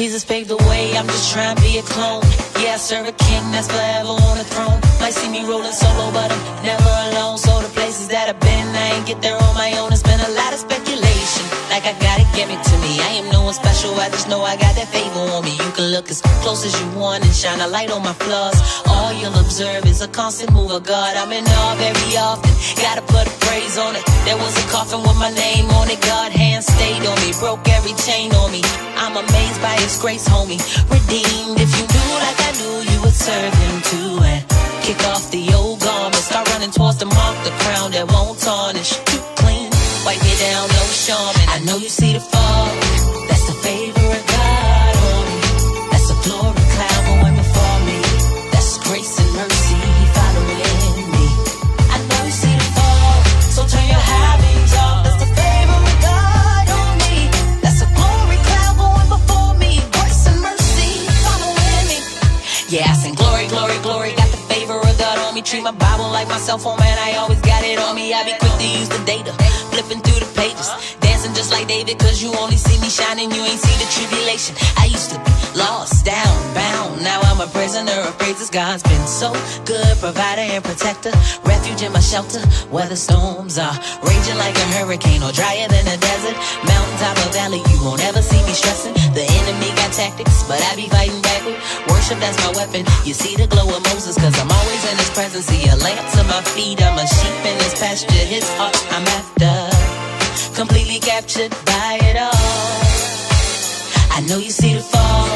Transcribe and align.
Jesus 0.00 0.24
paved 0.24 0.48
the 0.48 0.56
way, 0.56 0.96
I'm 0.96 1.06
just 1.08 1.30
trying 1.30 1.54
to 1.56 1.60
be 1.60 1.76
a 1.76 1.82
clone. 1.82 2.22
Yeah, 2.56 2.72
I 2.72 2.78
serve 2.78 3.06
a 3.06 3.12
king 3.12 3.44
that's 3.52 3.68
forever 3.68 4.08
on 4.08 4.38
the 4.38 4.44
throne. 4.44 4.80
Might 4.98 5.12
see 5.12 5.28
me 5.28 5.44
rolling 5.44 5.72
solo, 5.72 6.10
but 6.10 6.32
I'm 6.32 6.64
never 6.64 6.92
alone. 7.12 7.36
So 7.36 7.60
the 7.60 7.68
places 7.68 8.08
that 8.08 8.30
I've 8.30 8.40
been, 8.40 8.66
I 8.74 8.96
ain't 8.96 9.06
get 9.06 9.20
there 9.20 9.36
on 9.36 9.54
my 9.54 9.76
own. 9.76 9.92
It's 9.92 10.02
been 10.02 10.18
a 10.18 10.32
lot 10.40 10.54
of 10.54 10.60
speculation. 10.60 10.89
Give 12.34 12.48
it 12.48 12.62
to 12.62 12.76
me. 12.78 13.00
I 13.00 13.20
am 13.20 13.30
no 13.30 13.42
one 13.42 13.54
special, 13.54 13.94
I 13.98 14.08
just 14.08 14.28
know 14.28 14.42
I 14.42 14.56
got 14.56 14.74
that 14.76 14.88
favor 14.88 15.24
on 15.34 15.44
me. 15.44 15.52
You 15.52 15.70
can 15.72 15.90
look 15.92 16.10
as 16.10 16.20
close 16.42 16.64
as 16.64 16.74
you 16.80 16.88
want 16.98 17.24
and 17.24 17.34
shine 17.34 17.60
a 17.60 17.66
light 17.66 17.90
on 17.90 18.02
my 18.02 18.12
flaws. 18.12 18.56
All 18.86 19.12
you'll 19.12 19.38
observe 19.38 19.84
is 19.86 20.00
a 20.00 20.08
constant 20.08 20.52
move 20.52 20.70
of 20.70 20.84
God. 20.84 21.16
I'm 21.16 21.32
in 21.32 21.44
awe 21.44 21.74
very 21.76 22.16
often. 22.16 22.52
Gotta 22.82 23.02
put 23.02 23.26
a 23.26 23.34
praise 23.46 23.76
on 23.78 23.96
it. 23.96 24.04
There 24.24 24.36
was 24.36 24.54
a 24.62 24.66
coffin 24.70 25.00
with 25.02 25.18
my 25.18 25.30
name 25.34 25.68
on 25.80 25.90
it. 25.90 26.00
God 26.02 26.32
hand 26.32 26.64
stayed 26.64 27.04
on 27.04 27.16
me, 27.24 27.32
broke 27.38 27.66
every 27.68 27.94
chain 28.06 28.32
on 28.34 28.52
me. 28.52 28.62
I'm 28.96 29.16
amazed 29.16 29.60
by 29.60 29.74
His 29.82 29.98
grace, 30.00 30.28
homie. 30.28 30.60
Redeemed. 30.88 31.58
If 31.60 31.70
you 31.78 31.84
knew 31.90 32.10
like 32.24 32.40
I 32.48 32.52
knew, 32.60 32.76
you 32.90 32.98
would 33.02 33.14
serve 33.14 33.52
Him 33.54 33.74
too. 33.90 34.12
And 34.22 34.40
kick 34.82 35.00
off 35.08 35.30
the 35.30 35.52
old 35.54 35.80
garment, 35.80 36.14
start 36.16 36.48
running 36.52 36.70
towards 36.70 36.98
the 36.98 37.06
mark, 37.06 37.36
the 37.44 37.52
crown 37.62 37.90
that 37.92 38.06
won't 38.12 38.38
tarnish. 38.38 38.96
Clean, 39.08 39.19
wipe 40.04 40.22
me 40.22 40.34
down, 40.38 40.68
no 40.68 40.84
shaman. 40.86 41.48
I 41.48 41.60
know 41.64 41.76
you 41.76 41.88
see 41.88 42.12
the 42.12 42.20
fog. 42.20 42.79
Like 66.20 66.28
my 66.28 66.38
cell 66.38 66.58
phone, 66.58 66.76
oh 66.76 66.80
man. 66.84 66.98
I 66.98 67.16
always 67.16 67.40
got 67.40 67.64
it 67.64 67.78
on 67.78 67.96
me. 67.96 68.12
I 68.12 68.24
be 68.24 68.34
quick 68.36 68.52
to 68.60 68.68
use 68.68 68.88
the 68.88 69.00
data, 69.06 69.32
flipping 69.72 70.00
through 70.04 70.20
the 70.20 70.30
pages, 70.36 70.68
like 71.60 71.68
David. 71.68 71.98
Cause 71.98 72.22
you 72.22 72.32
only 72.38 72.56
see 72.56 72.80
me 72.80 72.88
shining, 72.88 73.30
you 73.30 73.42
ain't 73.42 73.60
see 73.60 73.76
the 73.82 73.88
tribulation. 73.92 74.56
I 74.76 74.86
used 74.86 75.10
to 75.10 75.18
be 75.18 75.32
lost, 75.58 76.04
down, 76.04 76.36
bound. 76.54 77.02
Now 77.02 77.20
I'm 77.20 77.40
a 77.40 77.46
prisoner 77.46 77.96
of 78.08 78.16
praises. 78.18 78.50
God's 78.50 78.82
been 78.82 79.06
so 79.06 79.32
good, 79.64 79.98
provider 79.98 80.42
and 80.42 80.64
protector, 80.64 81.12
refuge 81.44 81.82
in 81.82 81.92
my 81.92 82.00
shelter. 82.00 82.40
Weather 82.70 82.96
storms 82.96 83.58
are 83.58 83.76
raging 84.02 84.38
like 84.38 84.56
a 84.56 84.66
hurricane 84.76 85.22
or 85.22 85.32
drier 85.32 85.68
than 85.68 85.86
a 85.86 85.96
desert. 85.96 86.36
Mountaintop 86.64 87.16
or 87.24 87.30
valley, 87.32 87.62
you 87.72 87.78
won't 87.84 88.02
ever 88.04 88.22
see 88.22 88.40
me 88.44 88.52
stressing. 88.52 88.94
The 89.14 89.24
enemy 89.24 89.68
got 89.76 89.92
tactics, 89.92 90.44
but 90.44 90.60
I 90.70 90.76
be 90.76 90.88
fighting 90.88 91.20
back 91.22 91.42
worship. 91.88 92.18
That's 92.20 92.38
my 92.44 92.52
weapon. 92.56 92.84
You 93.04 93.14
see 93.14 93.36
the 93.36 93.46
glow 93.46 93.68
of 93.68 93.82
Moses, 93.92 94.16
cause 94.16 94.36
I'm 94.38 94.50
always 94.50 94.82
in 94.90 94.96
his 94.96 95.10
presence. 95.10 95.46
See 95.46 95.68
a 95.68 95.76
lamp 95.76 96.04
to 96.16 96.22
my 96.24 96.40
feet. 96.54 96.82
I'm 96.82 96.98
a 96.98 97.06
sheep 97.06 97.38
in 97.44 97.56
his 97.64 97.74
pasture. 97.74 98.12
His 98.12 98.48
heart 98.56 98.76
I'm 98.92 99.06
after. 99.18 100.09
Completely 100.54 100.98
captured 101.00 101.50
by 101.66 101.98
it 102.02 102.16
all. 102.16 102.30
I 104.16 104.20
know 104.28 104.38
you 104.38 104.50
see 104.50 104.74
the 104.74 104.80
fall. 104.80 105.29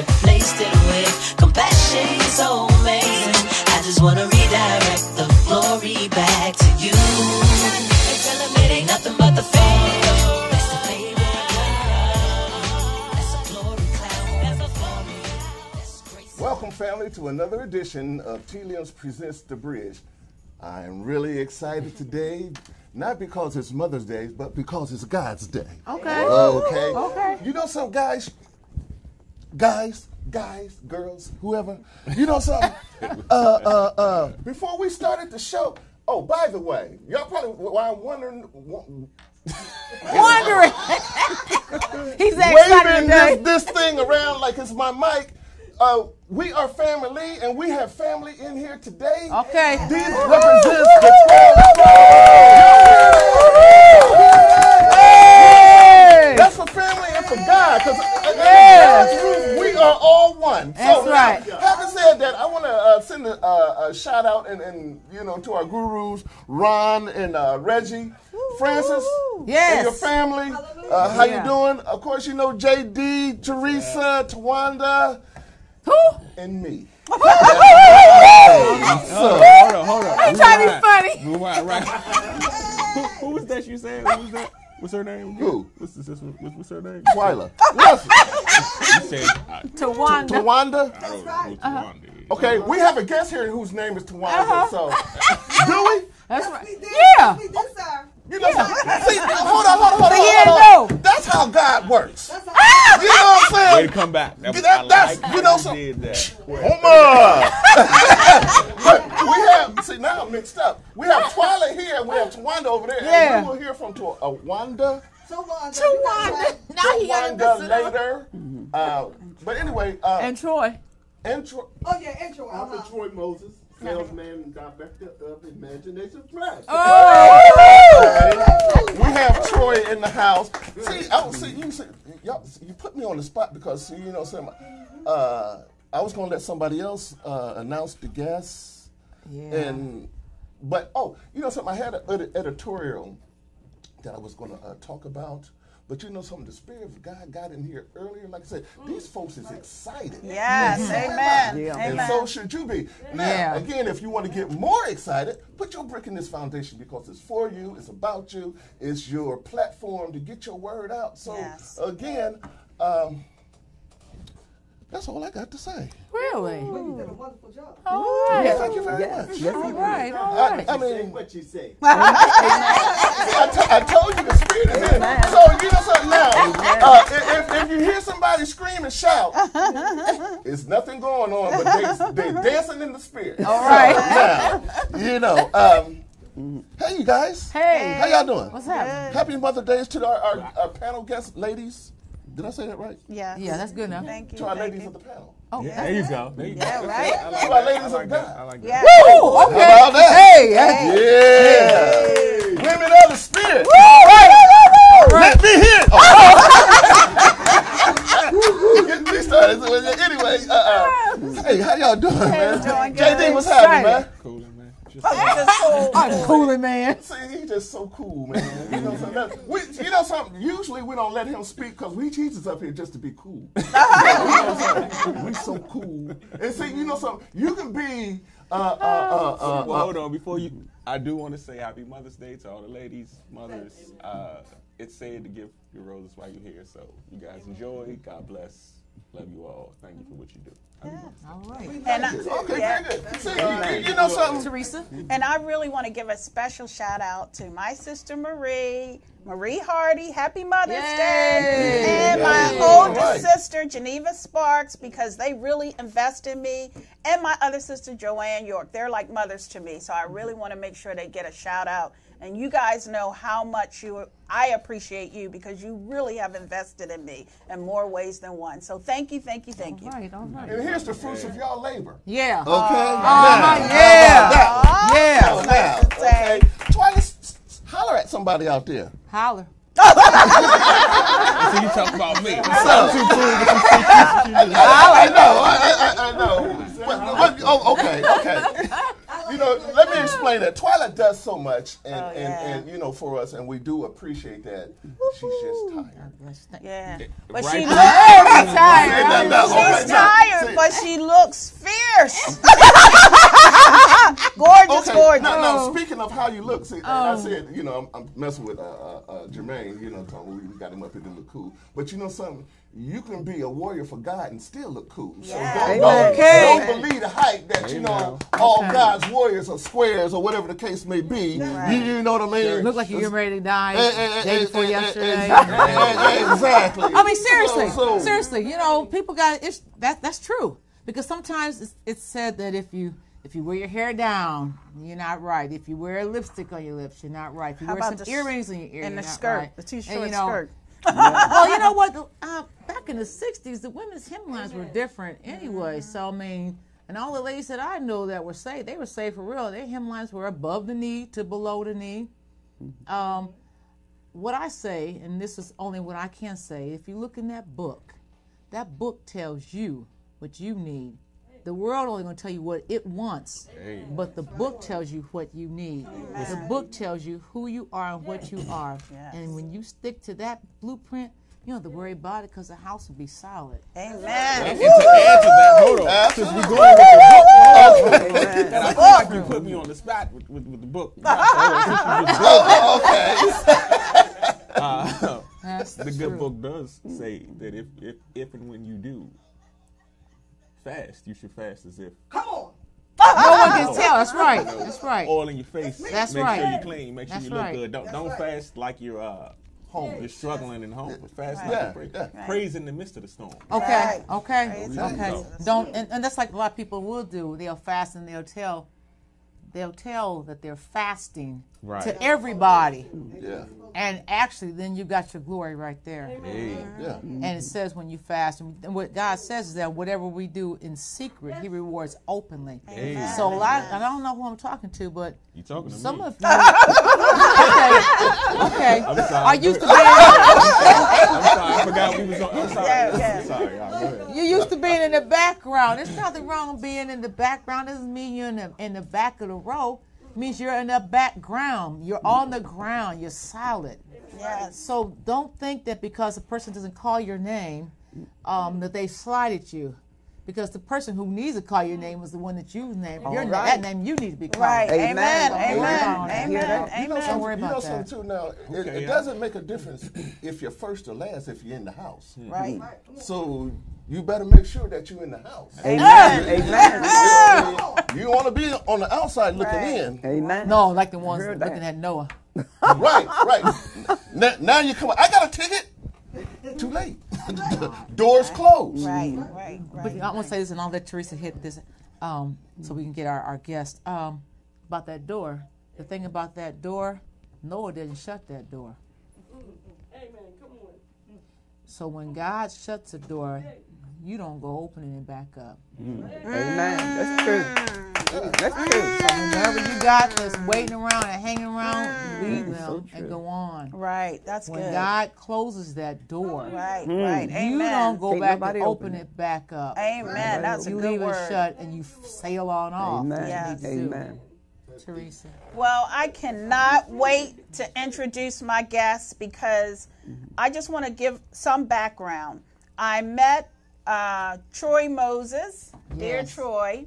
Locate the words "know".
27.54-27.66, 32.26-32.40, 65.24-65.38, 72.34-72.52, 91.24-91.42, 98.38-98.48, 100.96-101.02, 103.08-103.14, 105.50-105.56, 134.12-134.24, 141.40-141.50, 146.10-146.22, 175.70-175.80, 185.20-185.50, 218.80-218.96, 219.90-220.02, 223.62-224.56, 226.84-226.96, 243.94-244.08, 262.86-263.10, 285.08-285.32, 286.18-286.52, 289.38-289.58, 292.78-292.90, 307.62-307.90, 309.90-310.04, 311.98-312.08, 317.80-318.16, 322.04-322.12, 328.56-328.84, 340.10-340.28, 341.58-341.72, 347.78-348.06, 424.02-424.16, 456.88-456.94, 457.40-457.46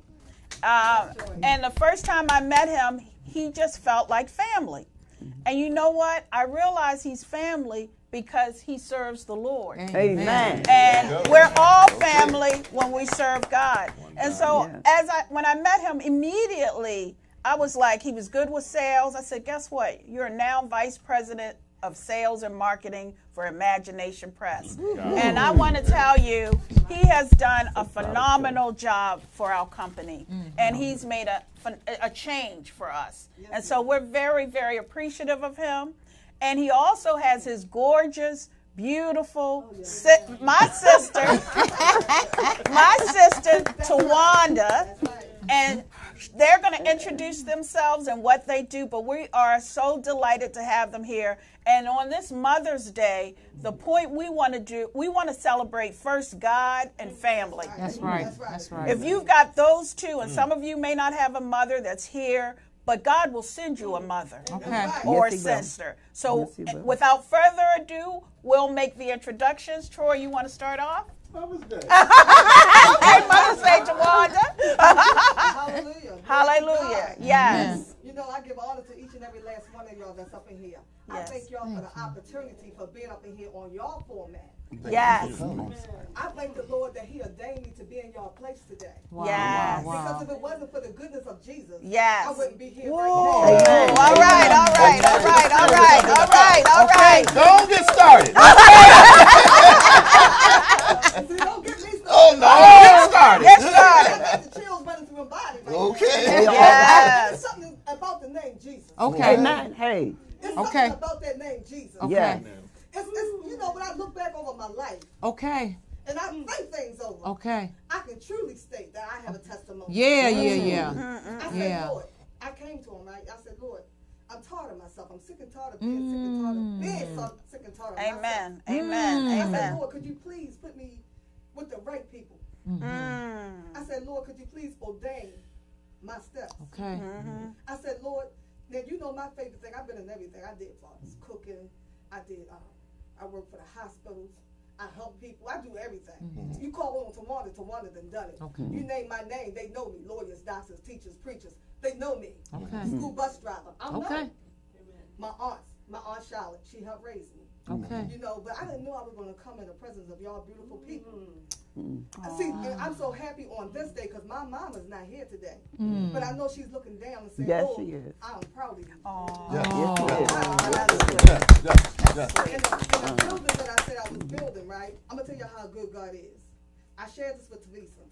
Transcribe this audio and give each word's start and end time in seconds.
uh, 0.61 1.13
and 1.43 1.63
the 1.63 1.71
first 1.71 2.05
time 2.05 2.25
I 2.29 2.41
met 2.41 2.69
him, 2.69 3.01
he 3.23 3.51
just 3.51 3.79
felt 3.79 4.09
like 4.09 4.29
family. 4.29 4.85
And 5.45 5.57
you 5.57 5.69
know 5.69 5.89
what? 5.89 6.25
I 6.31 6.43
realize 6.43 7.01
he's 7.03 7.23
family 7.23 7.89
because 8.11 8.61
he 8.61 8.77
serves 8.77 9.25
the 9.25 9.35
Lord. 9.35 9.79
Amen. 9.79 10.63
And 10.69 11.27
we're 11.29 11.51
all 11.57 11.87
family 11.89 12.51
when 12.71 12.91
we 12.91 13.05
serve 13.05 13.49
God. 13.49 13.91
And 14.17 14.33
so 14.33 14.69
as 14.85 15.09
I 15.09 15.23
when 15.29 15.45
I 15.45 15.55
met 15.55 15.81
him 15.81 16.01
immediately, 16.01 17.15
I 17.43 17.55
was 17.55 17.75
like, 17.75 18.01
he 18.01 18.11
was 18.11 18.29
good 18.29 18.49
with 18.49 18.63
sales. 18.63 19.15
I 19.15 19.21
said, 19.21 19.45
guess 19.45 19.71
what? 19.71 20.07
You're 20.07 20.29
now 20.29 20.65
vice 20.65 20.97
president 20.97 21.57
of 21.83 21.95
sales 21.97 22.41
and 22.43 22.55
marketing 22.55 23.13
for 23.33 23.45
Imagination 23.45 24.31
Press. 24.31 24.77
And 24.97 25.37
I 25.37 25.51
want 25.51 25.75
to 25.75 25.83
tell 25.83 26.17
you, 26.17 26.59
he 26.87 27.05
has 27.07 27.29
done 27.31 27.69
a 27.75 27.83
phenomenal 27.85 28.71
job 28.71 29.21
for 29.31 29.51
our 29.51 29.67
company. 29.67 30.25
And 30.57 30.75
he's 30.75 31.05
made 31.05 31.27
a, 31.27 31.43
a 32.01 32.09
change 32.09 32.71
for 32.71 32.91
us. 32.91 33.27
And 33.51 33.63
so 33.63 33.81
we're 33.81 33.99
very, 33.99 34.45
very 34.45 34.77
appreciative 34.77 35.43
of 35.43 35.57
him. 35.57 35.93
And 36.41 36.57
he 36.57 36.69
also 36.71 37.17
has 37.17 37.43
his 37.45 37.65
gorgeous, 37.65 38.49
beautiful, 38.75 39.73
si- 39.83 40.09
my 40.41 40.67
sister, 40.73 41.21
my 42.71 42.97
sister, 43.11 43.61
Tawanda, 43.83 44.87
and 45.49 45.83
they're 46.29 46.59
going 46.59 46.73
to 46.73 46.91
introduce 46.91 47.43
themselves 47.43 48.07
and 48.07 48.23
what 48.23 48.47
they 48.47 48.63
do, 48.63 48.85
but 48.85 49.05
we 49.05 49.27
are 49.33 49.59
so 49.59 49.99
delighted 50.01 50.53
to 50.55 50.63
have 50.63 50.91
them 50.91 51.03
here. 51.03 51.37
And 51.65 51.87
on 51.87 52.09
this 52.09 52.31
Mother's 52.31 52.91
Day, 52.91 53.35
the 53.61 53.71
point 53.71 54.11
we 54.11 54.29
want 54.29 54.53
to 54.53 54.59
do, 54.59 54.89
we 54.93 55.07
want 55.09 55.29
to 55.29 55.33
celebrate 55.33 55.95
first 55.95 56.39
God 56.39 56.89
and 56.99 57.11
family. 57.11 57.67
That's 57.77 57.97
right. 57.99 58.27
That's 58.39 58.71
right. 58.71 58.89
If 58.89 59.03
you've 59.03 59.25
got 59.25 59.55
those 59.55 59.93
two, 59.93 60.19
and 60.21 60.29
some 60.31 60.51
of 60.51 60.63
you 60.63 60.77
may 60.77 60.95
not 60.95 61.13
have 61.13 61.35
a 61.35 61.41
mother 61.41 61.79
that's 61.81 62.05
here, 62.05 62.55
but 62.85 63.01
God 63.03 63.31
will 63.31 63.43
send 63.43 63.79
you 63.79 63.95
a 63.95 64.01
mother 64.01 64.41
okay. 64.51 64.89
or 65.05 65.27
Yes, 65.29 65.33
a 65.33 65.37
he 65.37 65.43
will. 65.55 65.61
sister. 65.63 65.95
So, 66.11 66.39
Yes, 66.39 66.55
he 66.57 66.63
will. 66.77 66.83
without 66.83 67.23
further 67.29 67.65
ado, 67.79 68.23
we'll 68.43 68.67
make 68.67 68.97
the 68.97 69.09
introductions. 69.09 69.87
Troy, 69.87 70.15
you 70.15 70.29
want 70.29 70.45
to 70.47 70.53
start 70.53 70.81
off? 70.81 71.05
Mother's 71.33 71.61
Day. 71.63 71.87
Okay, 72.83 73.27
Mother 73.27 73.61
say 73.61 73.79
Tawanda. 73.81 74.43
Hallelujah. 74.79 76.17
Hallelujah. 76.23 77.15
Yes. 77.19 77.95
You 78.03 78.13
know, 78.13 78.27
I 78.29 78.41
give 78.41 78.57
honor 78.59 78.81
to 78.81 78.99
each 78.99 79.13
and 79.13 79.23
every 79.23 79.41
last 79.41 79.73
one 79.73 79.87
of 79.87 79.97
y'all 79.97 80.13
that's 80.13 80.33
up 80.33 80.47
in 80.49 80.57
here. 80.59 80.79
I 81.09 81.21
thank 81.21 81.49
y'all 81.49 81.73
for 81.73 81.81
the 81.81 81.99
opportunity 81.99 82.73
for 82.77 82.87
being 82.87 83.09
up 83.09 83.25
in 83.25 83.35
here 83.35 83.49
on 83.53 83.71
y'all 83.73 84.03
format. 84.07 84.49
Yes. 84.89 85.41
I 86.15 86.27
thank 86.29 86.55
the 86.55 86.63
Lord 86.67 86.93
that 86.95 87.05
He 87.05 87.21
ordained 87.21 87.63
me 87.63 87.73
to 87.77 87.83
be 87.83 87.99
in 87.99 88.11
y'all 88.13 88.29
place 88.29 88.61
today. 88.67 88.95
Wow, 89.11 89.25
Yes. 89.25 89.85
wow, 89.85 89.91
Because 90.03 90.21
if 90.23 90.29
it 90.31 90.41
wasn't 90.41 90.71
for 90.71 90.81
the 90.81 90.89
goodness 90.89 91.25
of 91.25 91.41
Jesus, 91.45 91.79
Yes. 91.81 92.27
I 92.27 92.31
wouldn't 92.31 92.57
be 92.57 92.69
here 92.69 92.89
Ooh, 92.91 92.97
right 92.97 93.13
all 93.13 94.15
right, 94.15 94.51
all 94.51 94.73
right, 94.73 95.05
all 95.05 95.19
right, 95.23 95.51
all 95.53 95.67
right, 95.69 96.03
all 96.05 96.27
right, 96.27 96.63
all 96.75 96.87
right. 96.87 97.25
Don't 97.33 97.69
get 97.69 97.85
started. 97.93 98.35
Now. 101.21 101.27
See, 101.27 101.37
don't 101.37 101.65
get 101.65 101.77
me 101.77 101.89
started. 101.89 102.03
Oh 102.09 102.37
no, 102.39 102.47
oh, 102.49 102.81
get 102.83 103.09
started. 103.11 103.43
Get 103.45 103.61
started. 103.61 104.51
the 104.51 104.59
chills 104.59 104.85
running 104.85 105.05
through 105.07 105.17
my 105.17 105.23
body. 105.23 105.59
Right 105.65 105.75
Okay. 105.75 106.45
Now. 106.45 106.51
Yes. 106.51 107.41
Something 107.41 107.77
about 107.87 108.21
the 108.21 108.27
name 108.29 108.57
Jesus. 108.61 108.91
Okay. 108.99 109.33
Amen. 109.35 109.73
Hey. 109.73 110.13
It's 110.41 110.57
Okay. 110.57 110.89
something 110.89 110.91
about 110.93 111.21
that 111.21 111.37
name 111.37 111.61
Jesus. 111.67 111.97
Okay. 112.01 112.13
Yeah. 112.13 112.39
It's, 112.95 113.07
it's, 113.09 113.47
you 113.49 113.57
know, 113.57 113.71
when 113.71 113.83
I 113.83 113.93
look 113.95 114.13
back 114.13 114.35
over 114.35 114.55
my 114.57 114.67
life 114.67 114.99
Okay. 115.23 115.77
and 116.07 116.19
I 116.19 116.27
think 116.29 116.71
things 116.71 116.99
over, 117.01 117.25
Okay. 117.29 117.71
I 117.89 117.99
can 118.07 118.19
truly 118.19 118.55
state 118.55 118.93
that 118.93 119.07
I 119.11 119.25
have 119.25 119.35
a 119.35 119.39
testimony. 119.39 119.85
Yeah, 119.89 120.29
yeah, 120.29 120.53
yeah. 120.53 121.39
I 121.41 121.49
said, 121.49 121.57
Yeah. 121.57 121.89
Lord, 121.89 122.05
I 122.41 122.51
came 122.51 122.83
to 122.83 122.89
him, 122.91 123.05
right? 123.05 123.23
I 123.23 123.43
said, 123.43 123.55
Lord, 123.59 123.83
I'm 124.29 124.41
tired 124.41 124.71
of 124.71 124.77
myself. 124.77 125.09
I'm 125.11 125.19
sick 125.19 125.37
and 125.41 125.51
tired 125.51 125.75
of 125.75 125.79
being 125.79 126.09
sick 126.09 126.19
and 126.19 126.41
tired 126.43 126.57
of 126.57 126.81
being 126.81 127.15
so 127.15 127.35
sick 127.51 127.61
and 127.65 127.75
tired 127.75 127.91
of 127.91 127.97
myself. 127.97 128.17
Amen. 128.17 128.63
Amen. 128.69 129.27
I 129.27 129.51
said, 129.51 129.75
Lord, 129.75 129.89
could 129.91 130.05
you 130.05 130.15
please 130.15 130.55
put 130.57 130.75
me 130.75 130.99
with 131.53 131.69
the 131.69 131.77
right 131.77 132.09
people? 132.11 132.39
Mm. 132.67 133.63
I 133.75 133.83
said, 133.83 134.05
Lord, 134.05 134.25
could 134.25 134.39
you 134.39 134.45
please 134.45 134.75
ordain 134.81 135.33
my 136.01 136.19
steps? 136.19 136.53
Okay. 136.73 136.99
I 137.67 137.75
said, 137.77 137.99
Lord, 138.01 138.27
now 138.69 138.79
you 138.87 138.97
know 138.97 139.11
my 139.11 139.27
favorite 139.35 139.61
thing. 139.61 139.73
I've 139.77 139.87
been 139.87 139.97
in 139.97 140.09
everything. 140.09 140.41
I 140.43 140.53
did 140.57 140.69
fathers 140.81 141.15
cooking. 141.19 141.69
I 142.11 142.19
did. 142.27 142.47
Um, 142.49 142.57
I 143.21 143.25
work 143.25 143.49
for 143.51 143.57
the 143.57 143.79
hospitals. 143.79 144.29
I 144.83 144.95
help 144.95 145.19
people. 145.21 145.47
I 145.47 145.61
do 145.61 145.77
everything. 145.77 146.59
You 146.59 146.71
call 146.71 147.05
on 147.07 147.13
Tawanda, 147.13 147.55
Tawanda 147.55 147.93
done 147.93 148.09
done 148.11 148.29
it. 148.29 148.39
Okay. 148.41 148.63
You 148.63 148.81
name 148.83 149.07
my 149.07 149.21
name, 149.21 149.53
they 149.55 149.69
know 149.69 149.89
me. 149.89 149.99
Lawyers, 150.05 150.41
doctors, 150.41 150.79
teachers, 150.81 151.15
preachers, 151.15 151.55
they 151.81 151.93
know 151.95 152.15
me. 152.17 152.33
Okay. 152.53 152.89
School 152.89 153.11
bus 153.11 153.39
driver, 153.39 153.73
I'm 153.79 153.95
Okay. 153.97 154.15
known. 154.15 154.31
My 155.17 155.31
aunts, 155.39 155.69
my 155.87 155.99
aunt 155.99 156.23
Charlotte, 156.27 156.61
she 156.69 156.83
helped 156.83 157.03
raise 157.05 157.29
me. 157.37 157.43
Okay. 157.69 158.07
You 158.11 158.19
know, 158.19 158.41
but 158.43 158.61
I 158.61 158.65
didn't 158.65 158.83
know 158.83 158.91
I 158.93 159.03
was 159.03 159.13
going 159.15 159.33
to 159.33 159.39
come 159.39 159.59
in 159.59 159.67
the 159.67 159.73
presence 159.73 160.09
of 160.09 160.19
y'all 160.19 160.41
beautiful 160.41 160.77
people. 160.77 161.11
See, 162.37 162.49
and 162.49 162.75
I'm 162.79 162.95
so 162.95 163.11
happy 163.11 163.47
on 163.47 163.71
this 163.73 163.91
day 163.91 164.03
because 164.03 164.25
my 164.27 164.43
mom 164.43 164.75
is 164.75 164.87
not 164.89 165.05
here 165.09 165.25
today. 165.25 165.57
But 166.11 166.23
I 166.23 166.31
know 166.33 166.49
she's 166.53 166.69
looking 166.71 166.97
down 166.97 167.23
and 167.23 167.31
saying, 167.31 167.49
Yes, 167.49 167.65
oh, 167.67 167.75
she 167.77 167.91
is. 167.93 168.13
I'm 168.21 168.41
proud 168.53 168.73
of 168.73 168.79
you. 168.79 168.85
Yeah. 169.53 169.77
Yes, 169.77 169.99
it 169.99 170.11
is. 170.11 170.31
Yeah, 170.33 171.39
yeah, 171.63 171.77
yeah. 172.15 172.53
In 172.53 172.61
the, 172.61 172.99
in 172.99 173.15
the 173.15 173.25
building 173.25 173.45
that 173.45 173.69
I 173.79 173.83
said 173.85 173.97
I 174.05 174.09
was 174.09 174.23
building, 174.23 174.67
right? 174.67 174.93
I'm 175.09 175.17
gonna 175.17 175.27
tell 175.27 175.37
you 176.05 176.11
God 176.11 176.15
is. 176.15 176.39
I 176.97 177.09
shared 177.09 177.39
this 177.39 177.49
with 177.49 177.69
Teresa, 177.69 178.05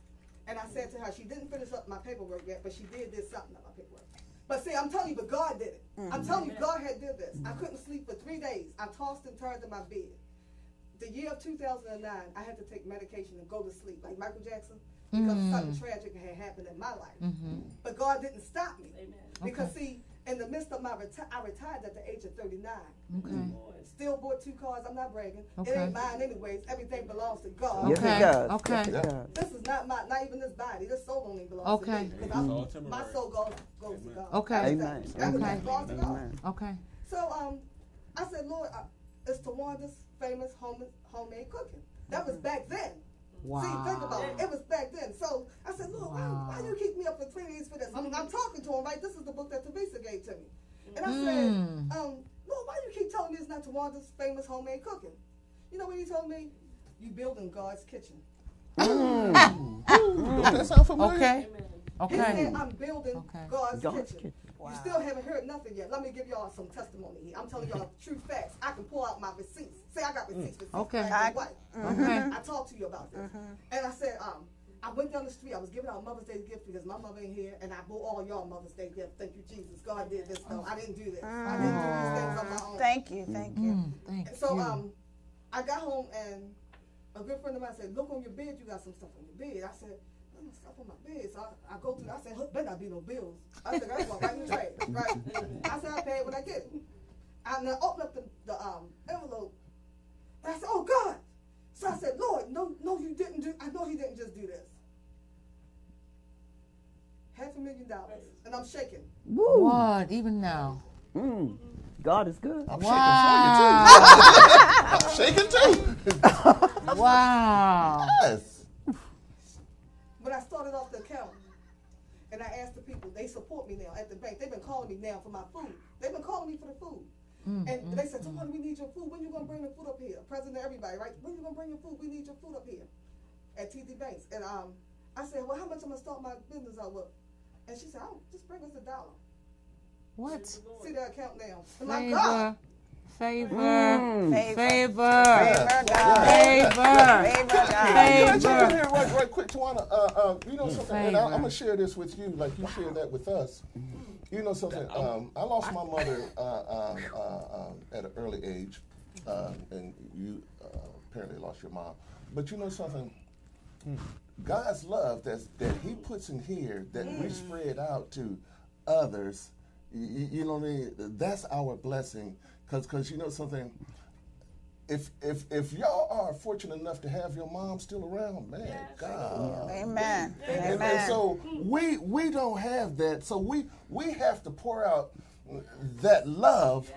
and 0.48 0.58
I 0.58 0.66
said 0.74 0.92
to 0.92 0.98
her, 1.00 1.12
she 1.16 1.24
didn't 1.24 1.52
finish 1.52 1.72
up 1.72 1.88
my 1.88 1.98
paperwork 1.98 2.44
yet, 2.48 2.62
but 2.64 2.74
she 2.74 2.84
did 2.84 3.12
did 3.12 3.30
something 3.30 3.56
on 3.56 3.64
my 3.64 3.72
paperwork. 3.76 4.06
But 4.48 4.64
see, 4.66 4.74
I'm 4.76 4.90
telling 4.90 5.10
you, 5.10 5.16
but 5.16 5.30
God 5.30 5.60
did 5.60 5.68
it. 5.70 5.84
I'm 5.98 6.04
mm-hmm. 6.04 6.28
telling 6.28 6.46
you, 6.50 6.56
God 6.60 6.82
had 6.82 7.00
did 7.00 7.18
this. 7.18 7.38
I 7.46 7.52
couldn't 7.52 7.78
sleep 7.78 8.06
for 8.06 8.16
three 8.16 8.38
days. 8.38 8.74
I 8.80 8.88
tossed 8.88 9.26
and 9.26 9.38
turned 9.38 9.64
in 9.64 9.70
my 9.70 9.82
bed. 9.82 10.12
The 11.00 11.10
year 11.10 11.32
of 11.32 11.42
2009, 11.42 12.12
I 12.36 12.44
had 12.44 12.58
to 12.58 12.64
take 12.66 12.86
medication 12.86 13.40
and 13.40 13.48
go 13.48 13.62
to 13.62 13.72
sleep, 13.72 14.00
like 14.04 14.18
Michael 14.18 14.42
Jackson, 14.44 14.76
because 15.12 15.34
mm-hmm. 15.34 15.52
something 15.52 15.80
tragic 15.80 16.16
had 16.16 16.36
happened 16.36 16.68
in 16.70 16.78
my 16.78 16.92
life. 16.92 17.20
Mm-hmm. 17.24 17.60
But 17.84 17.98
God 17.98 18.22
didn't 18.22 18.42
stop 18.42 18.78
me. 18.80 18.90
Because, 19.44 19.74
see, 19.74 20.02
in 20.32 20.38
the 20.38 20.48
midst 20.48 20.72
of 20.72 20.82
my 20.82 20.92
reti- 20.92 21.28
I 21.32 21.44
retired 21.44 21.84
at 21.84 21.94
the 21.94 22.10
age 22.10 22.24
of 22.24 22.34
39. 22.36 22.72
Okay. 23.20 23.36
Still 23.84 24.18
bought 24.18 24.42
two 24.42 24.54
cars. 24.54 24.86
I'm 24.88 24.96
not 24.96 25.12
bragging. 25.12 25.44
Okay. 25.60 25.72
It 25.72 25.78
ain't 25.78 25.94
mine 25.94 26.22
anyways. 26.22 26.62
Everything 26.70 27.06
belongs 27.08 27.42
to 27.42 27.50
God. 27.50 27.90
Yes, 27.90 28.00
Okay, 28.00 28.16
it 28.16 28.20
does. 28.20 28.52
okay. 28.52 28.74
Yes, 28.74 28.88
it 28.88 28.92
does. 29.04 29.28
This 29.34 29.52
is 29.52 29.66
not 29.68 29.88
my, 29.88 30.02
not 30.08 30.26
even 30.26 30.40
this 30.40 30.54
body. 30.54 30.86
This 30.86 31.06
soul 31.06 31.28
only 31.30 31.46
belongs 31.46 31.70
Okay. 31.82 31.92
to 31.92 32.04
me. 32.04 32.10
'Cause 32.10 32.22
It's 32.28 32.76
I'm- 32.76 32.90
my 32.90 33.04
soul 33.12 33.30
goes, 33.30 33.54
goes 33.80 34.00
to 34.04 34.10
God. 34.10 34.34
Okay. 34.34 34.56
Amen. 34.72 34.78
that. 35.04 35.14
That 35.20 35.36
Okay. 35.36 35.60
belongs 35.60 35.90
to 35.90 35.96
God. 35.96 36.06
Amen. 36.10 36.40
Okay. 36.46 36.76
So 37.10 37.30
um, 37.32 37.60
I 38.16 38.26
said, 38.32 38.48
Lord, 38.48 38.70
uh, 38.74 38.84
it's 39.28 39.40
Tawanda's 39.40 39.96
famous 40.20 40.54
home, 40.56 40.84
homemade 41.12 41.50
cooking. 41.50 41.82
That 42.10 42.26
was 42.26 42.38
back 42.38 42.68
then. 42.70 42.92
Wow. 43.44 43.62
See, 43.62 43.90
think 43.90 44.04
about 44.04 44.24
it. 44.24 44.36
It 44.40 44.50
was 44.50 44.62
back 44.70 44.92
then. 44.94 45.14
So 45.14 45.48
I 45.66 45.72
said, 45.74 45.90
Lord, 45.92 46.12
why, 46.14 46.28
Wow. 46.28 46.46
why 46.48 46.60
you 46.68 46.76
keep 46.80 46.96
me 46.98 47.06
up 47.06 47.18
for 47.20 47.26
three 47.26 47.46
days 47.48 47.68
for 47.68 47.78
this? 47.80 47.90
I'm, 47.96 48.06
I'm 48.14 48.30
talking 48.30 48.62
to 48.64 48.74
him, 48.74 48.84
right? 48.84 49.02
This 49.02 49.16
is 49.16 49.24
the 49.26 49.32
book 49.32 49.50
that 49.52 49.64
Teresa 49.64 50.00
gave 50.00 50.24
to 50.26 50.32
me. 50.32 50.48
And 50.96 51.06
I 51.06 51.12
said, 51.12 51.52
Mm. 51.54 51.92
um, 51.92 52.24
Lord, 52.48 52.66
why 52.68 52.80
you 52.86 52.92
keep 52.94 53.12
telling 53.12 53.34
me 53.34 53.40
it's 53.40 53.50
not 53.50 53.64
Tawanda's 53.64 54.12
famous 54.18 54.46
homemade 54.46 54.84
cooking? 54.84 55.12
You 55.72 55.78
know 55.78 55.88
what 55.88 55.98
he 55.98 56.06
told 56.06 56.30
me? 56.30 56.50
You 57.00 57.12
building 57.12 57.50
God's 57.50 57.84
kitchen. 57.86 58.18
Don't 58.78 59.84
that 59.86 60.66
sound 60.66 60.88
familiar? 60.88 61.16
Okay. 61.16 61.46
He 62.10 62.16
said, 62.18 62.54
I'm 62.56 62.70
building 62.72 63.16
Okay. 63.18 63.46
God's, 63.48 63.82
God's 63.82 64.12
kitchen. 64.12 64.18
kitchen. 64.18 64.34
You 64.70 64.76
still 64.76 65.00
haven't 65.02 65.26
heard 65.26 65.46
nothing 65.48 65.76
yet. 65.76 65.90
Let 65.92 66.02
me 66.02 66.12
give 66.12 66.28
y'all 66.28 66.50
some 66.52 66.68
testimony 66.68 67.20
here. 67.26 67.36
I'm 67.38 67.50
telling 67.50 67.70
y'all 67.70 67.92
true 68.02 68.20
facts. 68.28 68.56
I 68.62 68.72
can 68.72 68.84
pull 68.84 69.06
out 69.06 69.20
my 69.20 69.32
receipts. 69.38 69.80
Say 69.94 70.04
I 70.04 70.14
got 70.14 70.28
receipts, 70.30 70.58
receipts, 70.60 70.74
Okay. 70.74 71.08
black 71.08 71.28
and 71.28 71.36
white. 71.36 72.02
Okay. 72.02 72.18
I 72.32 72.40
talked 72.42 72.70
to 72.70 72.78
you 72.78 72.86
about 72.86 73.12
this. 73.12 73.30
And 73.72 73.86
I 73.86 73.92
said, 73.92 74.18
um, 74.22 74.46
I 74.84 74.92
went 74.92 75.12
down 75.14 75.26
the 75.26 75.32
street. 75.32 75.54
I 75.54 75.60
was 75.60 75.70
giving 75.70 75.90
out 75.90 76.04
Mother's 76.04 76.26
Day 76.28 76.42
gift 76.48 76.66
because 76.66 76.86
my 76.86 76.98
mother 76.98 77.22
ain't 77.22 77.36
here, 77.36 77.54
and 77.62 77.72
I 77.72 77.78
bought 77.88 78.02
all 78.02 78.26
y'all 78.28 78.46
Mother's 78.48 78.74
Day 78.74 78.90
gift. 78.96 79.12
Thank 79.20 79.36
you, 79.36 79.44
Jesus. 79.48 79.80
God 79.86 80.10
did 80.10 80.28
this 80.28 80.40
though. 80.50 80.66
I 80.68 80.76
didn't 80.76 80.96
do 80.98 81.06
this. 81.12 81.24
I 81.24 81.58
didn't 81.58 81.82
do 81.82 82.00
these 82.00 82.10
things 82.10 82.38
on 82.40 82.50
my 82.50 82.62
own. 82.66 82.78
Thank 82.80 83.12
you, 83.12 83.26
thank 83.32 83.58
you. 83.60 83.74
Mm, 83.74 83.94
thank 84.08 84.28
And 84.30 84.38
so 84.38 84.56
you. 84.56 84.62
um, 84.62 84.92
I 85.54 85.62
got 85.62 85.82
home 85.82 86.08
and 86.16 86.56
a 87.16 87.20
good 87.24 87.40
friend 87.42 87.56
of 87.58 87.62
mine 87.62 87.74
said, 87.78 87.96
"Look 87.96 88.10
on 88.10 88.22
your 88.24 88.32
bed. 88.32 88.58
You 88.60 88.66
got 88.66 88.82
some 88.82 88.94
stuff 88.94 89.10
on 89.20 89.26
your 89.26 89.36
bed." 89.54 89.70
I 89.70 89.76
said, 89.78 90.00
"There's 90.42 90.54
no 90.54 90.60
stuff 90.60 90.80
on 90.80 90.88
my 90.88 90.96
bed." 91.08 91.30
So 91.34 91.40
I, 91.42 91.76
I 91.76 91.78
go 91.80 91.94
through. 91.96 92.10
I 92.12 92.20
said, 92.22 92.38
"Look, 92.38 92.54
better 92.54 92.66
not 92.66 92.80
be 92.80 92.88
no 92.88 93.02
bills." 93.02 93.38
I 93.66 93.78
said, 93.80 93.90
"That's 93.90 94.10
one 94.10 94.20
right 94.20 94.34
in 94.34 94.40
the 94.40 94.48
trash, 94.48 94.66
right?" 94.90 95.18
I 95.66 95.80
said, 95.80 95.92
"I 95.96 96.02
pay 96.02 96.18
it 96.20 96.26
when 96.26 96.36
I 96.36 96.42
get. 96.42 96.72
And 97.46 97.70
I 97.70 97.74
opened 97.82 98.04
up 98.04 98.14
the, 98.14 98.24
the 98.46 98.54
um, 98.62 98.90
envelope. 99.10 99.54
And 100.44 100.54
I 100.56 100.58
said, 100.60 100.70
"Oh 100.70 100.84
God!" 100.84 101.16
So 101.74 101.88
I 101.88 101.98
said, 101.98 102.14
"Lord, 102.20 102.52
no, 102.52 102.76
no, 102.84 103.00
you 103.00 103.14
didn't 103.16 103.42
do. 103.42 103.54
I 103.60 103.70
know 103.70 103.86
He 103.86 103.96
didn't 103.96 104.18
just 104.18 104.34
do 104.36 104.48
this." 104.48 104.66
Half 107.34 107.56
a 107.58 107.60
million 107.60 107.88
dollars, 107.88 108.24
and 108.46 108.54
I'm 108.56 108.68
shaking. 108.68 109.04
Woo. 109.26 109.64
What? 109.64 110.12
Even 110.12 110.40
now? 110.42 110.82
Mm. 111.16 111.58
God 112.04 112.28
is 112.28 112.38
good. 112.40 112.66
I'm 112.68 112.80
Wow. 112.80 112.92
shaking 112.92 113.16
for 113.24 113.38
you 113.38 113.52
too. 113.58 113.76
I'm 114.92 115.16
shaking 115.16 115.50
too. 116.96 116.96
wow. 116.96 118.08
Yes. 118.24 118.51
They 123.22 123.28
support 123.28 123.70
me 123.70 123.78
now 123.78 123.94
at 123.98 124.10
the 124.10 124.16
bank. 124.16 124.40
They've 124.40 124.50
been 124.50 124.66
calling 124.66 124.90
me 124.90 124.98
now 125.00 125.22
for 125.24 125.30
my 125.30 125.44
food. 125.54 125.74
They've 126.00 126.12
been 126.12 126.24
calling 126.24 126.50
me 126.50 126.58
for 126.58 126.66
the 126.66 126.74
food. 126.74 127.06
Mm, 127.48 127.70
and 127.70 127.80
mm, 127.86 127.96
they 127.96 128.06
said, 128.06 128.22
mm. 128.22 128.34
Tawana, 128.34 128.52
we 128.52 128.58
need 128.58 128.78
your 128.80 128.90
food. 128.90 129.12
When 129.12 129.22
you 129.22 129.30
gonna 129.30 129.46
bring 129.46 129.62
the 129.62 129.70
food 129.70 129.88
up 129.88 130.00
here? 130.02 130.18
President, 130.28 130.58
everybody, 130.58 130.98
right? 130.98 131.12
When 131.22 131.36
you 131.36 131.44
gonna 131.44 131.56
bring 131.56 131.70
your 131.70 131.78
food? 131.78 131.98
We 132.02 132.08
need 132.08 132.26
your 132.26 132.36
food 132.42 132.56
up 132.56 132.66
here 132.68 132.86
at 133.58 133.72
TD 133.72 134.00
Banks. 134.00 134.26
And 134.32 134.44
um, 134.44 134.74
I 135.16 135.26
said, 135.26 135.44
well, 135.48 135.58
how 135.58 135.68
much 135.68 135.84
I'm 135.84 135.90
gonna 135.90 136.02
start 136.02 136.22
my 136.22 136.34
business 136.52 136.78
out 136.82 136.94
with? 136.94 137.06
And 137.68 137.78
she 137.78 137.86
said, 137.86 138.02
oh, 138.04 138.18
just 138.32 138.48
bring 138.48 138.64
us 138.64 138.72
a 138.76 138.82
dollar. 138.82 139.14
What? 140.16 140.48
See 140.48 140.92
the 140.92 141.06
account 141.06 141.38
now. 141.38 141.64
And 141.80 141.88
my 141.88 142.10
God. 142.10 142.58
Favor. 143.18 143.50
Favor. 143.50 143.56
Mm. 143.56 144.34
Favor. 144.34 144.56
Favor. 144.56 144.96
Favor, 144.96 145.84
God. 145.88 146.28
Favor. 146.28 146.72
Favor, 146.76 147.72
God. 147.72 148.42
Favor. 148.42 148.70
Here, 148.70 148.90
right, 148.92 149.14
right 149.14 149.32
quick, 149.32 149.48
Tawana. 149.48 149.88
Uh, 149.92 149.96
uh, 149.96 150.36
you 150.50 150.58
know 150.58 150.70
something? 150.70 150.86
Favor. 150.88 151.08
And 151.08 151.18
I, 151.18 151.26
I'm 151.26 151.32
gonna 151.32 151.52
share 151.52 151.76
this 151.76 151.96
with 151.96 152.18
you, 152.18 152.30
like 152.38 152.58
you 152.58 152.68
shared 152.76 152.96
that 152.96 153.12
with 153.12 153.28
us. 153.28 153.64
You 154.32 154.44
know 154.44 154.54
something? 154.54 154.88
Um, 154.96 155.30
I 155.36 155.44
lost 155.44 155.74
my 155.74 155.84
mother 155.84 156.30
uh, 156.38 156.60
um, 156.62 156.98
uh, 157.14 157.58
um, 157.60 157.76
at 157.92 158.06
an 158.06 158.12
early 158.16 158.44
age, 158.46 158.80
um, 159.28 159.56
and 159.72 159.94
you 160.16 160.42
uh, 160.64 160.78
apparently 161.10 161.38
lost 161.38 161.62
your 161.62 161.72
mom. 161.72 161.94
But 162.34 162.50
you 162.50 162.58
know 162.58 162.70
something? 162.70 163.12
God's 164.44 164.86
love 164.86 165.24
that's, 165.24 165.48
that 165.58 165.76
He 165.84 165.96
puts 165.96 166.30
in 166.30 166.42
here 166.42 166.86
that 166.94 167.06
we 167.20 167.30
spread 167.30 167.78
out 167.78 168.10
to 168.12 168.38
others. 168.88 169.50
You, 169.94 170.30
you 170.32 170.46
know 170.46 170.54
what 170.54 170.64
I 170.64 170.72
mean? 170.72 170.92
That's 171.18 171.46
our 171.52 171.76
blessing. 171.76 172.38
Cause, 172.72 172.88
cause 172.88 173.12
you 173.12 173.18
know 173.18 173.28
something. 173.28 173.70
If 174.88 175.10
if 175.22 175.44
if 175.52 175.74
y'all 175.74 176.08
are 176.10 176.34
fortunate 176.34 176.80
enough 176.80 177.02
to 177.02 177.10
have 177.10 177.36
your 177.36 177.52
mom 177.52 177.80
still 177.80 178.06
around, 178.06 178.50
man, 178.50 178.78
God. 178.98 179.70
Amen. 179.72 180.34
And, 180.48 180.60
and 180.66 180.74
Amen. 180.76 181.06
so 181.06 181.38
we 181.62 181.98
we 181.98 182.32
don't 182.32 182.58
have 182.58 182.96
that. 182.96 183.26
So 183.26 183.38
we 183.38 183.66
we 183.90 184.14
have 184.14 184.42
to 184.44 184.50
pour 184.50 184.86
out 184.86 185.12
that 185.98 186.30
love. 186.30 186.90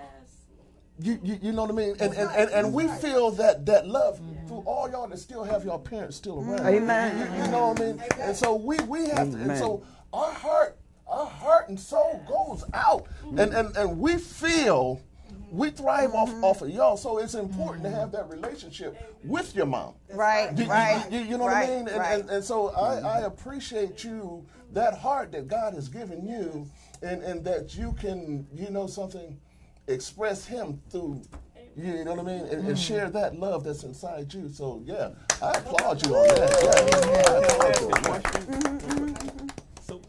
You, 1.00 1.18
you, 1.24 1.40
you 1.42 1.52
know 1.52 1.62
what 1.62 1.72
I 1.72 1.74
mean? 1.74 1.96
And 1.98 2.14
and, 2.14 2.30
and, 2.30 2.50
and 2.50 2.72
we 2.72 2.86
feel 2.86 3.32
that 3.32 3.66
that 3.66 3.88
love 3.88 4.20
through 4.46 4.62
all 4.66 4.88
y'all 4.88 5.08
that 5.08 5.18
still 5.18 5.42
have 5.42 5.64
your 5.64 5.80
parents 5.80 6.16
still 6.16 6.38
around. 6.38 6.60
Mm-hmm. 6.60 6.84
Amen. 6.84 7.18
You, 7.18 7.44
you 7.44 7.50
know 7.50 7.68
what 7.70 7.80
I 7.80 7.84
mean? 7.84 8.02
And 8.20 8.36
so 8.36 8.54
we, 8.54 8.76
we 8.86 9.08
have 9.08 9.32
to 9.32 9.38
and 9.38 9.58
so 9.58 9.84
our 10.12 10.32
heart 10.32 10.78
our 11.08 11.26
heart 11.26 11.68
and 11.68 11.80
soul 11.80 12.22
goes 12.28 12.64
out 12.72 13.06
mm-hmm. 13.24 13.40
and, 13.40 13.52
and, 13.54 13.76
and 13.76 13.98
we 13.98 14.18
feel 14.18 15.02
we 15.54 15.70
thrive 15.70 16.14
off, 16.14 16.32
off 16.42 16.62
of 16.62 16.70
y'all. 16.70 16.96
So 16.96 17.18
it's 17.18 17.34
important 17.34 17.84
to 17.84 17.90
have 17.90 18.10
that 18.12 18.28
relationship 18.28 18.96
with 19.22 19.54
your 19.54 19.66
mom. 19.66 19.94
Right, 20.12 20.50
You, 20.56 20.64
you- 20.64 20.70
right. 20.70 21.12
you, 21.12 21.20
you 21.20 21.38
know 21.38 21.46
right, 21.46 21.68
what 21.68 21.72
I 21.72 21.76
mean? 21.76 21.88
And, 21.88 21.98
right. 21.98 22.20
and, 22.20 22.30
and 22.30 22.44
so 22.44 22.70
I, 22.70 22.96
mm-hmm. 22.96 23.06
I 23.06 23.18
appreciate 23.20 24.02
you, 24.02 24.44
that 24.72 24.98
heart 24.98 25.30
that 25.32 25.46
God 25.46 25.74
has 25.74 25.88
given 25.88 26.26
you, 26.26 26.68
and, 27.02 27.22
and 27.22 27.44
that 27.44 27.76
you 27.76 27.92
can, 28.00 28.46
you 28.52 28.70
know, 28.70 28.88
something, 28.88 29.38
express 29.86 30.44
Him 30.44 30.80
through, 30.90 31.22
you 31.76 32.04
know 32.04 32.14
what 32.14 32.20
I 32.20 32.22
mean? 32.22 32.44
And, 32.46 32.66
and 32.66 32.76
mm. 32.76 32.76
share 32.76 33.08
that 33.10 33.38
love 33.38 33.62
that's 33.64 33.84
inside 33.84 34.32
you. 34.34 34.48
So, 34.48 34.82
yeah, 34.84 35.10
I 35.40 35.52
applaud 35.52 36.04
you 36.04 36.16
on 36.16 36.28
that. 36.28 36.60
Yeah, 36.62 36.70
mm-hmm, 36.90 37.30
I 37.30 37.68
applaud 37.68 38.24
you. 38.24 38.46
Mm-hmm. 38.58 39.48
So 39.80 40.00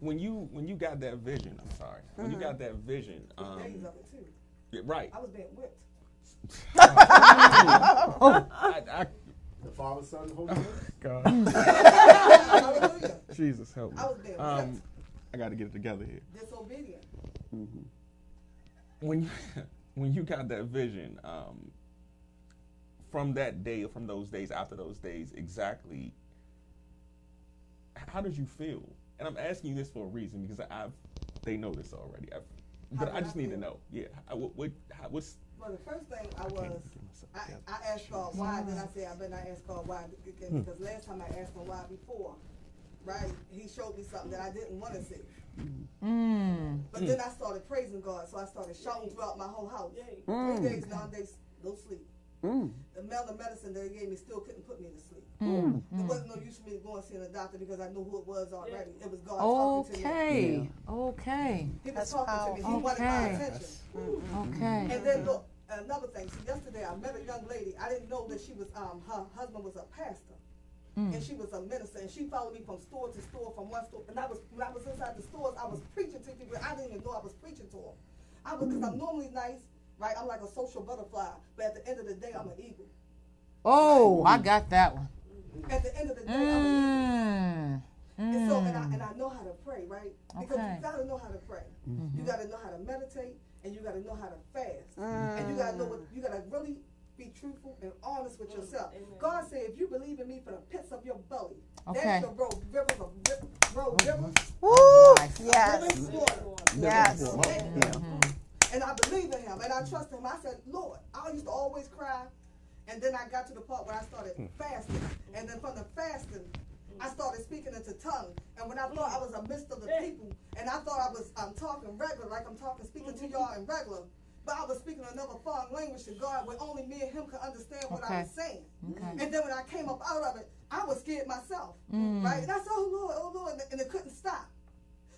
when 0.00 0.18
you 0.18 0.48
when 0.52 0.68
you 0.68 0.74
got 0.76 1.00
that 1.00 1.18
vision, 1.18 1.58
I'm 1.60 1.76
sorry, 1.76 2.02
when 2.16 2.30
you 2.30 2.36
got 2.36 2.58
that 2.58 2.74
vision, 2.76 3.22
um, 3.38 3.86
Days 4.74 4.82
of 4.82 4.86
it 4.86 4.88
too. 4.88 4.88
yeah, 4.88 4.94
right? 4.94 5.10
I 5.14 5.20
was 5.20 5.30
being 5.30 5.46
whipped. 5.56 5.80
I, 6.78 8.42
I, 8.90 9.06
The 9.62 9.70
Father, 9.70 10.02
Son, 10.04 10.24
and 10.24 10.32
Holy 10.32 10.54
Ghost. 11.00 11.56
Hallelujah. 11.56 13.20
Jesus 13.34 13.72
help 13.72 13.92
me. 13.92 13.98
I 14.00 14.06
was 14.06 14.18
being 14.18 14.40
Um, 14.40 14.72
whipped. 14.74 14.86
I 15.32 15.36
got 15.36 15.48
to 15.50 15.56
get 15.56 15.66
it 15.68 15.72
together 15.72 16.04
here. 16.04 16.20
Disobedient. 16.38 17.02
when 19.00 19.22
you 19.24 19.30
when 19.96 20.12
you 20.12 20.22
got 20.22 20.48
that 20.48 20.64
vision 20.64 21.18
um, 21.24 21.70
from 23.10 23.32
that 23.34 23.64
day 23.64 23.82
or 23.84 23.88
from 23.88 24.06
those 24.06 24.28
days 24.28 24.50
after 24.50 24.74
those 24.76 24.98
days 24.98 25.32
exactly 25.36 26.12
how 28.08 28.20
did 28.20 28.36
you 28.36 28.44
feel 28.44 28.82
and 29.20 29.28
i'm 29.28 29.36
asking 29.36 29.70
you 29.70 29.76
this 29.76 29.88
for 29.88 30.04
a 30.04 30.08
reason 30.08 30.42
because 30.42 30.58
i've 30.70 30.90
they 31.44 31.56
know 31.56 31.72
this 31.72 31.92
already 31.92 32.26
I've, 32.34 32.42
but 32.92 33.08
How 33.10 33.16
i 33.16 33.20
just 33.20 33.36
I 33.36 33.40
need 33.40 33.50
to 33.50 33.56
know 33.56 33.78
yeah 33.92 34.04
how, 34.28 34.36
what, 34.36 34.56
what 34.56 34.70
how, 34.92 35.08
what's 35.08 35.36
Well, 35.58 35.72
the 35.72 35.90
first 35.90 36.06
thing 36.08 36.28
I 36.38 36.44
was, 36.48 36.80
get 36.92 37.60
I. 37.66 37.72
I 37.72 37.94
asked 37.94 38.10
God 38.10 38.36
why, 38.36 38.62
then 38.66 38.78
I 38.78 38.86
said 38.86 39.08
I 39.10 39.14
better 39.14 39.30
not 39.30 39.46
ask 39.50 39.66
God 39.66 39.86
why, 39.86 40.04
because 40.24 40.50
Hmm. 40.50 40.60
because 40.60 40.80
last 40.80 41.06
time 41.06 41.22
I 41.22 41.28
asked 41.40 41.54
him 41.54 41.66
why 41.66 41.82
before, 41.88 42.36
right, 43.04 43.32
he 43.50 43.66
showed 43.68 43.96
me 43.96 44.02
something 44.04 44.30
that 44.30 44.40
I 44.40 44.50
didn't 44.50 44.78
want 44.78 44.94
to 44.94 45.02
see. 45.02 45.20
Mm. 46.02 46.82
But 46.92 47.06
then 47.06 47.20
I 47.20 47.28
started 47.28 47.66
praising 47.68 48.00
God, 48.00 48.28
so 48.28 48.38
I 48.38 48.44
started 48.44 48.76
shouting 48.76 49.10
throughout 49.10 49.38
my 49.38 49.46
whole 49.46 49.68
house. 49.68 49.92
Three 50.26 50.68
days, 50.68 50.86
nine 50.88 51.10
days, 51.10 51.34
no 51.62 51.74
sleep. 51.76 52.04
Mm. 52.44 52.70
The 52.94 53.00
amount 53.00 53.30
of 53.30 53.38
medicine 53.38 53.72
they 53.72 53.88
gave 53.88 54.08
me 54.08 54.16
still 54.16 54.40
couldn't 54.40 54.66
put 54.68 54.80
me 54.80 54.88
to 54.94 55.00
sleep. 55.00 55.24
Mm. 55.42 55.82
There 55.90 56.06
wasn't 56.06 56.36
no 56.36 56.42
use 56.42 56.58
for 56.58 56.68
me 56.68 56.78
going 56.84 57.02
seeing 57.02 57.22
a 57.22 57.28
doctor 57.28 57.56
because 57.56 57.80
I 57.80 57.88
knew 57.88 58.04
who 58.04 58.18
it 58.18 58.26
was 58.26 58.52
already. 58.52 58.92
It 59.00 59.10
was 59.10 59.20
God 59.20 59.38
talking 59.38 59.92
to 59.94 59.98
me. 59.98 60.04
Okay. 60.04 60.70
Okay. 60.88 61.68
He 61.82 61.90
was 61.90 61.96
That's 61.96 62.12
talking 62.12 62.62
to 62.62 62.68
me. 62.68 62.74
He 62.74 62.82
wanted 62.82 63.00
my 63.00 63.26
attention. 63.28 63.66
Okay. 64.36 64.94
And 64.94 65.06
then 65.06 65.24
look, 65.24 65.46
another 65.70 66.08
thing. 66.08 66.28
See, 66.28 66.46
yesterday 66.46 66.84
I 66.84 66.94
met 66.96 67.16
a 67.16 67.24
young 67.24 67.46
lady. 67.48 67.74
I 67.80 67.88
didn't 67.88 68.10
know 68.10 68.28
that 68.28 68.40
she 68.40 68.52
was 68.52 68.68
um 68.76 69.00
her 69.08 69.24
husband 69.34 69.64
was 69.64 69.76
a 69.76 69.84
pastor. 69.96 70.36
And 70.96 71.20
she 71.24 71.34
was 71.34 71.52
a 71.52 71.60
minister, 71.60 71.98
and 71.98 72.08
she 72.08 72.22
followed 72.30 72.54
me 72.54 72.60
from 72.64 72.80
store 72.80 73.08
to 73.08 73.20
store, 73.20 73.52
from 73.56 73.68
one 73.68 73.84
store. 73.86 74.02
And 74.08 74.16
I 74.16 74.26
was 74.28 74.38
when 74.52 74.64
I 74.64 74.70
was 74.70 74.86
inside 74.86 75.16
the 75.16 75.22
stores, 75.22 75.56
I 75.60 75.66
was 75.66 75.80
preaching 75.92 76.22
to 76.22 76.30
people. 76.30 76.56
I 76.62 76.76
didn't 76.76 76.92
even 76.92 77.02
know 77.02 77.18
I 77.18 77.24
was 77.24 77.32
preaching 77.32 77.66
to 77.70 77.76
them. 77.76 77.98
I 78.46 78.54
was, 78.54 78.68
because 78.68 78.84
I'm 78.84 78.98
normally 78.98 79.30
nice, 79.34 79.66
right? 80.04 80.14
I'm 80.20 80.26
like 80.26 80.42
a 80.42 80.48
social 80.48 80.82
butterfly, 80.82 81.30
but 81.56 81.66
at 81.66 81.74
the 81.74 81.88
end 81.88 82.00
of 82.00 82.06
the 82.06 82.14
day, 82.14 82.32
I'm 82.38 82.48
an 82.48 82.58
eagle. 82.58 82.86
Oh, 83.64 84.22
I 84.24 84.38
got 84.38 84.68
that 84.70 84.94
one. 84.94 85.08
At 85.70 85.82
the 85.82 85.98
end 85.98 86.10
of 86.10 86.16
the 86.18 86.24
day, 86.24 86.32
I'm 86.32 86.66
an 86.66 86.66
eagle. 86.66 87.82
Mm. 88.16 88.34
And 88.36 88.48
so, 88.48 88.58
and 88.58 88.76
I, 88.76 88.80
mm. 88.82 88.94
and 88.94 89.02
I 89.02 89.12
know 89.16 89.28
how 89.28 89.40
to 89.40 89.54
pray, 89.64 89.84
right? 89.88 90.12
Because 90.38 90.56
Okay. 90.56 90.74
you 90.76 90.82
gotta 90.82 91.04
know 91.04 91.18
how 91.18 91.28
to 91.28 91.38
pray. 91.48 91.64
You 91.86 92.22
gotta 92.24 92.46
know 92.48 92.58
how 92.62 92.70
to 92.70 92.78
meditate, 92.78 93.36
and 93.64 93.74
you 93.74 93.80
gotta 93.80 94.00
know 94.00 94.14
how 94.14 94.28
to 94.28 94.36
fast, 94.52 94.98
and 94.98 95.50
you 95.50 95.56
gotta 95.56 95.76
know 95.78 95.86
what 95.86 96.00
you 96.14 96.22
gotta 96.22 96.42
really 96.50 96.76
be 97.16 97.32
truthful 97.38 97.78
and 97.80 97.92
honest 98.02 98.40
with 98.40 98.50
mm. 98.50 98.58
yourself. 98.58 98.92
God 99.20 99.44
said, 99.48 99.62
if 99.68 99.78
you 99.78 99.86
believe 99.88 100.18
in 100.20 100.28
me 100.28 100.42
for 100.44 100.50
the 100.50 100.62
pits 100.70 100.92
of 100.92 101.04
your 101.04 101.16
belly, 101.30 101.56
Okay. 101.86 102.00
that's 102.02 102.22
your 102.22 102.32
road, 102.32 102.54
rivers 102.72 103.00
of 103.00 103.10
ri- 103.28 103.48
road, 103.74 104.02
rivers, 104.04 104.34
Woo! 104.60 105.14
Nice. 105.16 105.40
Yes. 105.40 105.98
living 105.98 106.20
water. 106.20 106.64
Yes. 106.76 108.33
And 108.74 108.82
I 108.82 108.92
believe 109.06 109.30
in 109.30 109.40
him, 109.40 109.60
and 109.62 109.72
I 109.72 109.86
trust 109.88 110.10
him. 110.10 110.26
I 110.26 110.34
said, 110.42 110.58
Lord, 110.66 110.98
I 111.14 111.30
used 111.30 111.44
to 111.44 111.50
always 111.50 111.86
cry, 111.86 112.26
and 112.88 113.00
then 113.00 113.14
I 113.14 113.28
got 113.30 113.46
to 113.46 113.54
the 113.54 113.60
part 113.60 113.86
where 113.86 113.94
I 113.94 114.02
started 114.02 114.34
fasting, 114.58 115.00
and 115.32 115.48
then 115.48 115.60
from 115.60 115.76
the 115.76 115.86
fasting, 115.94 116.42
I 117.00 117.08
started 117.08 117.44
speaking 117.44 117.72
into 117.72 117.92
tongues. 117.92 118.34
And 118.58 118.68
when 118.68 118.80
I 118.80 118.88
thought 118.88 119.12
I 119.14 119.18
was 119.18 119.32
amidst 119.32 119.70
of 119.70 119.80
the 119.80 119.86
people, 120.02 120.34
and 120.58 120.68
I 120.68 120.78
thought 120.82 120.98
I 120.98 121.10
was 121.12 121.30
um, 121.36 121.54
talking 121.54 121.96
regular, 121.96 122.28
like 122.28 122.48
I'm 122.50 122.56
talking, 122.56 122.84
speaking 122.84 123.16
to 123.16 123.26
y'all 123.28 123.54
in 123.54 123.64
regular, 123.64 124.02
but 124.44 124.56
I 124.58 124.66
was 124.66 124.78
speaking 124.78 125.04
another 125.12 125.38
foreign 125.44 125.72
language 125.72 126.02
to 126.06 126.12
God 126.12 126.44
where 126.44 126.56
only 126.60 126.82
me 126.82 127.00
and 127.00 127.12
him 127.12 127.26
could 127.26 127.40
understand 127.40 127.86
what 127.90 128.02
I 128.02 128.22
was 128.22 128.30
saying. 128.30 128.64
Okay. 128.90 129.22
And 129.22 129.32
then 129.32 129.42
when 129.44 129.52
I 129.52 129.62
came 129.70 129.88
up 129.88 130.02
out 130.04 130.22
of 130.22 130.36
it, 130.40 130.50
I 130.72 130.84
was 130.84 130.98
scared 130.98 131.28
myself, 131.28 131.76
right? 132.24 132.42
And 132.42 132.50
I 132.50 132.58
said, 132.58 132.74
oh 132.74 132.90
Lord, 132.92 133.14
oh 133.18 133.30
Lord, 133.32 133.54
and 133.70 133.80
it 133.80 133.88
couldn't 133.88 134.10
stop. 134.10 134.50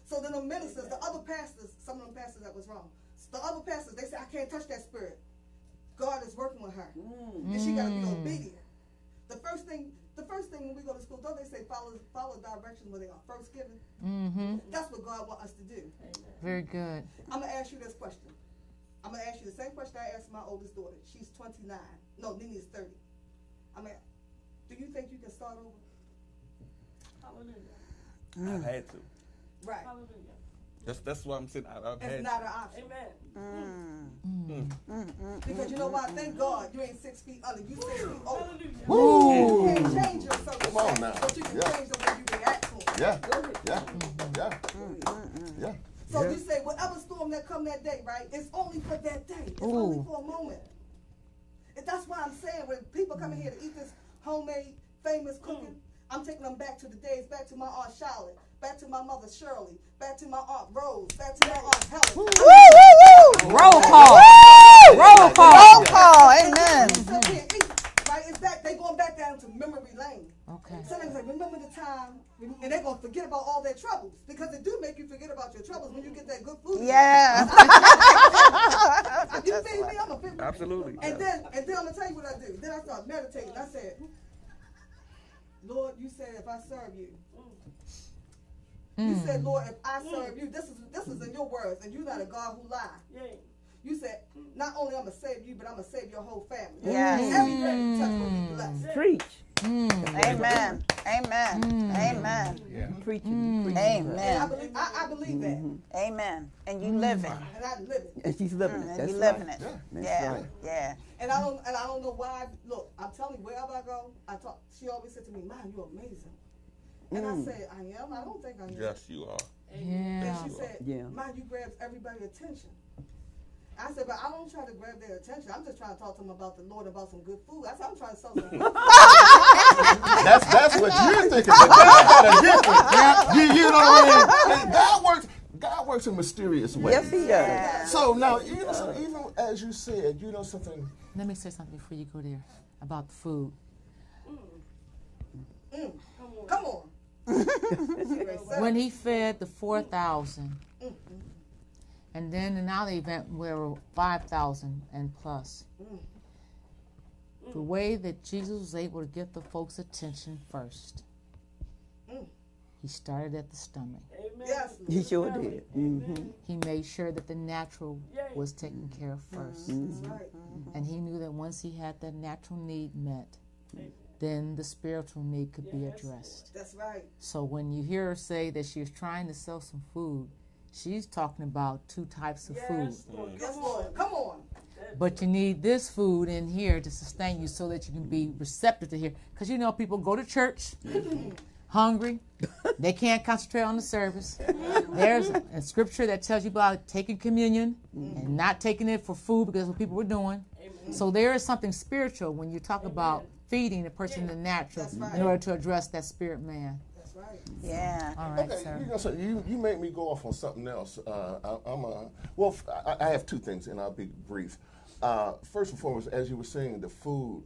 So 0.04 0.20
then 0.20 0.32
the 0.32 0.42
ministers, 0.42 0.88
the 0.88 0.98
other 1.02 1.20
pastors, 1.20 1.72
some 1.78 2.00
of 2.00 2.06
them 2.06 2.14
pastors 2.14 2.42
that 2.42 2.54
was 2.54 2.68
wrong, 2.68 2.90
the 3.32 3.38
other 3.38 3.60
pastors, 3.60 3.94
they 3.94 4.06
say, 4.06 4.16
I 4.20 4.24
can't 4.32 4.50
touch 4.50 4.68
that 4.68 4.82
spirit. 4.82 5.18
God 5.96 6.22
is 6.26 6.36
working 6.36 6.62
with 6.62 6.74
her, 6.74 6.88
and 6.94 7.60
she 7.60 7.72
got 7.72 7.84
to 7.88 7.90
be 7.90 8.04
obedient. 8.04 8.58
The 9.28 9.36
first 9.36 9.66
thing, 9.66 9.92
the 10.14 10.24
first 10.24 10.50
thing 10.50 10.66
when 10.66 10.76
we 10.76 10.82
go 10.82 10.92
to 10.92 11.00
school, 11.00 11.18
don't 11.22 11.36
they 11.36 11.48
say 11.48 11.64
follow 11.68 11.92
follow 12.12 12.36
directions 12.38 12.92
when 12.92 13.00
they 13.00 13.08
are 13.08 13.20
first 13.26 13.52
given? 13.52 13.80
Mm-hmm. 14.04 14.56
That's 14.70 14.90
what 14.92 15.04
God 15.04 15.26
wants 15.26 15.44
us 15.44 15.52
to 15.54 15.62
do. 15.62 15.82
Very 16.42 16.62
good. 16.62 17.02
I'm 17.32 17.40
gonna 17.40 17.52
ask 17.52 17.72
you 17.72 17.78
this 17.78 17.94
question. 17.94 18.30
I'm 19.04 19.12
gonna 19.12 19.24
ask 19.26 19.40
you 19.40 19.46
the 19.46 19.56
same 19.56 19.72
question 19.72 19.96
I 20.00 20.16
asked 20.16 20.30
my 20.30 20.42
oldest 20.46 20.74
daughter. 20.74 20.96
She's 21.10 21.30
29. 21.36 21.78
No, 22.20 22.36
Nene 22.36 22.54
is 22.56 22.64
30. 22.74 22.86
I 23.76 23.80
mean, 23.82 23.94
do 24.68 24.76
you 24.78 24.86
think 24.86 25.08
you 25.10 25.18
can 25.18 25.30
start 25.30 25.56
over? 25.58 25.70
Hallelujah. 27.22 28.54
I've 28.54 28.64
had 28.64 28.88
to. 28.90 28.96
Right. 29.64 29.84
That's 30.86 31.00
that's 31.00 31.26
why 31.26 31.36
I'm 31.36 31.48
saying 31.48 31.66
I, 31.66 31.78
I've 31.78 31.98
It's 32.00 32.04
had 32.04 32.22
not 32.22 32.42
an 32.42 32.46
option. 32.46 32.84
Mm. 33.36 34.08
Mm. 34.48 34.70
Mm, 34.88 35.12
mm. 35.12 35.46
Because 35.46 35.70
you 35.72 35.76
know 35.78 35.88
why? 35.88 36.06
Thank 36.06 36.38
God 36.38 36.70
you 36.72 36.80
ain't 36.80 37.02
six 37.02 37.20
feet 37.22 37.42
under. 37.44 37.60
You 37.62 37.76
six 37.82 38.02
feet 38.02 38.22
over. 38.24 38.50
Ooh. 38.94 39.28
You 39.28 39.74
can't 39.74 40.04
change 40.04 40.24
your 40.24 40.32
circumstances, 40.34 40.72
Come 40.72 40.76
on 40.76 41.00
now. 41.00 41.18
but 41.20 41.36
you 41.36 41.42
can 41.42 41.56
Yeah. 41.56 41.76
change 41.76 41.88
the 41.88 41.98
way 41.98 42.18
you 42.18 42.38
react 42.38 42.62
to 42.62 42.86
them. 42.86 42.94
Yeah, 43.00 43.18
yeah, 43.66 43.82
yeah, 44.36 44.58
yeah. 45.58 45.72
So 46.08 46.22
you 46.30 46.38
say 46.38 46.60
whatever 46.62 47.00
storm 47.00 47.30
that 47.32 47.48
come 47.48 47.64
that 47.64 47.82
day, 47.82 48.02
right? 48.06 48.28
It's 48.32 48.48
only 48.54 48.78
for 48.80 48.96
that 48.96 49.26
day. 49.26 49.44
It's 49.48 49.60
only 49.62 50.04
for 50.04 50.18
a 50.20 50.22
moment. 50.22 50.62
And 51.76 51.84
that's 51.84 52.06
why 52.06 52.22
I'm 52.24 52.32
saying 52.32 52.62
when 52.66 52.78
people 52.94 53.16
come 53.16 53.32
in 53.32 53.42
here 53.42 53.50
to 53.50 53.64
eat 53.64 53.74
this 53.74 53.92
homemade, 54.22 54.76
famous 55.04 55.38
cooking, 55.42 55.76
I'm 56.12 56.24
taking 56.24 56.42
them 56.44 56.54
back 56.54 56.78
to 56.78 56.86
the 56.88 56.96
days, 56.96 57.26
back 57.26 57.48
to 57.48 57.56
my 57.56 57.66
aunt 57.66 57.92
Charlotte, 57.98 58.38
back 58.60 58.78
to 58.78 58.88
my 58.88 59.02
mother 59.02 59.28
Shirley, 59.28 59.78
back 59.98 60.16
to 60.18 60.28
my 60.28 60.38
aunt 60.38 60.68
Rose, 60.72 61.08
back 61.18 61.34
to 61.36 61.48
my 61.48 61.54
aunt 61.54 61.84
Helen. 61.84 62.16
Woo, 62.16 62.24
woo, 62.24 62.28
woo! 63.02 63.50
Roll 63.50 63.80
call. 63.82 64.18
Roll 64.96 65.30
call. 65.30 65.54
Roll 65.54 65.84
call. 65.84 66.30
Amen. 66.32 66.88
Sit 66.94 67.24
here 67.26 67.42
and 67.42 67.54
eat, 67.54 68.08
right? 68.08 68.22
It's 68.26 68.38
back. 68.38 68.62
They 68.62 68.76
going 68.76 68.96
back 68.96 69.18
down 69.18 69.38
to 69.40 69.48
memory 69.48 69.90
lane. 69.98 70.32
Okay. 70.48 70.80
So 70.88 70.96
they 71.00 71.08
like, 71.08 71.26
remember 71.26 71.58
the 71.58 71.68
time, 71.74 72.20
and 72.40 72.72
they're 72.72 72.82
gonna 72.82 72.98
forget 72.98 73.26
about 73.26 73.42
all 73.46 73.62
their 73.62 73.74
troubles 73.74 74.12
because 74.28 74.54
it 74.54 74.64
do 74.64 74.78
make 74.80 74.98
you 74.98 75.06
forget 75.06 75.30
about 75.30 75.52
your 75.54 75.62
troubles 75.62 75.92
when 75.92 76.02
you 76.04 76.10
get 76.10 76.26
that 76.28 76.42
good 76.42 76.56
food. 76.64 76.80
Yeah. 76.82 77.44
you 79.44 79.62
feed 79.62 79.86
me, 79.86 79.98
I'm 80.00 80.10
a 80.10 80.18
feed 80.18 80.40
Absolutely. 80.40 80.98
And 81.02 81.20
then, 81.20 81.44
and 81.52 81.66
then 81.66 81.76
I'm 81.76 81.84
gonna 81.84 81.96
tell 81.96 82.08
you 82.08 82.14
what 82.14 82.24
I 82.26 82.38
do. 82.38 82.56
Then 82.60 82.70
I 82.70 82.80
start 82.80 83.06
meditating. 83.08 83.52
I 83.56 83.66
said, 83.66 83.96
Lord, 85.66 85.94
you 85.98 86.08
said 86.08 86.28
if 86.38 86.46
I 86.46 86.60
serve 86.60 86.94
you, 86.96 87.08
you 88.96 89.14
mm. 89.14 89.26
said, 89.26 89.44
Lord, 89.44 89.64
if 89.68 89.74
I 89.84 90.02
serve 90.10 90.38
you, 90.38 90.48
this 90.48 90.64
is 90.64 90.76
this 90.92 91.06
is 91.06 91.26
in 91.26 91.34
your 91.34 91.48
words, 91.48 91.84
and 91.84 91.92
you're 91.92 92.04
not 92.04 92.20
a 92.20 92.24
God 92.24 92.56
who 92.60 92.68
lie. 92.68 93.28
You 93.84 93.94
said, 93.94 94.22
not 94.56 94.74
only 94.76 94.96
I'm 94.96 95.04
gonna 95.04 95.12
save 95.12 95.46
you, 95.46 95.54
but 95.54 95.68
I'm 95.68 95.74
gonna 95.74 95.84
save 95.84 96.10
your 96.10 96.22
whole 96.22 96.44
family. 96.48 96.80
Mm. 96.82 96.92
Yes. 96.92 97.34
Everybody 97.34 97.78
you 97.78 97.98
touch 97.98 98.10
will 98.10 98.30
be 98.30 98.54
blessed. 98.54 98.94
Preach. 98.94 99.22
Mm. 99.56 100.24
Amen. 100.26 100.84
Amen. 101.06 101.94
Amen. 101.96 102.60
Yeah. 102.68 102.88
Preaching. 103.04 103.62
preaching. 103.62 103.78
And 103.78 104.18
I 104.18 104.44
Amen. 104.44 104.48
believe, 104.48 104.70
I, 104.74 105.04
I 105.04 105.08
believe 105.08 105.40
that, 105.40 105.58
mm-hmm. 105.58 105.96
Amen. 105.96 106.50
And 106.66 106.82
you 106.82 106.98
live 106.98 107.24
it. 107.24 107.30
and 107.30 107.64
I 107.64 107.80
live 107.80 107.90
it. 107.90 108.12
And 108.24 108.36
she's 108.36 108.52
living 108.54 108.82
it. 108.82 108.88
And 108.88 108.98
That's 108.98 109.12
you 109.12 109.20
right. 109.20 109.38
living 109.38 109.48
it. 109.48 109.60
That's 109.92 110.06
Yeah. 110.06 110.32
right. 110.32 110.44
Yeah. 110.64 110.94
And 111.20 111.30
I 111.30 111.40
don't, 111.40 111.60
and 111.66 111.76
I 111.76 111.86
don't 111.86 112.02
know 112.02 112.12
why. 112.12 112.48
Look, 112.66 112.90
I'm 112.98 113.10
telling 113.16 113.36
you, 113.38 113.44
wherever 113.44 113.72
I 113.72 113.82
go, 113.82 114.10
I 114.26 114.34
talk. 114.36 114.58
She 114.78 114.88
always 114.88 115.14
said 115.14 115.24
to 115.26 115.32
me, 115.32 115.42
"Man, 115.42 115.72
you're 115.74 115.88
amazing." 115.90 116.32
And 117.10 117.26
I 117.26 117.30
mm. 117.30 117.44
said, 117.44 117.68
"I 117.72 118.02
am. 118.02 118.12
I 118.12 118.24
don't 118.24 118.42
think 118.42 118.56
I 118.60 118.64
am." 118.64 118.76
Yes, 118.80 119.04
you 119.08 119.24
are. 119.24 119.38
And 119.72 120.24
Yeah. 120.24 120.44
she 120.44 120.50
said, 120.50 120.78
Yeah. 120.84 121.08
"Man, 121.08 121.34
you 121.36 121.44
grabs 121.44 121.74
everybody's 121.80 122.22
attention." 122.22 122.70
I 123.78 123.92
said, 123.92 124.06
"But 124.06 124.16
I 124.24 124.30
don't 124.30 124.50
try 124.50 124.64
to 124.64 124.72
grab 124.72 124.98
their 125.00 125.16
attention. 125.16 125.50
I'm 125.54 125.64
just 125.64 125.78
trying 125.78 125.94
to 125.94 126.00
talk 126.00 126.16
to 126.16 126.22
them 126.22 126.30
about 126.30 126.56
the 126.56 126.62
Lord, 126.62 126.86
about 126.86 127.10
some 127.10 127.20
good 127.20 127.38
food." 127.48 127.66
I 127.66 127.76
said, 127.76 127.86
"I'm 127.90 127.96
trying 127.96 128.14
to 128.14 128.16
sell 128.16 128.34
some 128.34 128.48
good 128.48 128.60
food." 128.62 128.72
That's 130.24 130.46
that's 130.50 130.80
what 130.80 130.92
you're 131.04 131.30
thinking. 131.30 131.54
But 131.58 131.68
God 131.68 132.06
got 132.08 132.24
a 132.26 132.40
different. 132.42 133.36
You, 133.36 133.42
you 133.54 133.70
know 133.70 133.76
what 133.76 134.04
I 134.04 134.48
mean? 134.48 134.58
And 134.60 134.72
God 134.72 135.04
works. 135.04 135.28
God 135.58 135.86
works 135.86 136.06
in 136.06 136.16
mysterious 136.16 136.76
ways. 136.76 136.94
Yes, 136.94 137.10
he 137.10 137.26
does. 137.26 137.90
So 137.90 138.12
now, 138.12 138.40
you 138.40 138.56
know, 138.56 138.72
so 138.72 138.94
even 139.00 139.24
as 139.38 139.62
you 139.62 139.72
said, 139.72 140.20
you 140.20 140.32
know 140.32 140.42
something. 140.42 140.88
Let 141.14 141.26
me 141.26 141.34
say 141.34 141.50
something 141.50 141.76
before 141.76 141.96
you 141.96 142.04
go 142.06 142.20
there 142.20 142.42
about 142.82 143.08
the 143.08 143.14
food. 143.14 143.52
Mm. 144.28 144.38
Mm. 145.78 145.92
Come 146.46 146.64
on. 146.64 146.88
When 148.60 148.74
he 148.76 148.90
fed 148.90 149.38
the 149.40 149.46
4,000, 149.46 150.56
and 152.14 152.32
then 152.32 152.56
in 152.56 152.68
our 152.68 152.90
event, 152.90 153.28
where 153.30 153.74
5,000 153.94 154.82
and 154.92 155.12
plus. 155.22 155.64
The 157.52 157.60
way 157.62 157.96
that 157.96 158.24
Jesus 158.24 158.58
was 158.60 158.74
able 158.74 159.00
to 159.00 159.06
get 159.06 159.32
the 159.34 159.40
folks' 159.40 159.78
attention 159.78 160.38
first, 160.50 161.04
he 162.82 162.88
started 162.88 163.34
at 163.34 163.50
the 163.50 163.56
stomach. 163.56 164.02
Yes. 164.46 164.76
He 164.88 165.02
sure 165.02 165.30
did. 165.30 165.64
hmm 165.72 166.14
He 166.46 166.56
made 166.56 166.84
sure 166.84 167.10
that 167.12 167.26
the 167.26 167.34
natural 167.34 167.98
was 168.34 168.52
taken 168.52 168.88
care 168.98 169.12
of 169.12 169.22
first. 169.32 169.66
That's 169.68 170.00
right. 170.08 170.22
And 170.74 170.84
he 170.84 170.98
knew 171.00 171.18
that 171.18 171.32
once 171.32 171.60
he 171.62 171.70
had 171.76 172.00
that 172.00 172.14
natural 172.14 172.58
need 172.60 172.94
met, 172.94 173.38
then 174.20 174.56
the 174.56 174.64
spiritual 174.64 175.22
need 175.22 175.52
could 175.52 175.70
be 175.70 175.86
addressed. 175.86 176.52
That's 176.54 176.74
right. 176.74 177.04
So 177.18 177.44
when 177.44 177.72
you 177.72 177.82
hear 177.82 178.08
her 178.08 178.14
say 178.14 178.50
that 178.50 178.66
she 178.66 178.80
was 178.80 178.90
trying 178.90 179.26
to 179.28 179.34
sell 179.34 179.60
some 179.60 179.82
food, 179.92 180.28
she's 180.72 181.06
talking 181.06 181.44
about 181.44 181.86
two 181.88 182.06
types 182.06 182.48
of 182.48 182.58
food. 182.66 182.94
Yes, 183.38 183.56
Lord. 183.56 183.94
Come 183.94 184.12
on. 184.12 184.42
But 184.98 185.20
you 185.20 185.26
need 185.26 185.62
this 185.62 185.88
food 185.90 186.28
in 186.28 186.48
here 186.48 186.80
to 186.80 186.90
sustain 186.90 187.40
you 187.40 187.48
so 187.48 187.68
that 187.68 187.86
you 187.86 187.92
can 187.92 188.08
be 188.08 188.32
receptive 188.38 188.88
to 188.90 188.98
hear. 188.98 189.12
Because 189.34 189.50
you 189.50 189.58
know, 189.58 189.72
people 189.72 189.98
go 189.98 190.16
to 190.16 190.24
church 190.24 190.72
hungry, 191.68 192.20
they 192.78 192.92
can't 192.92 193.24
concentrate 193.24 193.62
on 193.62 193.76
the 193.76 193.82
service. 193.82 194.38
There's 194.90 195.30
a 195.52 195.60
scripture 195.60 196.06
that 196.06 196.22
tells 196.22 196.44
you 196.44 196.50
about 196.50 196.86
taking 196.86 197.18
communion 197.18 197.76
and 197.94 198.36
not 198.36 198.60
taking 198.60 198.88
it 198.88 199.04
for 199.04 199.14
food 199.14 199.46
because 199.46 199.62
that's 199.62 199.68
what 199.68 199.78
people 199.78 199.96
were 199.96 200.04
doing. 200.04 200.44
So 200.90 201.10
there 201.10 201.34
is 201.34 201.44
something 201.44 201.72
spiritual 201.72 202.32
when 202.32 202.50
you 202.50 202.60
talk 202.60 202.84
about 202.84 203.26
feeding 203.48 203.86
a 203.86 203.90
person 203.90 204.22
in 204.22 204.26
the 204.28 204.34
natural 204.36 204.86
right. 204.96 205.14
in 205.14 205.22
order 205.22 205.38
to 205.38 205.52
address 205.52 205.88
that 205.88 206.04
spirit 206.04 206.40
man. 206.40 206.80
That's 206.96 207.14
right. 207.14 207.40
Yeah. 207.62 208.14
All 208.18 208.30
right, 208.30 208.50
Okay, 208.50 208.62
sir. 208.62 208.78
you 208.80 208.86
know, 208.86 208.96
so 208.96 209.12
you 209.12 209.42
you 209.48 209.56
make 209.58 209.78
me 209.80 209.90
go 209.90 210.08
off 210.08 210.24
on 210.24 210.32
something 210.32 210.66
else. 210.68 210.98
Uh, 211.06 211.38
I, 211.44 211.70
I'm 211.70 211.84
a 211.84 212.08
well. 212.36 212.50
f- 212.50 212.64
I, 212.86 212.96
I 213.06 213.08
have 213.10 213.24
two 213.26 213.38
things, 213.38 213.66
and 213.68 213.80
I'll 213.80 213.92
be 213.92 214.06
brief. 214.28 214.58
Uh, 215.02 215.32
first 215.52 215.70
and 215.72 215.80
foremost, 215.80 216.08
as 216.08 216.28
you 216.30 216.36
were 216.36 216.44
saying, 216.44 216.80
the 216.80 216.88
food, 216.88 217.44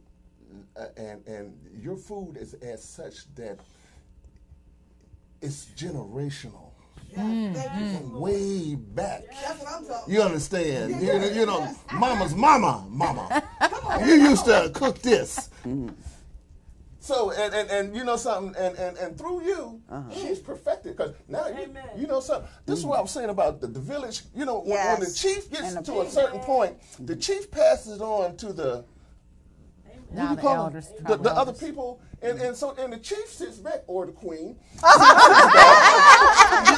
uh, 0.77 0.85
and 0.97 1.25
and 1.27 1.53
your 1.79 1.97
food 1.97 2.37
is 2.37 2.53
as 2.55 2.83
such 2.83 3.33
that 3.35 3.59
it's 5.41 5.65
generational, 5.75 6.69
Yes. 7.09 7.57
Thank 7.57 7.81
you. 7.81 7.97
from 7.97 8.19
way 8.21 8.75
back. 8.75 9.23
That's 9.27 9.59
what 9.59 9.67
I'm 9.73 9.85
talking. 9.85 10.13
You 10.13 10.21
understand? 10.21 10.95
You, 11.01 11.07
know- 11.19 11.25
you 11.27 11.45
know, 11.45 11.75
mama's 11.93 12.33
mama, 12.35 12.85
mama. 12.89 13.43
You 13.99 14.13
used 14.29 14.45
to 14.45 14.71
cook 14.73 14.99
this. 14.99 15.49
So 17.01 17.31
and, 17.31 17.53
and, 17.53 17.69
and 17.71 17.95
you 17.95 18.03
know 18.03 18.15
something, 18.15 18.55
and, 18.61 18.77
and, 18.77 18.95
and 18.97 19.17
through 19.17 19.43
you, 19.43 19.81
uh-huh. 19.89 20.11
she's 20.13 20.37
perfected 20.37 20.95
because 20.95 21.15
now 21.27 21.47
you, 21.47 21.67
you 21.97 22.05
know 22.05 22.19
something. 22.19 22.47
This 22.67 22.77
is 22.77 22.85
what 22.85 22.99
I 22.99 23.01
was 23.01 23.09
saying 23.09 23.29
about 23.31 23.59
the, 23.59 23.65
the 23.65 23.79
village. 23.79 24.21
You 24.35 24.45
know, 24.45 24.59
when, 24.59 24.77
when 24.77 24.99
the 24.99 25.11
chief 25.11 25.49
gets 25.49 25.73
And 25.73 25.83
the 25.83 25.91
to 25.91 26.01
a 26.01 26.09
certain 26.09 26.39
point, 26.41 26.79
the 26.99 27.13
mm-hmm. 27.13 27.19
chief 27.19 27.49
passes 27.49 27.95
it 27.95 28.01
on 28.01 28.37
to 28.37 28.53
the 28.53 28.85
Now 30.13 30.29
you 30.29 30.35
the 30.35 30.41
call 30.43 30.53
them? 30.53 30.65
elders, 30.65 30.91
the, 30.99 31.17
the 31.17 31.31
other 31.31 31.53
people, 31.53 31.99
and, 32.21 32.39
and 32.39 32.55
so 32.55 32.75
and 32.77 32.93
the 32.93 32.99
chief 32.99 33.27
sits 33.27 33.57
back 33.57 33.81
or 33.87 34.05
the 34.05 34.11
queen. 34.11 34.55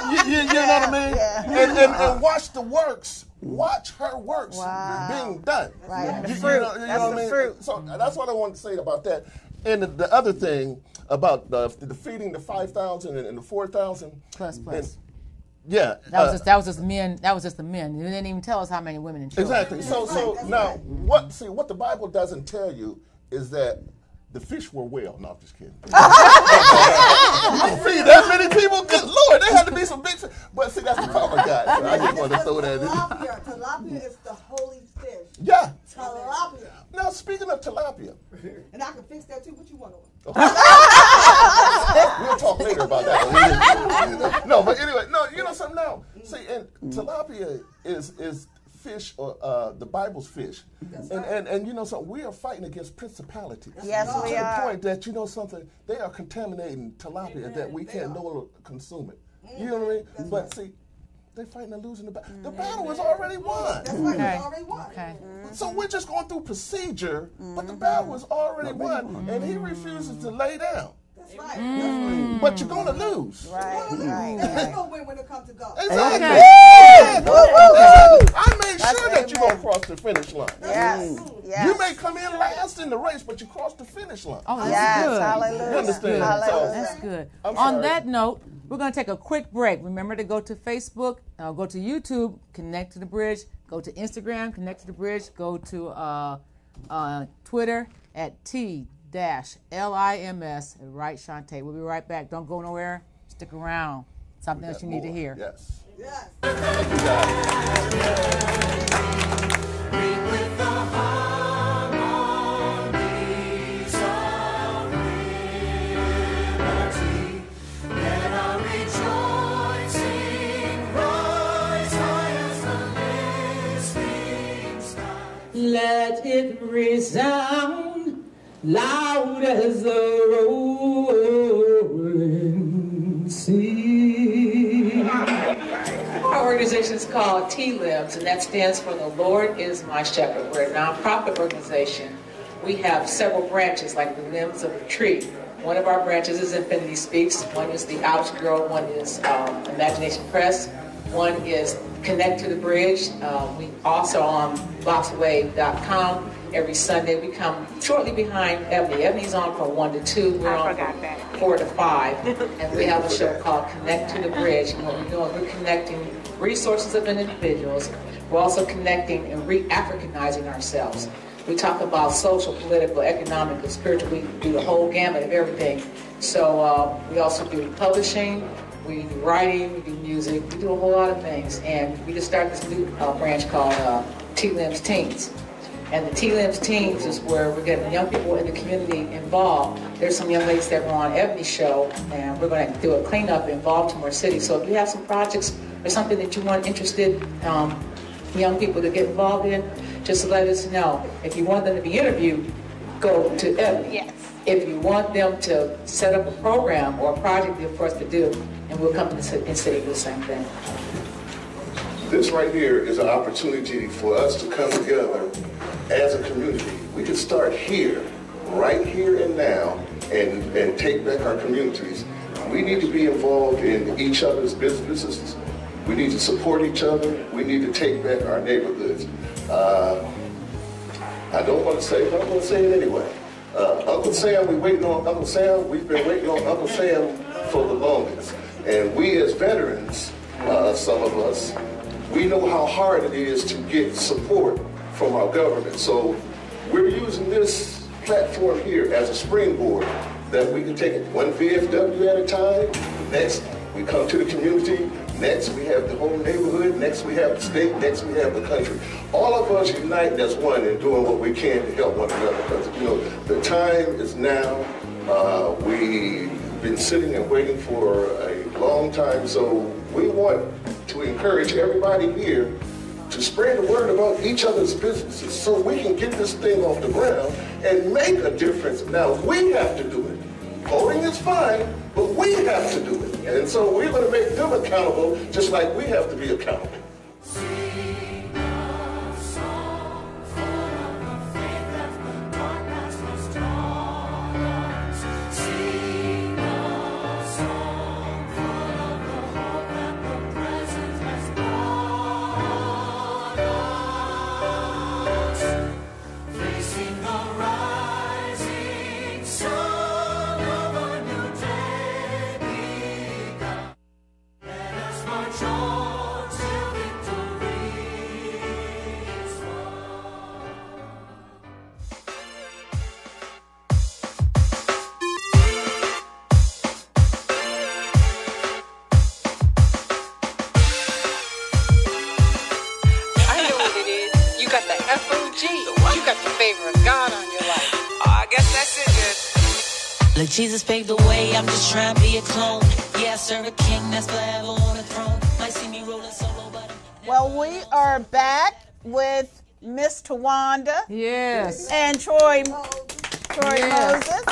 you, 0.09 0.31
you- 0.31 0.47
you 0.47 0.53
know 0.53 0.67
what 0.67 0.87
I 0.87 0.91
mean? 0.91 1.17
And, 1.57 1.77
and, 1.77 1.95
and 1.95 2.21
watch 2.21 2.53
the 2.53 2.61
works. 2.61 3.25
Watch 3.43 3.91
her 3.91 4.17
works 4.17 4.57
being 4.57 5.39
done. 5.41 5.71
Right. 5.87 6.05
And 6.07 6.25
the 6.25 6.29
You- 6.29 6.35
you 6.35 6.41
fruit. 6.41 6.61
know- 6.61 6.73
you 6.73 6.79
know 6.87 6.99
what 6.99 7.09
the 7.09 7.15
I 7.17 7.21
mean? 7.21 7.29
fruit. 7.29 7.63
So 7.63 7.83
that's 7.97 8.15
what 8.15 8.29
I 8.29 8.33
wanted 8.33 8.55
to 8.55 8.61
say 8.61 8.75
about 8.77 9.03
that. 9.05 9.25
And 9.65 9.83
the, 9.83 9.87
the 9.87 10.13
other 10.13 10.33
thing 10.33 10.81
about 11.09 11.49
the, 11.49 11.67
the 11.79 11.93
feeding 11.93 12.31
the 12.31 12.39
five 12.39 12.71
thousand 12.71 13.17
and, 13.17 13.27
and 13.27 13.37
the 13.37 13.41
four 13.41 13.67
thousand 13.67 14.21
Plus, 14.35 14.57
plus. 14.59 14.97
Yeah, 15.65 15.95
That 16.09 16.19
was 16.19 16.29
uh, 16.29 16.31
just 16.33 16.45
that 16.45 16.55
was 16.57 16.65
just 16.65 16.79
the 16.79 16.85
men. 16.85 17.15
That 17.21 17.33
was 17.33 17.43
just 17.43 17.55
the 17.55 17.63
men. 17.63 17.97
They 17.97 18.03
didn't 18.03 18.27
even 18.27 18.41
tell 18.41 18.59
us 18.59 18.69
how 18.69 18.81
many 18.81 18.99
women 18.99 19.21
and 19.21 19.31
children. 19.31 19.55
Exactly. 19.61 19.81
So, 19.81 20.05
so 20.05 20.37
now, 20.47 20.73
what? 20.77 21.31
See, 21.31 21.47
what 21.47 21.69
the 21.69 21.73
Bible 21.73 22.09
doesn't 22.09 22.43
tell 22.45 22.69
you 22.69 22.99
is 23.31 23.49
that 23.51 23.81
the 24.33 24.39
fish 24.39 24.73
were 24.73 24.83
well. 24.83 25.15
No, 25.19 25.29
I'm 25.29 25.39
just 25.39 25.55
kidding. 25.57 25.73
you 25.85 25.91
don't 25.91 27.83
feed 27.85 28.03
that 28.03 28.25
many 28.27 28.49
people. 28.49 28.83
Good 28.83 29.03
Lord, 29.03 29.41
there 29.41 29.55
had 29.55 29.67
to 29.67 29.75
be 29.75 29.85
some 29.85 30.01
big. 30.01 30.15
fish. 30.15 30.31
But 30.53 30.71
see, 30.71 30.81
that's 30.81 30.99
the 30.99 31.07
power 31.13 31.39
of 31.39 31.45
God. 31.45 31.65
So 31.65 31.87
I 31.87 31.97
just 31.97 32.17
want 32.17 32.31
to 32.33 32.39
throw 32.39 32.61
that 32.61 32.81
in. 32.81 32.87
Tilapia. 32.87 33.43
Tilapia 33.45 34.05
is 34.05 34.17
the 34.17 34.33
holy 34.33 34.81
fish. 34.99 35.27
Yeah. 35.39 35.71
Tilapia. 35.93 36.71
Now, 36.93 37.09
speaking 37.11 37.49
of 37.49 37.61
tilapia, 37.61 38.15
And 38.73 38.83
I 38.83 38.91
can 38.91 39.03
fix 39.03 39.25
that 39.25 39.43
too. 39.43 39.51
What 39.51 39.69
you 39.69 39.77
want 39.77 39.93
on? 39.93 39.99
we'll 42.25 42.37
talk 42.37 42.59
later 42.59 42.81
about 42.81 43.05
that. 43.05 44.43
no, 44.47 44.63
but 44.63 44.79
anyway, 44.79 45.05
no, 45.11 45.25
you 45.35 45.43
know 45.43 45.53
something 45.53 45.75
now. 45.75 46.03
See, 46.23 46.45
and 46.49 46.67
tilapia 46.93 47.61
is 47.85 48.11
is 48.19 48.47
fish 48.93 49.13
or 49.17 49.37
uh, 49.41 49.71
the 49.71 49.85
Bible's 49.85 50.27
fish, 50.27 50.63
and, 50.93 51.11
and 51.25 51.47
and 51.47 51.67
you 51.67 51.73
know 51.73 51.85
something. 51.85 52.09
We 52.09 52.23
are 52.23 52.31
fighting 52.31 52.65
against 52.65 52.95
principalities. 52.95 53.73
Yes, 53.83 54.13
to 54.13 54.21
we 54.23 54.35
are. 54.35 54.39
the 54.39 54.45
are. 54.45 54.61
point 54.61 54.81
that 54.83 55.05
you 55.05 55.13
know 55.13 55.25
something. 55.25 55.67
They 55.87 55.97
are 55.97 56.09
contaminating 56.09 56.93
tilapia 56.93 57.53
that 57.53 57.71
we 57.71 57.85
can't 57.85 58.13
no 58.13 58.23
longer 58.23 58.47
consume 58.63 59.09
it. 59.09 59.19
You 59.59 59.65
know 59.67 59.79
what 59.79 60.05
I 60.17 60.21
mean? 60.21 60.29
But 60.29 60.53
see. 60.53 60.71
They're 61.35 61.47
fighting 61.47 61.73
and 61.73 61.83
losing 61.83 62.05
the 62.05 62.11
battle. 62.11 62.35
The 62.43 62.51
battle 62.51 62.91
is 62.91 62.99
already 62.99 63.37
won. 63.37 63.83
That's 63.83 63.97
right. 63.97 64.13
Okay. 64.13 64.35
It's 64.35 64.45
already 64.45 64.63
won. 64.65 64.91
Okay. 64.91 65.15
Mm-hmm. 65.19 65.53
So 65.53 65.71
we're 65.71 65.87
just 65.87 66.07
going 66.07 66.27
through 66.27 66.41
procedure, 66.41 67.31
but 67.39 67.65
the 67.65 67.73
mm-hmm. 67.73 67.79
battle 67.79 68.13
is 68.13 68.23
already 68.25 68.71
won, 68.73 69.27
and 69.27 69.43
he 69.43 69.57
refuses 69.57 70.19
to 70.19 70.29
lay 70.29 70.59
down. 70.59 70.93
That's 71.23 71.35
right. 71.35 71.57
That's 71.57 71.61
mm. 71.61 72.31
right. 72.33 72.41
But 72.41 72.59
you're 72.59 72.69
going 72.69 72.85
to 72.85 72.93
lose. 72.93 73.47
Right, 73.51 73.87
And 73.91 73.99
right, 73.99 74.37
there's 74.37 74.75
no 74.75 74.87
win 74.87 75.05
when 75.05 75.17
it 75.17 75.27
comes 75.27 75.47
to 75.47 75.53
God. 75.53 75.77
Exactly. 75.77 76.25
Okay. 76.25 76.37
Yeah. 76.37 77.23
I 78.35 78.52
made 78.73 78.81
That's 78.81 78.99
sure 78.99 79.09
that 79.09 79.29
you're 79.29 79.39
amen. 79.43 79.49
going 79.49 79.55
to 79.55 79.61
cross 79.61 79.85
the 79.87 79.97
finish 79.97 80.33
line. 80.33 80.49
Yes, 80.61 81.19
yes. 81.45 81.65
You 81.67 81.77
may 81.77 81.93
come 81.93 82.17
in 82.17 82.31
last 82.37 82.79
in 82.79 82.89
the 82.89 82.97
race, 82.97 83.23
but 83.23 83.39
you 83.41 83.47
cross 83.47 83.73
the 83.73 83.85
finish 83.85 84.25
line. 84.25 84.41
Oh, 84.47 84.57
that's 84.57 84.69
Yes, 84.71 85.05
good. 85.07 85.21
hallelujah. 85.21 85.71
You 85.71 85.77
understand? 85.77 86.23
Hallelujah. 86.23 86.71
That's 86.71 86.99
good. 86.99 87.29
I'm 87.45 87.57
On 87.57 87.73
sorry. 87.73 87.81
that 87.83 88.07
note, 88.07 88.41
we're 88.67 88.77
going 88.77 88.91
to 88.91 88.95
take 88.95 89.07
a 89.09 89.17
quick 89.17 89.51
break. 89.51 89.79
Remember 89.83 90.15
to 90.15 90.23
go 90.23 90.39
to 90.39 90.55
Facebook, 90.55 91.17
uh, 91.39 91.51
go 91.51 91.65
to 91.65 91.77
YouTube, 91.77 92.39
connect 92.53 92.93
to 92.93 92.99
the 92.99 93.05
bridge, 93.05 93.39
go 93.69 93.79
to 93.81 93.91
Instagram, 93.93 94.53
connect 94.53 94.81
to 94.81 94.87
the 94.87 94.93
bridge, 94.93 95.23
go 95.37 95.57
to 95.57 95.89
uh, 95.89 96.37
uh, 96.89 97.25
Twitter 97.43 97.87
at 98.15 98.43
T 98.45 98.87
dash 99.11 99.57
L 99.71 99.93
I 99.93 100.17
M 100.17 100.41
S 100.41 100.75
at 100.81 100.89
Right 100.91 101.17
Shantae. 101.17 101.61
We'll 101.61 101.73
be 101.73 101.79
right 101.81 102.07
back. 102.07 102.29
Don't 102.31 102.47
go 102.47 102.61
nowhere. 102.61 103.03
Stick 103.27 103.53
around. 103.53 104.05
Something 104.39 104.67
else 104.67 104.81
you 104.81 104.89
need 104.89 105.03
to 105.03 105.11
hear. 105.11 105.35
Yes. 105.37 105.82
Let 125.55 126.25
it 126.25 126.59
resound 126.61 128.23
loud 128.63 129.43
as 129.43 129.83
the 129.83 130.45
rolling 130.47 131.72
organization 136.43 136.95
is 136.95 137.05
called 137.05 137.49
T-LIMS, 137.49 138.17
and 138.17 138.27
that 138.27 138.43
stands 138.43 138.79
for 138.79 138.93
The 138.93 139.07
Lord 139.07 139.57
is 139.59 139.85
My 139.85 140.03
Shepherd. 140.03 140.51
We're 140.51 140.63
a 140.63 140.73
nonprofit 140.73 141.39
organization. 141.39 142.17
We 142.65 142.75
have 142.77 143.07
several 143.07 143.47
branches, 143.47 143.95
like 143.95 144.15
the 144.15 144.23
limbs 144.23 144.63
of 144.63 144.71
a 144.73 144.87
tree. 144.87 145.21
One 145.61 145.77
of 145.77 145.87
our 145.87 146.03
branches 146.03 146.41
is 146.41 146.53
Infinity 146.53 146.95
Speaks. 146.95 147.43
One 147.53 147.69
is 147.69 147.85
the 147.85 148.03
Ouch 148.03 148.37
Girl. 148.39 148.67
One 148.67 148.83
is 148.83 149.23
um, 149.23 149.63
Imagination 149.67 150.23
Press. 150.29 150.67
One 151.11 151.33
is 151.45 151.79
Connect 152.03 152.41
to 152.41 152.49
the 152.49 152.57
Bridge. 152.57 153.09
Um, 153.21 153.57
we 153.57 153.69
also 153.85 154.21
on 154.21 154.57
boxwave.com. 154.81 156.31
Every 156.53 156.73
Sunday 156.73 157.25
we 157.25 157.33
come 157.33 157.65
shortly 157.79 158.11
behind 158.11 158.65
Ebony. 158.65 159.03
Ebony's 159.03 159.33
on 159.33 159.55
from 159.55 159.75
1 159.75 159.93
to 159.93 160.03
2. 160.03 160.37
We're 160.39 160.55
on 160.55 160.75
from 160.75 161.39
4 161.39 161.57
to 161.57 161.65
5. 161.65 162.27
and 162.59 162.75
we 162.75 162.83
have 162.83 163.05
a 163.05 163.09
show 163.09 163.39
called 163.39 163.69
Connect 163.69 164.13
to 164.15 164.21
the 164.21 164.29
Bridge. 164.29 164.71
And 164.71 164.85
what 164.85 164.95
we're 164.95 165.09
doing, 165.09 165.31
we're 165.33 165.49
connecting 165.49 166.22
resources 166.43 166.93
of 166.93 167.07
individuals. 167.07 167.89
We're 168.29 168.39
also 168.39 168.65
connecting 168.65 169.31
and 169.31 169.47
re-Africanizing 169.47 170.45
ourselves. 170.53 171.09
We 171.47 171.55
talk 171.55 171.81
about 171.81 172.09
social, 172.09 172.53
political, 172.53 173.01
economic, 173.01 173.63
and 173.63 173.71
spiritual. 173.71 174.09
We 174.09 174.21
do 174.41 174.51
the 174.51 174.61
whole 174.61 174.91
gamut 174.91 175.23
of 175.23 175.31
everything. 175.31 175.81
So 176.19 176.61
uh, 176.61 177.01
we 177.09 177.19
also 177.19 177.49
do 177.49 177.71
publishing, 177.73 178.47
we 178.87 179.03
do 179.03 179.15
writing, 179.15 179.73
we 179.75 179.81
do 179.81 179.95
music, 179.97 180.43
we 180.51 180.59
do 180.59 180.71
a 180.71 180.75
whole 180.75 180.91
lot 180.91 181.09
of 181.09 181.21
things. 181.21 181.59
And 181.61 182.05
we 182.05 182.13
just 182.13 182.27
started 182.27 182.53
this 182.53 182.67
new 182.69 182.85
uh, 182.99 183.17
branch 183.17 183.49
called 183.49 183.73
uh, 183.73 184.03
T-Limbs 184.35 184.81
Teens. 184.81 185.33
And 185.91 186.07
the 186.07 186.15
T-Limbs 186.15 186.59
Teens 186.59 187.05
is 187.05 187.19
where 187.21 187.51
we're 187.51 187.63
getting 187.63 187.91
young 187.91 188.07
people 188.07 188.35
in 188.35 188.45
the 188.45 188.51
community 188.51 189.01
involved. 189.13 189.81
There's 189.99 190.17
some 190.17 190.29
young 190.29 190.47
ladies 190.47 190.69
that 190.69 190.83
were 190.83 190.91
on 190.91 191.11
Ebony's 191.11 191.47
show, 191.47 191.91
and 192.11 192.39
we're 192.41 192.49
going 192.49 192.71
to 192.73 192.79
do 192.81 192.93
a 192.93 193.03
cleanup 193.03 193.47
in 193.47 193.59
Baltimore 193.61 194.11
City. 194.11 194.39
So 194.39 194.61
if 194.61 194.67
you 194.67 194.75
have 194.75 194.89
some 194.89 195.05
projects 195.05 195.55
or 195.83 195.89
something 195.89 196.17
that 196.17 196.35
you 196.35 196.41
want 196.43 196.65
interested 196.65 197.21
um, 197.43 197.77
young 198.35 198.57
people 198.57 198.81
to 198.81 198.89
get 198.89 199.09
involved 199.09 199.45
in, 199.45 199.63
just 200.03 200.27
let 200.27 200.47
us 200.47 200.67
know. 200.71 201.05
If 201.23 201.35
you 201.35 201.45
want 201.45 201.65
them 201.65 201.75
to 201.75 201.81
be 201.81 201.97
interviewed, 201.97 202.51
go 202.99 203.35
to 203.37 203.57
Ebony. 203.57 203.95
Yes. 203.95 204.13
If 204.45 204.67
you 204.67 204.79
want 204.79 205.13
them 205.13 205.39
to 205.41 205.87
set 205.87 206.13
up 206.13 206.27
a 206.27 206.31
program 206.41 206.99
or 206.99 207.13
a 207.13 207.19
project 207.19 207.59
for 207.77 207.85
us 207.85 207.93
to 207.93 208.09
do, 208.09 208.25
and 208.69 208.79
we'll 208.79 208.93
come 208.93 209.07
in 209.09 209.17
the 209.17 209.23
city 209.23 209.45
and 209.47 209.57
city 209.57 209.79
do 209.81 209.87
the 209.87 209.95
same 209.95 210.21
thing. 210.23 210.45
This 212.09 212.31
right 212.31 212.53
here 212.53 212.79
is 212.79 212.99
an 212.99 213.07
opportunity 213.07 213.87
for 213.87 214.15
us 214.17 214.41
to 214.41 214.49
come 214.49 214.71
together 214.71 215.31
as 215.89 216.13
a 216.15 216.23
community. 216.29 216.71
We 216.95 217.03
can 217.03 217.15
start 217.15 217.53
here, 217.53 218.05
right 218.49 218.85
here 218.85 219.23
and 219.23 219.35
now, 219.37 219.79
and, 220.11 220.55
and 220.55 220.77
take 220.77 221.05
back 221.05 221.21
our 221.21 221.37
communities. 221.37 222.05
We 222.51 222.61
need 222.61 222.81
to 222.81 222.91
be 222.91 223.05
involved 223.05 223.63
in 223.63 223.97
each 223.99 224.21
other's 224.23 224.53
businesses. 224.53 225.35
We 225.87 225.95
need 225.95 226.11
to 226.11 226.19
support 226.19 226.63
each 226.63 226.81
other. 226.81 227.25
We 227.33 227.43
need 227.43 227.61
to 227.61 227.73
take 227.73 228.03
back 228.03 228.25
our 228.25 228.39
neighborhoods. 228.39 229.05
Uh, 229.49 230.09
I 231.33 231.41
don't 231.41 231.65
want 231.65 231.79
to 231.79 231.83
say, 231.83 232.03
it, 232.03 232.11
but 232.11 232.21
I'm 232.21 232.27
going 232.27 232.39
to 232.39 232.45
say 232.45 232.63
it 232.63 232.81
anyway. 232.81 233.11
Uh, 233.55 233.83
Uncle 233.85 234.13
Sam, 234.13 234.47
we 234.47 234.55
waiting 234.55 234.85
on 234.85 235.05
Uncle 235.05 235.25
Sam. 235.25 235.67
We've 235.67 235.87
been 235.87 236.07
waiting 236.07 236.29
on 236.29 236.45
Uncle 236.47 236.67
Sam 236.67 237.17
for 237.49 237.67
the 237.67 237.73
longest. 237.73 238.33
And 238.65 238.95
we 238.95 239.17
as 239.21 239.33
veterans, 239.33 240.13
uh, 240.41 240.73
some 240.73 241.03
of 241.03 241.17
us, 241.17 241.53
we 242.11 242.25
know 242.25 242.47
how 242.47 242.65
hard 242.65 243.03
it 243.03 243.13
is 243.13 243.43
to 243.45 243.55
get 243.63 243.95
support 243.95 244.59
from 244.93 245.15
our 245.15 245.31
government. 245.33 245.77
So 245.77 246.15
we're 246.71 246.87
using 246.87 247.29
this 247.29 247.87
platform 248.05 248.61
here 248.63 248.93
as 248.93 249.09
a 249.09 249.15
springboard 249.15 249.85
that 250.31 250.51
we 250.51 250.63
can 250.63 250.75
take 250.75 250.93
it 250.93 251.05
one 251.11 251.33
VFW 251.33 252.07
at 252.07 252.17
a 252.17 252.25
time. 252.25 253.11
Next, 253.11 253.43
we 253.75 253.83
come 253.83 254.07
to 254.07 254.17
the 254.17 254.25
community. 254.25 254.89
Next, 255.23 255.51
we 255.51 255.63
have 255.67 255.87
the 255.87 255.95
whole 255.95 256.17
neighborhood. 256.17 256.75
Next, 256.75 257.05
we 257.05 257.13
have 257.13 257.35
the 257.35 257.41
state. 257.41 257.73
Next, 257.77 258.03
we 258.03 258.11
have 258.15 258.33
the 258.33 258.45
country. 258.45 258.77
All 259.13 259.33
of 259.33 259.49
us 259.51 259.71
unite 259.71 260.19
as 260.19 260.35
one 260.35 260.65
in 260.65 260.77
doing 260.81 261.03
what 261.05 261.17
we 261.17 261.31
can 261.31 261.61
to 261.61 261.75
help 261.75 261.95
one 261.95 262.11
another. 262.11 262.35
Because, 262.43 262.67
you 262.77 262.83
know, 262.83 262.97
the 263.23 263.39
time 263.39 264.01
is 264.01 264.15
now. 264.15 264.65
Uh, 265.07 265.55
we've 265.61 266.61
been 266.61 266.75
sitting 266.75 267.15
and 267.15 267.29
waiting 267.29 267.57
for 267.57 268.07
a 268.07 268.43
long 268.59 268.91
time. 268.91 269.25
So 269.25 269.59
we 269.93 270.09
want 270.09 270.43
to 270.89 271.01
encourage 271.03 271.53
everybody 271.53 272.11
here 272.11 272.59
to 273.09 273.21
spread 273.21 273.59
the 273.59 273.71
word 273.71 273.91
about 273.91 274.19
each 274.25 274.43
other's 274.43 274.75
businesses 274.75 275.33
so 275.33 275.57
we 275.57 275.81
can 275.81 275.95
get 275.95 276.11
this 276.11 276.33
thing 276.33 276.65
off 276.65 276.81
the 276.81 276.91
ground 276.91 277.33
and 277.63 277.93
make 277.93 278.17
a 278.17 278.31
difference. 278.37 278.83
Now, 278.87 279.13
we 279.21 279.51
have 279.51 279.77
to 279.77 279.89
do 279.89 280.05
it. 280.05 280.19
Voting 280.67 281.03
is 281.03 281.17
fine, 281.17 281.65
but 281.95 282.09
we 282.09 282.33
have 282.43 282.73
to 282.73 282.83
do 282.83 283.01
it. 283.05 283.12
And 283.25 283.47
so 283.47 283.73
we're 283.73 283.91
going 283.91 284.05
to 284.05 284.11
make 284.11 284.35
them 284.35 284.51
accountable 284.53 285.15
just 285.31 285.51
like 285.51 285.73
we 285.75 285.85
have 285.85 286.09
to 286.09 286.15
be 286.15 286.29
accountable. 286.29 286.82
Jesus 340.33 340.63
paved 340.63 340.87
the 340.89 340.95
way, 341.07 341.35
I'm 341.35 341.45
just 341.45 341.71
trying 341.71 341.93
to 341.93 342.01
be 342.01 342.17
a 342.17 342.21
clone. 342.21 342.61
Yeah, 342.99 343.13
I 343.13 343.15
serve 343.17 343.45
a 343.45 343.51
king 343.51 343.91
that's 343.91 344.07
forever 344.07 344.47
on 344.47 344.77
the 344.77 344.81
throne. 344.81 345.19
Might 345.37 345.51
see 345.53 345.67
me 345.67 345.83
rolling 345.83 346.09
solo, 346.09 346.49
but 346.51 346.71
I'm 346.71 347.07
Well, 347.07 347.39
we 347.39 347.61
are 347.71 347.99
back 347.99 348.65
with 348.83 349.43
Miss 349.61 350.01
Tawanda 350.01 350.75
Yes. 350.89 351.67
and 351.71 351.99
Troy, 351.99 352.41
Troy 353.29 353.57
Yes. 353.57 354.07
Moses. 354.07 354.25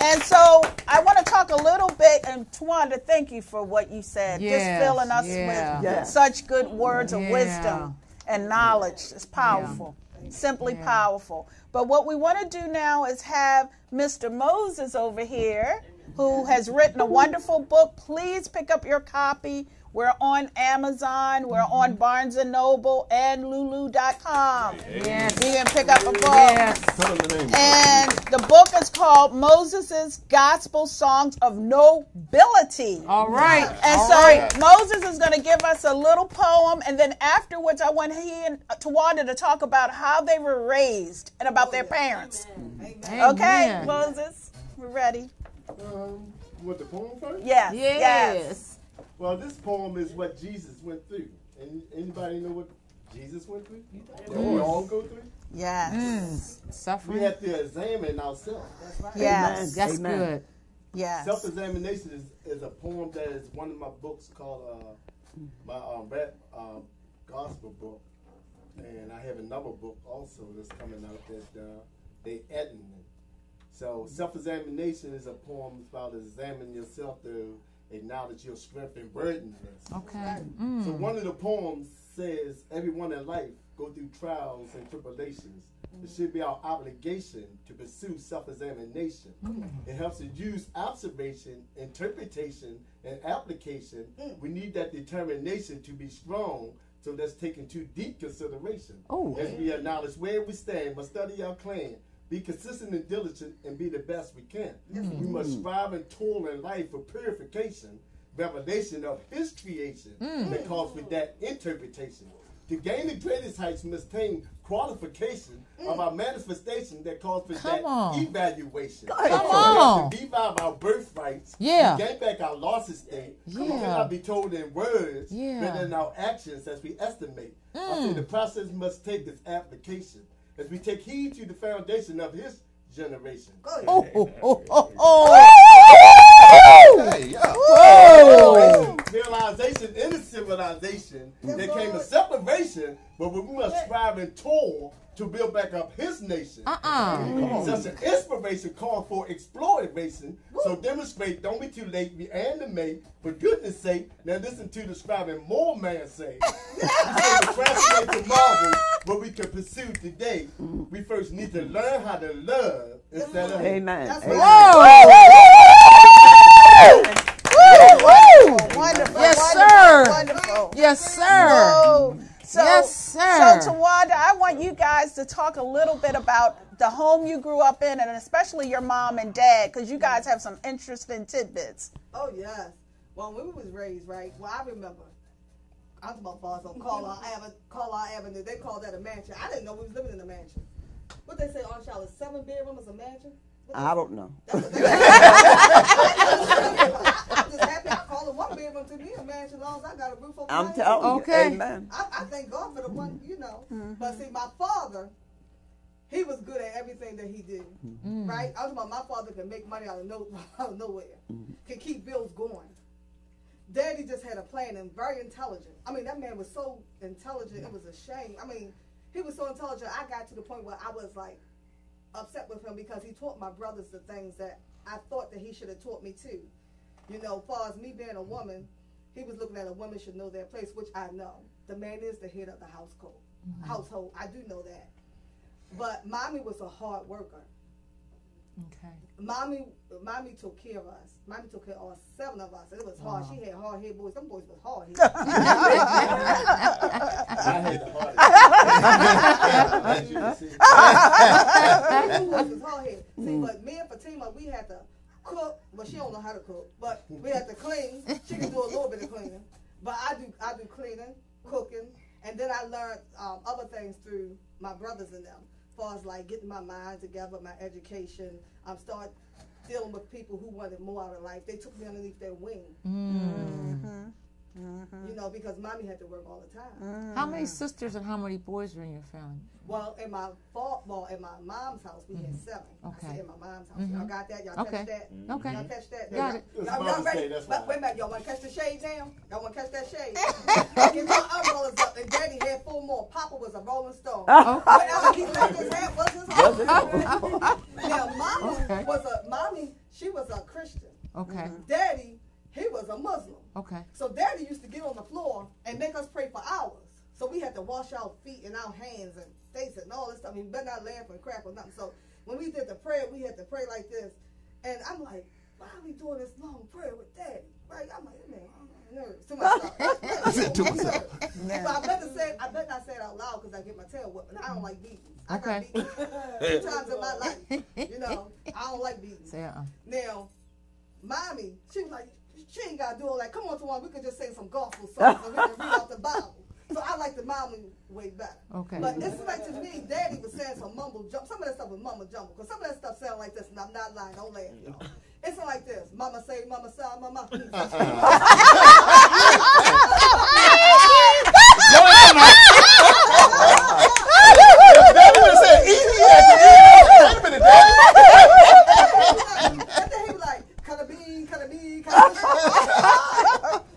And 0.00 0.22
so 0.22 0.62
I 0.86 1.00
want 1.00 1.18
to 1.18 1.24
talk 1.24 1.50
a 1.50 1.56
little 1.56 1.88
bit, 1.88 2.20
and 2.28 2.48
Tawanda, 2.52 3.02
thank 3.04 3.32
you 3.32 3.42
for 3.42 3.64
what 3.64 3.90
you 3.90 4.00
said. 4.02 4.40
Yes, 4.40 4.62
Just 4.62 4.80
filling 4.86 5.10
us 5.10 5.26
yeah. 5.26 5.80
with 5.80 5.84
Yeah. 5.84 6.02
such 6.04 6.46
good 6.46 6.68
words 6.68 7.12
of 7.12 7.20
Yeah. 7.20 7.30
wisdom 7.32 7.96
and 8.28 8.48
knowledge. 8.48 9.02
It's 9.12 9.24
powerful, 9.26 9.96
simply 10.32 10.74
Yeah. 10.74 10.84
powerful. 10.84 11.48
But 11.72 11.88
what 11.88 12.06
we 12.06 12.14
want 12.14 12.38
to 12.40 12.60
do 12.60 12.68
now 12.68 13.04
is 13.04 13.22
have 13.22 13.68
Mr. 13.92 14.32
Moses 14.32 14.94
over 14.94 15.22
here, 15.22 15.82
who 16.16 16.44
has 16.44 16.68
written 16.68 17.00
a 17.00 17.06
wonderful 17.06 17.60
book. 17.60 17.96
Please 17.96 18.48
pick 18.48 18.70
up 18.70 18.84
your 18.84 19.00
copy. 19.00 19.68
We're 19.92 20.12
on 20.20 20.50
Amazon, 20.56 21.48
we're 21.48 21.58
Mm-hmm. 21.62 21.72
on 21.72 21.94
Barnes 21.96 22.36
and 22.36 22.50
Noble 22.50 23.06
and 23.10 23.46
Lulu.com. 23.48 24.76
Yes. 24.90 25.34
You 25.36 25.52
can 25.52 25.66
pick 25.66 25.88
up 25.90 26.00
a 26.02 26.12
book. 26.12 26.22
Yes. 26.24 26.80
Tell 26.96 27.14
them 27.14 27.28
the 27.28 27.36
name. 27.44 27.50
And 27.54 28.10
the 28.30 28.44
book 28.48 28.68
is 28.80 28.88
called 28.88 29.34
Moses' 29.34 30.20
Gospel 30.30 30.86
Songs 30.86 31.36
of 31.42 31.58
Nobility. 31.58 33.02
All 33.06 33.28
right. 33.28 33.66
And 33.84 34.00
All 34.00 34.08
so 34.08 34.14
right. 34.14 34.58
Moses 34.58 35.04
is 35.04 35.18
going 35.18 35.32
to 35.32 35.40
give 35.42 35.60
us 35.62 35.84
a 35.84 35.92
little 35.94 36.24
poem, 36.26 36.82
and 36.86 36.98
then 36.98 37.14
afterwards, 37.20 37.80
I 37.82 37.90
want 37.90 38.14
he 38.14 38.30
and 38.46 38.58
Tawanda 38.80 39.26
to 39.26 39.34
talk 39.34 39.60
about 39.62 39.90
how 39.90 40.22
they 40.22 40.38
were 40.38 40.66
raised 40.66 41.32
and 41.38 41.48
about 41.48 41.70
their 41.70 41.84
parents. 41.84 42.46
Okay, 42.82 43.02
Amen. 43.70 43.86
Moses, 43.86 44.52
we're 44.78 44.88
ready. 44.88 45.28
Um, 45.68 46.32
you 46.60 46.68
want 46.68 46.78
the 46.78 46.84
poem 46.86 47.10
first? 47.20 47.44
Yes. 47.44 47.74
Yes. 47.74 48.00
Yes. 48.00 48.71
Well, 49.22 49.36
this 49.36 49.52
poem 49.52 49.98
is 49.98 50.10
what 50.10 50.36
Jesus 50.36 50.82
went 50.82 51.06
through. 51.06 51.28
And 51.60 51.80
anybody 51.94 52.40
know 52.40 52.48
what 52.48 52.68
Jesus 53.14 53.46
went 53.46 53.68
through? 53.68 53.84
That 54.26 54.36
we 54.36 54.58
all 54.58 54.84
go 54.84 55.02
through? 55.02 55.22
Yes. 55.54 56.60
Mm. 56.68 57.06
We 57.06 57.20
have 57.20 57.38
to 57.38 57.60
examine 57.60 58.18
ourselves. 58.18 58.66
Yes. 59.14 59.76
That's 59.76 60.00
Amen. 60.00 60.18
good. 60.18 60.44
Yes. 60.94 61.24
Self-examination 61.24 62.10
is, 62.10 62.52
is 62.52 62.64
a 62.64 62.68
poem 62.68 63.12
that 63.12 63.28
is 63.28 63.48
one 63.52 63.70
of 63.70 63.78
my 63.78 63.90
books 64.02 64.28
called 64.34 64.82
uh, 64.82 65.40
my 65.64 65.76
um, 65.76 66.08
rap, 66.08 66.34
um, 66.52 66.82
gospel 67.24 67.76
book, 67.80 68.00
and 68.76 69.12
I 69.12 69.20
have 69.20 69.38
another 69.38 69.70
book 69.70 69.98
also 70.04 70.48
that's 70.56 70.68
coming 70.80 71.06
out 71.08 71.20
that 71.28 71.60
uh, 71.60 71.80
they 72.24 72.40
editing 72.50 72.90
it. 72.98 73.06
So 73.70 74.04
self-examination 74.10 75.14
is 75.14 75.28
a 75.28 75.34
poem 75.34 75.84
about 75.92 76.16
examining 76.16 76.74
yourself 76.74 77.22
to 77.22 77.56
acknowledge 77.92 78.44
your 78.44 78.56
strength 78.56 78.96
and 78.96 79.12
burdenness. 79.12 79.92
Okay. 79.92 80.42
Mm. 80.60 80.84
So 80.84 80.92
one 80.92 81.16
of 81.16 81.24
the 81.24 81.32
poems 81.32 81.88
says, 82.14 82.64
"Everyone 82.70 83.12
in 83.12 83.26
life 83.26 83.50
go 83.76 83.90
through 83.90 84.08
trials 84.18 84.74
and 84.74 84.88
tribulations. 84.90 85.64
It 86.02 86.10
should 86.10 86.32
be 86.32 86.40
our 86.40 86.58
obligation 86.64 87.44
to 87.66 87.74
pursue 87.74 88.18
self-examination. 88.18 89.34
Mm. 89.44 89.68
It 89.86 89.94
helps 89.96 90.18
to 90.18 90.26
use 90.26 90.68
observation, 90.74 91.64
interpretation, 91.76 92.80
and 93.04 93.18
application. 93.24 94.06
Mm. 94.18 94.40
We 94.40 94.48
need 94.48 94.74
that 94.74 94.92
determination 94.92 95.82
to 95.82 95.92
be 95.92 96.08
strong." 96.08 96.72
So 97.00 97.12
that's 97.16 97.34
taken 97.34 97.66
to 97.68 97.84
deep 97.84 98.20
consideration. 98.20 99.02
Oh. 99.10 99.34
As 99.34 99.52
we 99.58 99.72
acknowledge 99.72 100.16
where 100.16 100.42
we 100.44 100.52
stand, 100.52 100.94
must 100.94 101.10
study 101.10 101.42
our 101.42 101.56
claim, 101.56 101.96
be 102.32 102.40
consistent 102.40 102.92
and 102.92 103.06
diligent, 103.10 103.54
and 103.62 103.76
be 103.76 103.90
the 103.90 103.98
best 103.98 104.34
we 104.34 104.40
can. 104.42 104.72
We 104.90 105.26
must 105.26 105.52
strive 105.58 105.92
and 105.92 106.08
toil 106.08 106.46
in 106.46 106.62
life 106.62 106.90
for 106.90 107.00
purification, 107.00 107.98
revelation 108.38 109.04
of 109.04 109.20
His 109.30 109.52
creation 109.52 110.14
that 110.18 110.66
calls 110.66 110.98
for 110.98 111.02
that 111.10 111.36
interpretation. 111.42 112.28
To 112.70 112.76
gain 112.78 113.08
the 113.08 113.16
greatest 113.16 113.58
heights, 113.58 113.84
must 113.84 114.06
attain 114.06 114.48
qualification 114.62 115.62
of 115.86 116.00
our 116.00 116.10
manifestation 116.10 117.02
that 117.02 117.20
calls 117.20 117.46
for 117.46 117.52
Come 117.54 117.82
that 117.82 117.84
on. 117.84 118.18
evaluation. 118.22 119.08
Come 119.08 119.28
So 119.28 119.46
on. 119.46 120.10
to 120.10 120.16
revive 120.16 120.54
our 120.62 120.72
birthrights. 120.72 121.54
Yeah. 121.58 121.96
To 121.98 122.02
gain 122.06 122.18
back 122.18 122.40
our 122.40 122.56
lost 122.56 122.88
estate. 122.88 123.36
Yeah. 123.46 123.66
Cannot 123.66 124.08
be 124.08 124.20
told 124.20 124.54
in 124.54 124.72
words, 124.72 125.30
Yeah. 125.30 125.60
but 125.70 125.82
in 125.82 125.92
our 125.92 126.14
actions 126.16 126.66
as 126.66 126.82
we 126.82 126.96
estimate. 126.98 127.54
I 127.74 127.78
Mm. 127.78 128.02
say 128.06 128.12
the 128.14 128.22
process 128.22 128.70
must 128.70 129.04
take 129.04 129.26
this 129.26 129.40
application 129.46 130.22
as 130.58 130.68
we 130.68 130.78
take 130.78 131.00
heed 131.00 131.34
to 131.34 131.46
the 131.46 131.54
foundation 131.54 132.20
of 132.20 132.32
His 132.32 132.60
generation. 132.94 133.52
Oh, 133.64 134.08
oh, 134.14 134.30
oh, 134.42 134.64
oh, 134.70 134.92
oh. 134.98 135.34
Hey, 137.12 137.28
yeah. 137.28 137.40
Oh. 137.56 138.91
Realization 139.12 139.94
in 139.94 140.10
the 140.10 140.18
civilization, 140.18 141.32
there 141.42 141.68
came 141.68 141.94
a 141.94 142.02
separation, 142.02 142.96
but 143.18 143.30
we 143.32 143.42
must 143.42 143.84
strive 143.84 144.16
and 144.16 144.34
toil 144.34 144.94
to 145.16 145.26
build 145.26 145.52
back 145.52 145.74
up 145.74 145.92
his 146.00 146.22
nation. 146.22 146.62
Uh-uh. 146.66 147.64
Such 147.66 147.92
an 147.92 147.98
inspiration 148.02 148.70
called 148.70 149.08
for 149.08 149.28
exploration. 149.28 150.38
So 150.64 150.76
demonstrate, 150.76 151.42
don't 151.42 151.60
be 151.60 151.68
too 151.68 151.84
late, 151.86 152.16
be 152.16 152.30
animate, 152.32 153.04
for 153.22 153.32
goodness 153.32 153.78
sake. 153.78 154.08
Now 154.24 154.36
listen 154.36 154.70
to 154.70 154.82
the 154.86 154.94
scribing 154.94 155.46
more 155.46 155.76
man 155.76 156.06
say. 156.08 156.38
We 156.40 156.88
say 156.88 157.40
to 157.40 157.52
translate 157.52 158.08
to 158.12 158.28
marvel 158.28 158.72
what 159.04 159.20
we 159.20 159.30
can 159.30 159.50
pursue 159.50 159.92
today. 160.00 160.48
We 160.58 161.02
first 161.02 161.32
need 161.32 161.52
to 161.52 161.62
learn 161.64 162.02
how 162.02 162.16
to 162.16 162.32
love 162.32 163.00
instead 163.12 163.50
of. 163.50 163.60
Amen. 163.60 164.08
That's 164.08 164.24
Amen. 164.24 164.38
Whoa. 168.04 168.71
Wonderful. 168.82 169.20
Yes, 169.20 169.52
sir. 169.52 170.04
Wonderful. 170.10 170.74
Yes, 170.76 171.14
sir. 171.14 171.48
So, 171.48 172.18
so, 172.44 172.64
Yes, 172.64 172.96
sir. 172.96 173.60
So, 173.60 173.70
Tawanda, 173.70 174.12
I 174.12 174.34
want 174.36 174.60
you 174.60 174.72
guys 174.72 175.14
to 175.14 175.24
talk 175.24 175.56
a 175.56 175.62
little 175.62 175.96
bit 175.96 176.14
about 176.14 176.78
the 176.78 176.90
home 176.90 177.26
you 177.26 177.38
grew 177.38 177.60
up 177.60 177.82
in, 177.82 178.00
and 178.00 178.10
especially 178.10 178.68
your 178.68 178.80
mom 178.80 179.18
and 179.18 179.32
dad, 179.32 179.72
because 179.72 179.88
you 179.90 179.98
guys 179.98 180.26
have 180.26 180.42
some 180.42 180.58
interesting 180.64 181.24
tidbits. 181.24 181.92
Oh 182.12 182.30
yes. 182.36 182.70
Well, 183.14 183.32
when 183.32 183.46
we 183.46 183.52
was 183.52 183.68
raised, 183.68 184.08
right? 184.08 184.32
Well, 184.38 184.52
I 184.52 184.64
remember. 184.68 185.04
I 186.02 186.10
was 186.10 186.18
about 186.18 186.40
father 186.40 186.70
on 186.70 186.80
Carlisle 186.80 187.22
Avenue. 187.36 187.54
Carlisle 187.70 188.08
Avenue. 188.18 188.42
They 188.42 188.56
called 188.56 188.82
that 188.82 188.94
a 188.94 188.98
mansion. 188.98 189.34
I 189.40 189.48
didn't 189.48 189.64
know 189.64 189.74
we 189.74 189.86
was 189.86 189.94
living 189.94 190.12
in 190.12 190.20
a 190.20 190.26
mansion. 190.26 190.60
What 191.26 191.38
they 191.38 191.46
say 191.48 191.60
on 191.62 191.84
Charlotte, 191.84 192.10
seven 192.18 192.42
bedroom 192.42 192.78
is 192.80 192.88
a 192.88 192.92
mansion. 192.92 193.32
What 193.72 193.80
they 193.80 193.84
I 193.84 193.94
don't 193.94 194.12
know. 194.12 194.30
I'm 194.52 194.62
just 197.50 197.64
happy 197.64 197.88
I 197.88 197.96
call 198.08 198.28
it 198.28 198.34
one 198.34 198.56
bedroom 198.56 198.86
to 198.88 198.96
me 198.96 199.12
a 199.18 199.24
mansion 199.24 199.56
as 199.56 199.60
long 199.62 199.82
as 199.84 199.92
I 199.92 199.96
got 199.96 200.12
a 200.12 200.16
roof 200.16 200.38
over 200.38 200.50
I'm 200.50 200.66
head. 200.66 200.76
telling 200.76 201.20
Okay. 201.22 201.48
you. 201.48 201.54
Amen. 201.54 201.88
I, 201.92 202.06
I 202.20 202.24
thank 202.24 202.50
God 202.50 202.74
for 202.74 202.82
the 202.82 202.88
one, 202.90 203.20
you 203.24 203.38
know. 203.38 203.64
Mm-hmm. 203.72 203.94
But 203.94 204.18
see, 204.18 204.30
my 204.30 204.48
father, 204.58 205.10
he 206.08 206.24
was 206.24 206.40
good 206.42 206.60
at 206.60 206.72
everything 206.76 207.16
that 207.16 207.26
he 207.28 207.42
did, 207.42 207.64
mm-hmm. 207.86 208.28
right? 208.28 208.52
I 208.58 208.64
was 208.64 208.72
about 208.72 208.90
my 208.90 209.00
father 209.08 209.32
could 209.32 209.48
make 209.48 209.66
money 209.66 209.86
out 209.88 210.00
of, 210.00 210.06
no, 210.06 210.26
out 210.58 210.70
of 210.70 210.78
nowhere, 210.78 211.04
mm-hmm. 211.32 211.52
can 211.66 211.78
keep 211.78 212.04
bills 212.04 212.32
going. 212.32 212.68
Daddy 213.72 214.04
just 214.04 214.22
had 214.22 214.36
a 214.36 214.42
plan 214.42 214.76
and 214.76 214.94
very 214.94 215.20
intelligent. 215.20 215.74
I 215.86 215.92
mean, 215.92 216.04
that 216.04 216.20
man 216.20 216.36
was 216.36 216.50
so 216.52 216.80
intelligent, 217.00 217.64
it 217.64 217.72
was 217.72 217.86
a 217.86 217.94
shame. 217.96 218.36
I 218.42 218.46
mean, 218.46 218.74
he 219.14 219.22
was 219.22 219.34
so 219.34 219.46
intelligent, 219.46 219.90
I 219.98 220.04
got 220.10 220.28
to 220.28 220.34
the 220.34 220.42
point 220.42 220.64
where 220.64 220.76
I 220.86 220.90
was 220.90 221.08
like 221.14 221.40
upset 222.14 222.48
with 222.48 222.64
him 222.64 222.76
because 222.76 223.02
he 223.02 223.12
taught 223.12 223.38
my 223.38 223.50
brothers 223.50 223.88
the 223.90 224.00
things 224.00 224.36
that 224.36 224.60
I 224.86 224.96
thought 225.08 225.30
that 225.32 225.40
he 225.40 225.52
should 225.52 225.68
have 225.68 225.82
taught 225.82 226.02
me 226.02 226.12
too. 226.12 226.40
You 227.08 227.20
know, 227.20 227.38
as 227.38 227.44
far 227.46 227.68
as 227.68 227.76
me 227.76 227.94
being 227.96 228.16
a 228.16 228.22
woman, 228.22 228.66
he 229.14 229.24
was 229.24 229.38
looking 229.38 229.56
at 229.56 229.66
a 229.66 229.72
woman 229.72 229.98
should 229.98 230.16
know 230.16 230.30
their 230.30 230.44
place, 230.44 230.70
which 230.74 230.88
I 230.94 231.08
know. 231.12 231.36
The 231.68 231.76
man 231.76 231.98
is 232.02 232.18
the 232.18 232.28
head 232.28 232.48
of 232.48 232.58
the 232.60 232.66
household. 232.66 233.20
Mm-hmm. 233.48 233.68
Household, 233.68 234.12
I 234.18 234.26
do 234.26 234.42
know 234.48 234.62
that. 234.62 234.88
But 235.78 236.06
mommy 236.06 236.40
was 236.40 236.60
a 236.60 236.68
hard 236.68 237.06
worker. 237.08 237.44
Okay. 238.58 238.92
Mommy, 239.18 239.66
mommy 240.02 240.34
took 240.34 240.56
care 240.62 240.78
of 240.80 240.86
us. 240.88 241.14
Mommy 241.26 241.48
took 241.48 241.64
care 241.64 241.74
of 241.74 241.80
all 241.82 241.98
seven 242.16 242.40
of 242.40 242.52
us. 242.52 242.66
It 242.72 242.84
was 242.84 242.98
hard. 243.00 243.24
She 243.30 243.36
had 243.44 243.54
hard 243.54 243.82
head 243.82 243.96
boys. 243.96 244.14
Them 244.14 244.28
boys 244.28 244.44
was 244.48 244.58
hard 244.62 244.88
head. 244.96 244.96
I 247.38 247.60
had 247.60 247.80
the 247.80 247.92
hardest. 247.92 248.16
Them 252.10 252.30
boys 252.30 252.50
was 252.50 252.62
hard 252.62 252.86
head. 252.86 253.04
See, 253.24 253.36
but 253.38 253.64
me 253.64 253.78
and 253.78 253.88
Fatima, 253.88 254.30
we 254.30 254.44
had 254.46 254.68
to 254.68 254.80
cook. 255.24 255.60
But 255.74 255.86
she 255.86 255.96
don't 255.96 256.12
know 256.12 256.20
how 256.20 256.32
to 256.32 256.40
cook. 256.40 256.70
But 256.80 257.04
we 257.08 257.30
had 257.30 257.48
to 257.48 257.54
clean. 257.54 258.02
She 258.28 258.34
can 258.36 258.50
do 258.50 258.62
a 258.62 258.66
little 258.66 258.88
bit 258.90 259.02
of 259.02 259.10
cleaning. 259.12 259.44
But 259.82 259.96
I 260.08 260.14
do, 260.14 260.32
I 260.44 260.54
do 260.54 260.64
cleaning, 260.66 261.14
cooking, 261.44 261.88
and 262.24 262.38
then 262.38 262.50
I 262.52 262.62
learned 262.64 263.00
um, 263.18 263.40
other 263.46 263.64
things 263.66 263.96
through 264.04 264.36
my 264.60 264.74
brothers 264.74 265.12
and 265.12 265.24
them. 265.24 265.40
As 265.72 265.84
far 265.84 265.96
as 265.96 266.04
like 266.04 266.26
getting 266.28 266.48
my 266.48 266.60
mind 266.60 267.00
together, 267.00 267.38
my 267.42 267.52
education. 267.60 268.30
I'm 268.66 268.78
start 268.78 269.10
dealing 269.66 269.90
with 269.90 270.10
people 270.12 270.36
who 270.36 270.50
wanted 270.50 270.80
more 270.80 271.02
out 271.02 271.16
of 271.16 271.22
life. 271.22 271.46
They 271.46 271.56
took 271.56 271.78
me 271.78 271.86
underneath 271.86 272.20
their 272.20 272.34
wing. 272.34 272.64
Mm. 272.86 272.90
Mm-hmm. 272.90 273.86
Mm-hmm. 273.86 274.08
Mm-hmm. 274.58 275.08
You 275.08 275.14
know, 275.14 275.30
because 275.30 275.58
mommy 275.58 275.86
had 275.86 275.98
to 276.00 276.06
work 276.06 276.24
all 276.28 276.42
the 276.46 276.54
time. 276.56 276.68
Mm-hmm. 276.82 277.14
How 277.16 277.26
many 277.26 277.46
sisters 277.46 277.94
and 277.94 278.04
how 278.04 278.16
many 278.18 278.36
boys 278.36 278.76
are 278.76 278.82
in 278.82 278.92
your 278.92 279.02
family? 279.10 279.40
Well, 279.66 279.96
in 280.04 280.10
my 280.10 280.28
fa- 280.52 280.80
well, 280.86 281.06
in 281.10 281.20
my 281.22 281.38
mom's 281.44 281.84
house, 281.84 282.02
we 282.08 282.16
had 282.16 282.26
mm-hmm. 282.26 282.34
seven. 282.36 282.66
I 282.84 282.88
Okay. 282.88 283.06
said 283.06 283.18
in 283.20 283.26
my 283.28 283.36
mom's 283.40 283.68
house. 283.70 283.80
Y'all 283.90 284.06
got 284.06 284.28
that? 284.28 284.44
Y'all 284.44 284.60
Okay. 284.60 284.70
catch 284.78 284.86
that? 284.88 285.08
Okay. 285.30 285.52
Y'all 285.52 285.64
catch 285.64 285.90
that? 285.90 286.12
Got 286.12 286.16
y'all, 286.16 286.36
it. 286.36 286.44
Y'all, 286.66 286.84
y'all 286.84 287.02
ready? 287.04 287.18
Day, 287.20 287.28
that's 287.28 287.48
Wait, 287.48 287.60
wait 287.68 287.78
a 287.78 287.80
minute. 287.80 287.96
Y'all 287.96 288.10
want 288.10 288.24
to 288.24 288.28
catch 288.28 288.40
the 288.42 288.50
shade 288.50 288.80
now? 288.82 289.08
Y'all 289.30 289.42
want 289.42 289.54
to 289.54 289.60
catch 289.60 289.72
that 289.72 289.88
shade? 289.88 290.14
Get 290.92 291.06
my 291.06 291.28
umbrellas 291.38 291.74
up. 291.80 291.96
And 291.96 292.10
Daddy 292.10 292.38
had 292.42 292.62
four 292.64 292.82
more. 292.84 293.06
Papa 293.06 293.36
was 293.36 293.54
a 293.54 293.60
Rolling 293.60 293.94
Stone. 293.94 294.24
Whatever 294.26 295.12
he 295.14 295.26
left 295.26 295.56
his 295.56 295.72
hand 295.72 295.96
was 295.96 296.10
his 296.10 296.28
home. 296.28 297.40
now, 297.88 298.06
Mama 298.16 298.64
Okay. 298.64 298.84
was 298.84 299.06
a 299.06 299.28
mommy. 299.30 299.72
She 299.92 300.10
was 300.10 300.28
a 300.30 300.40
Christian. 300.42 300.82
Okay. 301.16 301.48
Daddy, 301.68 302.18
he 302.50 302.66
was 302.68 302.88
a 302.88 302.96
Muslim. 302.98 303.36
Okay. 303.56 303.82
So 303.92 304.08
daddy 304.08 304.44
used 304.48 304.62
to 304.62 304.68
get 304.68 304.82
on 304.82 304.96
the 304.96 305.02
floor 305.02 305.48
and 305.66 305.78
make 305.78 305.94
us 305.94 306.06
pray 306.06 306.28
for 306.32 306.42
hours. 306.46 306.88
So 307.14 307.26
we 307.26 307.40
had 307.40 307.54
to 307.54 307.62
wash 307.62 307.92
our 307.92 308.10
feet 308.24 308.42
and 308.44 308.56
our 308.56 308.72
hands 308.72 309.16
and 309.16 309.26
face 309.54 309.76
and 309.76 309.92
all 309.92 310.10
this 310.10 310.18
stuff. 310.20 310.32
I 310.32 310.36
mean, 310.36 310.50
better 310.50 310.66
not 310.66 310.84
laugh 310.84 311.10
and 311.10 311.20
crap 311.20 311.44
or 311.44 311.52
nothing. 311.52 311.72
So 311.76 311.92
when 312.24 312.38
we 312.38 312.50
did 312.50 312.68
the 312.68 312.74
prayer, 312.74 313.04
we 313.12 313.20
had 313.20 313.36
to 313.36 313.44
pray 313.44 313.62
like 313.68 313.90
this. 313.90 314.12
And 314.64 314.78
I'm 314.88 315.02
like, 315.02 315.24
why 315.58 315.66
are 315.66 315.84
we 315.84 315.92
doing 315.92 316.18
this 316.18 316.30
long 316.40 316.66
prayer 316.72 316.94
with 316.96 317.14
daddy? 317.14 317.44
Right? 317.70 317.88
I'm 317.96 318.04
like, 318.04 318.28
man, 318.28 318.40
I'm 318.58 318.94
nervous. 318.94 319.24
To 319.26 319.36
myself. 319.36 319.78
To 320.54 320.64
myself. 320.64 321.04
So 321.20 321.68
I 321.68 321.86
better 321.86 322.08
say, 322.16 322.36
I 322.40 322.48
better 322.48 322.68
not 322.68 322.86
say 322.86 322.94
it 322.94 323.00
out 323.02 323.16
loud 323.16 323.42
because 323.42 323.58
I 323.58 323.62
get 323.62 323.76
my 323.76 323.84
tail 323.84 324.10
whipped. 324.10 324.30
And 324.30 324.38
I 324.38 324.48
don't 324.48 324.62
like 324.62 324.82
beatings. 324.82 325.20
I 325.28 325.38
got 325.38 325.62
Okay. 325.62 325.70
two 325.74 326.60
times 326.68 326.90
in 326.90 327.00
my 327.00 327.14
life. 327.20 327.38
You 327.76 327.98
know, 327.98 328.32
I 328.54 328.62
don't 328.70 328.80
like 328.82 329.00
beatings. 329.02 329.32
Uh. 329.32 329.62
Now, 329.86 330.28
mommy, 331.02 331.54
she 331.72 331.82
was 331.82 331.92
like, 331.92 332.08
she 332.52 332.60
ain't 332.68 332.78
got 332.78 332.92
to 332.92 332.98
do 333.00 333.08
all 333.08 333.18
that. 333.18 333.32
Come 333.32 333.44
on, 333.44 333.58
Tawana, 333.58 333.82
we 333.82 333.88
could 333.88 334.02
just 334.02 334.18
sing 334.18 334.34
some 334.34 334.48
gospel 334.48 334.86
songs 334.88 335.20
and 335.24 335.34
we 335.34 335.42
can 335.42 335.50
read 335.58 335.74
out 335.74 335.88
the 335.88 335.98
Bible. 335.98 336.36
So 336.70 336.80
I 336.84 336.96
like 336.96 337.16
the 337.16 337.24
mommy 337.24 337.72
way 337.88 338.10
better. 338.10 338.36
Okay. 338.54 338.78
But 338.78 338.96
it's 338.98 339.20
like 339.26 339.44
to 339.46 339.52
me, 339.52 339.82
Daddy 339.88 340.18
was 340.20 340.32
saying 340.32 340.56
some 340.58 340.76
mumble 340.76 341.04
jump. 341.10 341.26
Some 341.26 341.38
of 341.42 341.46
that 341.46 341.54
stuff 341.56 341.70
was 341.70 341.80
mumble 341.80 342.06
jumble. 342.06 342.34
Because 342.36 342.48
some 342.48 342.60
of 342.62 342.68
that 342.68 342.76
stuff 342.78 342.98
sound 342.98 343.18
like 343.18 343.34
this, 343.34 343.48
and 343.48 343.58
I'm 343.58 343.72
not 343.72 343.94
lying. 343.94 344.14
Don't 344.16 344.32
laugh, 344.34 344.44
y'all. 344.64 344.76
It's 345.24 345.38
like 345.38 345.64
this. 345.66 345.88
Mama 345.94 346.22
say, 346.26 346.44
Mama 346.48 346.70
say, 346.72 346.82
Mama. 347.00 347.28
Daddy 354.92 355.20
would 355.20 355.30
have 355.30 355.38
said 355.38 355.64
easy 355.66 356.02
at 356.10 356.24
the 356.28 356.36
end. 356.42 356.88
Wait 357.00 357.16
a 357.16 357.18
minute, 357.22 357.40
Daddy. 357.40 357.72
and 359.52 359.60
then 359.90 360.00
he 360.06 360.12
was 360.12 360.20
like, 360.20 360.42
cut 360.64 360.80
a 360.80 360.84
bean, 360.84 361.26
cut 361.26 361.42
a 361.42 361.46
bean, 361.48 361.82
cut 361.84 361.94
a 361.94 361.96
bean. 362.14 362.22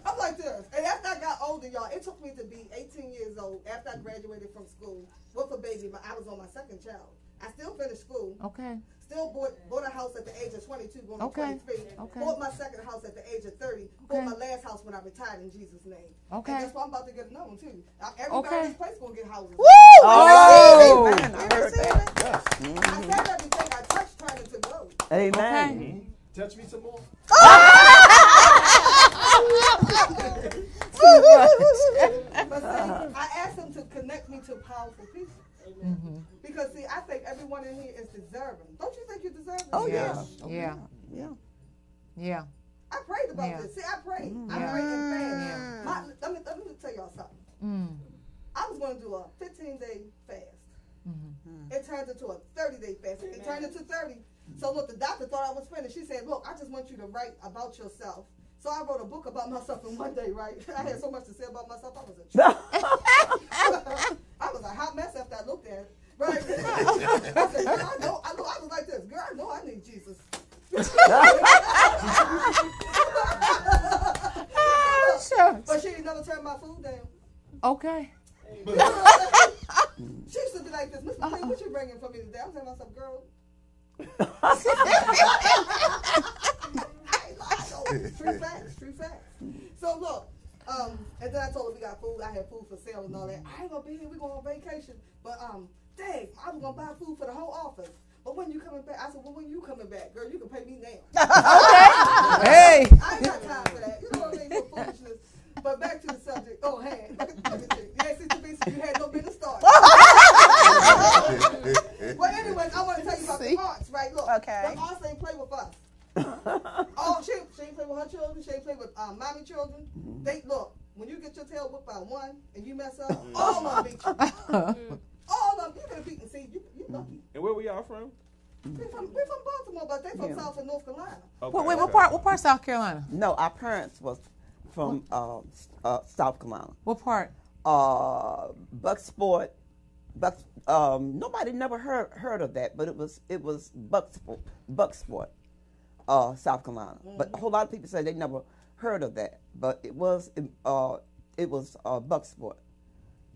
I'm 0.06 0.18
like 0.18 0.38
this. 0.38 0.66
And 0.76 0.86
after 0.86 1.08
I 1.10 1.20
got 1.20 1.38
older, 1.46 1.68
y'all, 1.68 1.90
it 1.94 2.04
took 2.04 2.22
me 2.24 2.32
to 2.38 2.44
be 2.44 2.68
18 2.76 3.12
years 3.12 3.38
old 3.38 3.62
after 3.68 3.90
I 3.90 3.98
graduated 3.98 4.50
from 4.54 4.66
school 4.68 5.08
with 5.34 5.52
a 5.52 5.58
baby. 5.58 5.90
But 5.92 6.02
I 6.10 6.14
was 6.16 6.28
on 6.28 6.38
my 6.38 6.48
second 6.48 6.84
child. 6.84 7.10
I 7.42 7.50
still 7.52 7.74
finished 7.76 8.02
school. 8.02 8.38
Okay. 8.44 8.78
Still 9.06 9.32
bought, 9.34 9.52
bought 9.70 9.86
a 9.86 9.90
house 9.90 10.16
at 10.16 10.26
the 10.26 10.34
age 10.44 10.54
of 10.54 10.66
22, 10.66 11.00
going 11.02 11.22
Okay. 11.46 11.60
to 11.60 11.66
23. 11.66 12.04
Okay. 12.04 12.20
Bought 12.20 12.40
my 12.40 12.50
second 12.52 12.84
house 12.86 13.04
at 13.06 13.16
the 13.16 13.24
age 13.34 13.46
of 13.46 13.56
30. 13.58 13.84
Okay. 13.84 13.90
Bought 14.10 14.26
my 14.26 14.34
last 14.34 14.64
house 14.64 14.84
when 14.84 14.94
I 14.96 15.02
retired 15.02 15.42
in 15.42 15.52
Jesus' 15.52 15.86
name. 15.86 15.98
Okay. 16.32 16.52
And 16.54 16.64
that's 16.64 16.74
why 16.74 16.84
I'm 16.84 16.90
about 16.90 17.08
to 17.08 17.14
get 17.14 17.30
another 17.30 17.48
one, 17.50 17.58
too. 17.58 17.84
Everybody 18.20 18.48
Okay. 18.48 18.60
in 18.60 18.68
this 18.68 18.78
place 18.78 18.98
going 19.00 19.16
to 19.16 19.22
get 19.22 19.32
houses. 19.32 19.58
Woo! 19.58 19.66
Oh, 20.04 21.08
amen. 21.08 21.36
I 21.36 21.44
You 21.44 21.50
heard 21.56 21.64
receive 21.72 21.84
that. 21.84 22.04
it? 22.04 22.26
I 22.26 22.32
said 22.32 22.42
mm-hmm. 22.62 23.30
everything 23.30 23.68
I 23.72 23.82
touched 23.90 24.20
turned 24.20 24.40
into 24.40 24.60
gold. 24.70 24.94
Amen. 25.12 25.80
Mm-hmm. 25.80 26.42
Touch 26.42 26.58
me 26.58 26.64
some 26.68 26.84
more. 26.84 27.00
But 32.50 32.62
see, 32.62 33.14
I 33.16 33.28
asked 33.38 33.58
him 33.58 33.74
to 33.74 33.82
connect 33.84 34.30
me 34.30 34.42
to 34.48 34.56
powerful 34.56 35.06
people. 35.14 35.34
Mm-hmm. 35.84 36.18
Because 36.44 36.72
see, 36.74 36.86
I 36.86 37.00
think 37.02 37.24
everyone 37.26 37.66
in 37.66 37.76
here 37.82 37.92
is 37.98 38.08
deserving. 38.10 38.68
Don't 38.80 38.96
you 38.96 39.04
think 39.08 39.24
you 39.24 39.32
deserve 39.32 39.62
it? 39.62 39.68
Oh, 39.74 39.88
Yeah. 39.88 40.14
yes. 40.14 40.28
Yeah. 40.48 40.76
Oh, 40.78 40.88
Yeah. 41.16 41.30
Yeah. 42.18 42.44
I 42.92 43.02
prayed 43.08 43.32
about 43.32 43.50
Yeah. 43.50 43.62
this. 43.62 43.76
See, 43.76 43.82
I 43.82 44.00
prayed. 44.02 44.34
Mm. 44.34 44.52
I 44.52 44.60
Yeah. 44.60 44.72
prayed 44.72 44.84
in 44.84 45.12
fast. 45.12 45.58
Yeah. 45.58 45.84
My, 45.84 46.06
let, 46.22 46.34
me, 46.34 46.40
let 46.46 46.58
me 46.58 46.74
tell 46.82 46.94
y'all 46.94 47.10
something. 47.16 47.38
Mm. 47.64 47.98
I 48.56 48.68
was 48.70 48.80
going 48.80 48.96
to 48.96 49.02
do 49.02 49.16
a 49.16 49.26
15 49.40 49.78
day 49.78 50.02
fast. 50.28 50.40
Mm-hmm. 51.08 51.50
Mm. 51.50 51.72
It 51.74 51.86
turned 51.86 52.10
into 52.10 52.28
a 52.28 52.38
30 52.56 52.78
day 52.78 52.96
fast. 53.02 53.24
It 53.24 53.44
turned 53.44 53.66
into 53.66 53.80
30. 53.80 54.16
So 54.58 54.74
look, 54.74 54.88
the 54.88 54.96
doctor 54.98 55.26
thought 55.28 55.48
I 55.50 55.54
was 55.54 55.68
finished. 55.68 55.96
She 55.96 56.06
said, 56.06 56.28
"Look, 56.28 56.46
I 56.48 56.58
just 56.58 56.70
want 56.70 56.90
you 56.92 56.98
to 56.98 57.06
write 57.08 57.34
about 57.44 57.78
yourself." 57.80 58.26
So 58.60 58.70
I 58.70 58.84
wrote 58.88 59.02
a 59.02 59.06
book 59.06 59.26
about 59.26 59.50
myself 59.50 59.84
in 59.86 59.98
one 59.98 60.14
day. 60.14 60.30
Right? 60.32 60.58
I 60.78 60.84
had 60.84 61.00
so 61.00 61.10
much 61.10 61.26
to 61.26 61.34
say 61.34 61.46
about 61.50 61.68
myself. 61.68 61.96
I 61.98 62.04
was 62.04 62.18
a 62.20 62.26
I 64.40 64.52
was 64.54 64.62
a 64.64 64.70
hot 64.70 64.96
mess 64.96 65.16
after 65.16 65.36
I 65.36 65.46
looked 65.46 65.68
at 65.68 65.80
it. 65.80 65.96
Right? 66.18 66.38
I 66.38 67.50
said, 67.52 67.66
girl, 67.66 67.92
I 67.94 67.98
know, 68.06 68.22
I 68.24 68.34
know, 68.36 68.46
I 68.46 68.60
was 68.62 68.70
like 68.72 68.88
this. 68.88 69.04
Girl, 69.06 69.26
I 69.30 69.34
know 69.36 69.52
I 69.52 69.66
need 69.66 69.84
Jesus. 69.84 70.18
Sure. 75.26 75.62
But 75.66 75.82
she 75.82 75.90
never 76.04 76.24
turned 76.24 76.44
my 76.44 76.58
food 76.58 76.84
down. 76.84 77.08
Okay. 77.64 78.12
She 78.68 80.40
used 80.40 80.56
to 80.56 80.64
be 80.64 80.70
like 80.70 80.92
this, 80.92 81.02
Mr. 81.02 81.30
Clean, 81.30 81.48
what 81.48 81.60
you 81.62 81.70
bringing 81.70 82.00
for 82.00 82.10
me 82.10 82.20
today? 82.20 82.40
I'm 82.44 82.52
saying 82.54 82.66
to 82.66 82.72
myself, 82.72 82.94
girl. 82.96 83.24
I. 84.44 84.56
True 88.18 88.40
facts, 88.40 88.76
true 88.78 88.92
facts. 88.94 89.24
So 89.80 89.98
look, 90.00 90.28
um, 90.68 90.98
and 91.22 91.34
then 91.34 91.42
I 91.42 91.52
told 91.52 91.68
her 91.68 91.74
we 91.76 91.80
got 91.82 92.02
food. 92.02 92.20
I 92.24 92.32
had 92.32 92.50
food 92.50 92.66
for 92.70 92.78
sale 92.78 93.06
and 93.06 93.16
all 93.16 93.28
that. 93.28 93.42
I 93.46 93.62
ain't 93.64 93.72
gonna 93.72 93.84
be 93.86 93.98
here. 93.98 94.08
We 94.10 94.18
going 94.18 94.32
on 94.34 94.44
vacation. 94.44 94.96
But 95.24 95.40
um, 95.42 95.70
dang, 95.98 96.28
I 96.44 96.50
was 96.52 96.62
gonna 96.62 96.76
buy 96.76 96.90
food 97.00 97.18
for 97.18 97.26
the 97.26 97.34
whole 97.34 97.52
office. 97.52 97.92
But 98.26 98.36
when 98.36 98.52
you 98.52 98.60
coming 98.60 98.82
back? 98.82 98.98
I 99.00 99.12
said, 99.12 99.22
well, 99.24 99.34
when 99.34 99.48
you 99.48 99.62
coming 99.62 99.86
back, 99.86 100.16
girl, 100.16 100.28
you 100.28 100.40
can 100.40 100.50
pay 100.50 100.66
me 100.66 100.80
now. 100.82 100.90
okay. 102.40 102.50
Hey. 102.50 102.88
I 103.04 103.16
ain't 103.16 103.24
got 103.24 103.44
time 103.44 103.64
for 103.66 103.80
that. 103.80 104.00
You 104.02 104.10
know 104.14 104.22
what 104.22 104.34
I 104.34 104.38
mean? 104.48 104.50
For 104.50 104.64
foolishness. 104.84 105.20
But 105.64 105.80
back 105.80 106.02
to 106.02 106.08
the 106.08 106.20
subject. 106.20 106.60
Oh, 106.64 106.82
hey. 106.82 107.12
Look 107.20 107.30
at, 107.30 107.52
look 107.52 107.72
at 107.72 107.78
you. 107.78 107.86
Yeah, 107.98 108.18
see, 108.18 108.26
Teresa, 108.28 108.72
you 108.72 108.82
had 108.82 109.00
no 109.00 109.08
business 109.10 109.36
starting. 109.36 109.62
but 112.18 112.34
anyways, 112.34 112.74
I 112.74 112.82
want 112.82 112.98
to 112.98 113.04
tell 113.06 113.16
you 113.20 113.26
about 113.26 113.40
the 113.40 113.58
arts, 113.58 113.90
right? 113.92 114.12
Look, 114.14 114.28
Okay. 114.38 114.72
the 114.74 114.80
arts 114.82 115.06
ain't 115.08 115.20
play 115.20 115.34
with 115.40 115.54
us. 115.54 115.76
oh, 116.98 117.22
she, 117.24 117.34
she 117.56 117.62
ain't 117.68 117.76
play 117.76 117.86
with 117.86 118.00
her 118.00 118.08
children. 118.10 118.44
She 118.44 118.50
ain't 118.52 118.64
play 118.64 118.76
with 118.76 118.90
um, 118.98 119.20
mommy 119.20 119.44
children. 119.44 119.88
They 120.24 120.42
look. 120.48 120.76
When 120.96 121.10
you 121.10 121.20
get 121.20 121.36
your 121.36 121.46
tail 121.46 121.70
whipped 121.72 121.86
by 121.86 121.94
one 121.94 122.38
and 122.56 122.66
you 122.66 122.74
mess 122.74 123.00
up, 123.00 123.24
all 123.36 123.68
of 123.68 123.86
them 123.86 123.94
beat 123.94 124.04
you. 124.04 124.16
All 125.28 125.60
of 125.60 125.74
them. 125.76 125.84
You 125.90 125.96
get 125.96 126.06
beaten. 126.06 126.30
See, 126.30 126.48
you, 126.54 126.62
you 126.88 126.96
lucky. 126.96 127.20
And 127.34 127.44
where 127.44 127.54
we 127.54 127.68
all 127.68 127.84
from? 127.84 128.12
We 128.66 128.86
from, 128.88 129.14
we 129.14 129.22
from 129.26 129.40
Baltimore, 129.46 129.86
but 129.88 130.04
they're 130.04 130.14
from 130.14 130.30
Yeah. 130.30 130.36
South 130.38 130.58
and 130.58 130.68
North 130.68 130.86
Carolina. 130.86 131.18
Okay, 131.42 131.56
Wait, 131.58 131.66
wait, 131.68 131.76
what 131.76 131.84
okay. 131.84 131.92
part? 131.92 132.12
What 132.12 132.24
part? 132.24 132.34
of 132.36 132.40
South 132.40 132.64
Carolina? 132.64 133.06
No, 133.12 133.34
our 133.36 133.52
parents 133.52 134.02
was 134.02 134.20
from 134.72 135.04
uh, 135.12 135.40
s- 135.52 135.70
uh, 135.84 136.00
South 136.06 136.40
Carolina. 136.40 136.72
What 136.84 137.00
part? 137.00 137.32
Uh, 137.64 138.48
Bucksport. 138.82 139.50
Buck. 140.16 140.38
Um, 140.68 141.20
nobody 141.20 141.52
never 141.52 141.78
heard 141.78 142.12
heard 142.14 142.42
of 142.42 142.54
that, 142.56 142.76
but 142.76 142.88
it 142.88 142.96
was 142.96 143.22
it 143.30 143.42
was 143.44 143.72
Bucksport. 143.90 144.40
Bucksport. 144.74 145.28
Uh, 146.08 146.36
South 146.36 146.64
Carolina. 146.64 146.98
But 147.18 147.30
a 147.34 147.38
whole 147.38 147.50
lot 147.52 147.66
of 147.66 147.72
people 147.72 147.88
say 147.88 148.02
they 148.02 148.14
never 148.14 148.42
heard 148.78 149.04
of 149.04 149.14
that, 149.16 149.40
but 149.56 149.80
it 149.84 149.94
was 149.94 150.32
uh, 150.66 150.98
it 151.38 151.50
was 151.50 151.76
uh, 151.86 152.00
Bucksport. 152.00 152.56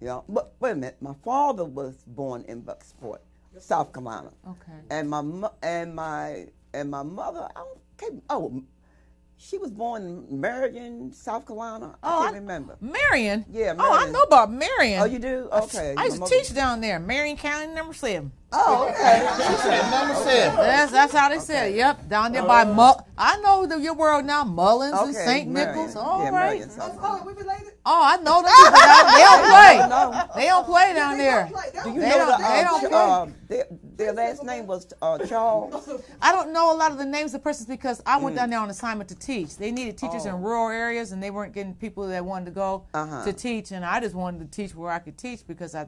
You 0.01 0.07
know, 0.07 0.23
but 0.29 0.53
wait 0.59 0.71
a 0.71 0.75
minute. 0.75 0.97
My 1.01 1.13
father 1.23 1.65
was 1.65 2.03
born 2.07 2.45
in 2.47 2.61
Bucksport, 2.63 3.19
South 3.57 3.91
Carolina. 3.93 4.31
Okay. 4.47 4.79
and 4.91 5.09
my 5.09 5.49
and 5.63 5.95
my 5.95 6.47
and 6.73 6.91
my 6.91 7.03
mother, 7.03 7.47
I 7.55 7.59
don't, 7.59 7.79
can't, 7.97 8.23
oh, 8.29 8.63
she 9.37 9.57
was 9.57 9.71
born 9.71 10.25
in 10.29 10.39
Marion, 10.41 11.11
South 11.13 11.47
Carolina. 11.47 11.95
I 12.03 12.15
Oh, 12.17 12.21
can't 12.23 12.35
I- 12.35 12.39
remember. 12.39 12.77
Marion. 12.81 13.45
Yeah, 13.51 13.73
Oh, 13.79 13.93
I 13.93 14.09
know 14.11 14.21
about 14.23 14.51
Marion. 14.51 15.01
Oh, 15.01 15.05
you 15.05 15.17
do? 15.19 15.49
Okay. 15.51 15.95
I 15.97 16.05
used 16.05 16.21
to 16.23 16.29
teach 16.29 16.53
down 16.53 16.81
there, 16.81 16.99
Marion 16.99 17.37
County, 17.37 17.73
number 17.73 17.93
seven. 17.93 18.31
Oh, 18.51 18.89
okay. 18.89 19.19
Number 19.91 20.15
seven. 20.15 20.55
That's 20.57 20.91
that's 20.91 21.13
how 21.13 21.29
they 21.29 21.37
said. 21.39 21.71
it. 21.71 21.75
Yep, 21.75 22.09
down 22.09 22.31
there 22.31 22.43
by 22.43 22.63
Mull. 22.63 23.05
I 23.15 23.37
know 23.41 23.65
the, 23.67 23.79
your 23.79 23.93
world 23.93 24.25
now, 24.25 24.43
Mullins 24.43 24.97
and 24.97 25.13
St. 25.13 25.47
Marion. 25.49 25.75
Nichols. 25.75 25.95
All 25.95 26.23
yeah, 26.23 26.29
right. 26.31 26.65
Oh, 26.79 27.21
we 27.25 27.33
related? 27.33 27.73
Oh, 27.85 28.01
I 28.03 28.17
know 28.17 28.41
them 28.41 28.51
people. 28.51 28.79
They 29.19 29.23
don't 29.23 29.45
play. 29.45 29.89
No. 29.89 30.29
They 30.35 30.45
don't 30.47 30.65
play 30.65 30.93
down 30.95 31.17
They 31.17 31.23
there. 31.25 31.41
don't 31.41 31.51
play. 31.53 31.63
They 31.73 31.79
Do 31.79 31.83
don't 31.83 31.93
you 31.95 32.01
They 32.01 32.09
know 32.09 32.17
don't- 32.17 32.31
the, 32.31 32.37
they 32.47 32.59
uh, 32.59 32.63
don't 32.63 32.79
Ch- 32.79 32.89
play. 32.89 32.99
uh, 32.99 33.25
their, 33.47 33.65
their 33.97 34.13
last 34.13 34.43
name 34.43 34.65
was 34.67 34.87
uh, 35.01 35.17
Charles? 35.27 35.89
I 36.21 36.31
don't 36.31 36.51
know 36.51 36.73
a 36.73 36.77
lot 36.77 36.91
of 36.91 36.97
the 36.97 37.05
names 37.05 37.33
of 37.35 37.43
persons 37.43 37.67
because 37.67 38.01
I 38.05 38.17
Mm. 38.19 38.23
went 38.23 38.35
down 38.35 38.49
there 38.49 38.59
on 38.59 38.69
assignment 38.69 39.09
to 39.09 39.15
teach. 39.15 39.57
They 39.57 39.71
needed 39.71 39.97
teachers 39.97 40.25
in 40.25 40.41
rural 40.41 40.69
areas, 40.69 41.11
and 41.11 41.21
they 41.21 41.29
weren't 41.29 41.53
getting 41.53 41.75
people 41.75 42.07
that 42.07 42.25
wanted 42.25 42.45
to 42.45 42.51
go 42.51 42.85
Oh. 42.93 42.99
Uh-huh. 42.99 43.25
to 43.25 43.33
teach. 43.33 43.71
And 43.71 43.85
I 43.85 43.99
just 43.99 44.15
wanted 44.15 44.39
to 44.39 44.45
teach 44.55 44.73
where 44.75 44.91
I 44.91 44.99
could 44.99 45.17
teach 45.19 45.45
because 45.45 45.75
I, 45.75 45.87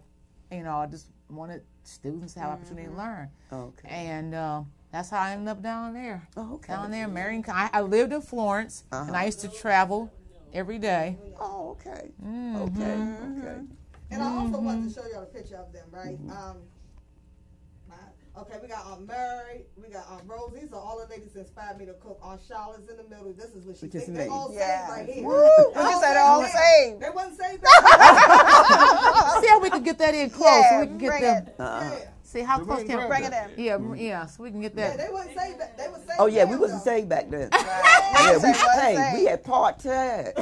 you 0.51 0.63
know, 0.63 0.75
I 0.77 0.85
just 0.87 1.07
wanted 1.29 1.61
students 1.83 2.33
to 2.33 2.39
have 2.41 2.49
opportunity 2.51 2.87
to 2.87 2.93
learn. 2.95 3.29
Okay. 3.51 3.87
And 3.89 4.33
uh, 4.35 4.61
that's 4.91 5.09
how 5.09 5.19
I 5.21 5.31
ended 5.31 5.47
up 5.49 5.61
down 5.61 5.93
there. 5.93 6.27
Oh, 6.37 6.55
okay. 6.55 6.73
Down 6.73 6.91
there, 6.91 7.05
in 7.05 7.13
Marion. 7.13 7.43
I, 7.47 7.69
I 7.73 7.81
lived 7.81 8.13
in 8.13 8.21
Florence, 8.21 8.83
and 8.91 9.09
Uh-huh. 9.09 9.19
I 9.19 9.25
used 9.25 9.39
to 9.41 9.47
travel 9.47 10.11
every 10.53 10.79
day. 10.79 11.17
Oh, 11.39 11.71
okay. 11.71 12.11
Mm-hmm. 12.23 12.55
Okay, 12.57 13.41
okay. 13.43 13.61
And 14.11 14.21
I 14.21 14.35
also 14.37 14.59
wanted 14.59 14.89
to 14.89 14.93
show 15.01 15.07
y'all 15.07 15.23
a 15.23 15.25
picture 15.25 15.55
of 15.55 15.71
them, 15.71 15.87
right? 15.91 16.17
Um, 16.29 16.29
my- 16.29 16.53
okay, 18.37 18.57
we 18.61 18.67
got 18.67 18.85
um, 18.85 19.05
Mary, 19.05 19.65
we 19.81 19.89
got 19.89 20.05
um, 20.11 20.21
Rose. 20.27 20.51
These 20.59 20.71
are 20.73 20.79
all 20.79 20.99
the 20.99 21.07
ladies 21.13 21.31
that 21.33 21.41
inspired 21.41 21.77
me 21.77 21.85
to 21.85 21.93
cook. 21.93 22.19
On 22.21 22.37
Charlotte's 22.47 22.89
in 22.89 22.97
the 22.97 23.03
middle. 23.03 23.33
This 23.33 23.51
is 23.55 23.65
what 23.65 23.77
she 23.77 23.85
Which 23.85 23.95
is 23.95 24.05
did. 24.05 24.15
They 24.15 24.27
all 24.27 24.51
Yeah. 24.53 24.87
saved 24.87 24.97
right 25.07 25.15
here. 25.15 25.23
Woo! 25.25 25.47
You 25.75 25.99
said 26.01 26.17
all 26.17 26.43
saved. 26.45 27.01
They 27.01 27.09
wasn't 27.09 27.37
saved. 27.39 27.63
See 29.41 29.47
how 29.47 29.59
we 29.59 29.69
could 29.69 29.83
get 29.83 29.97
that 29.99 30.13
in 30.15 30.29
close, 30.29 30.63
so 30.69 30.79
we 30.81 30.87
can 30.87 30.97
get 30.97 31.21
them. 31.21 31.47
it. 31.47 31.55
yeah. 31.57 31.91
See 32.23 32.39
how 32.41 32.59
close 32.59 32.83
can 32.85 33.07
Bring 33.09 33.23
it 33.25 33.33
in. 33.33 33.49
Yeah, 33.65 33.77
mm, 33.77 33.99
yeah, 34.01 34.25
so 34.25 34.43
we 34.43 34.51
can 34.51 34.61
get 34.61 34.73
Yeah, 34.73 34.95
that. 34.95 35.05
they 35.05 35.11
wasn't 35.11 35.37
saved. 35.37 35.59
They 35.77 35.87
was 35.89 35.97
saved. 35.99 36.11
Oh, 36.17 36.27
yeah, 36.27 36.45
we 36.45 36.55
wasn't 36.55 36.83
though. 36.85 36.91
saved 36.91 37.09
back 37.09 37.29
then. 37.29 37.49
Right. 37.51 38.11
Yeah, 38.13 38.35
we, 38.37 38.53
Say 38.53 38.95
hey, 38.95 39.11
we 39.19 39.25
had 39.25 39.43
part 39.43 39.79
tag. 39.79 40.33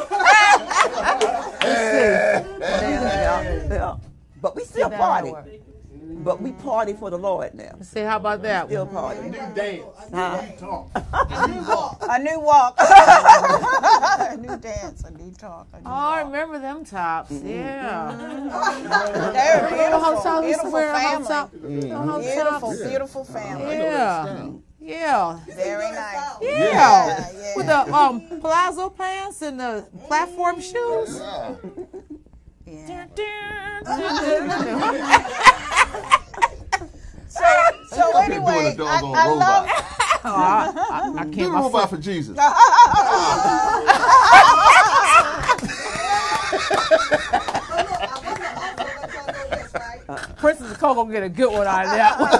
yeah, 1.63 2.45
yeah. 3.71 3.97
But 4.41 4.55
we 4.55 4.63
still 4.65 4.89
that 4.89 4.99
party. 4.99 5.33
Work. 6.19 6.25
But 6.25 6.41
we 6.41 6.51
party 6.51 6.93
for 6.93 7.09
the 7.09 7.17
Lord 7.17 7.53
now. 7.53 7.75
See 7.81 8.01
how 8.01 8.17
about 8.17 8.41
that? 8.43 8.67
Still 8.67 8.85
party. 8.85 9.21
New 9.29 9.37
dance. 9.55 9.83
Huh? 10.13 10.41
New 10.49 10.57
talk. 10.57 10.89
You 11.49 11.61
walk. 11.67 12.05
A 12.09 12.19
new 12.19 12.39
walk. 12.39 12.75
a 12.79 14.37
new 14.37 14.57
dance. 14.57 15.03
A 15.03 15.11
new 15.11 15.31
talk. 15.31 15.67
A 15.73 15.77
new 15.77 15.83
Oh, 15.85 15.89
I 15.91 16.21
remember 16.21 16.59
them 16.59 16.83
tops. 16.85 17.31
Mm-hmm. 17.31 17.47
Yeah. 17.47 18.11
They're 19.33 19.61
Little 19.61 19.77
beautiful. 19.77 20.15
hotel 20.15 20.41
Beautiful 20.41 20.71
family. 20.71 21.23
hotel. 21.23 21.49
Little 21.53 22.19
Beautiful, 22.19 22.59
hotels. 22.69 22.89
beautiful 22.89 23.23
family. 23.25 23.75
Yeah. 23.77 24.49
Yeah. 24.81 25.39
Very 25.55 25.91
nice. 25.91 26.35
Yeah. 26.41 26.49
Yeah, 26.57 27.31
yeah. 27.37 27.53
With 27.55 27.65
the 27.67 27.93
um 27.93 28.21
palazzo 28.41 28.89
pants 28.89 29.41
and 29.41 29.59
the 29.59 29.85
platform 30.07 30.59
shoes. 30.61 31.21
Yeah. 32.69 33.05
So, 37.29 37.45
So, 37.89 37.95
so 38.11 38.17
anyway, 38.17 38.75
I, 38.79 39.01
I 39.03 39.27
love. 39.29 39.69
Oh, 40.25 40.35
I, 40.35 41.13
I, 41.15 41.21
I 41.21 41.23
Do 41.23 41.31
can't. 41.31 41.47
a 41.47 41.51
My 41.53 41.61
robot 41.61 41.89
foot, 41.89 41.95
for 41.95 42.01
Jesus. 42.03 42.37
Princess 50.37 50.75
Coco 50.77 51.05
get 51.05 51.23
a 51.23 51.29
good 51.29 51.51
one 51.51 51.67
out 51.67 51.85
of 51.85 51.91
that 51.91 52.19
one. 52.19 52.31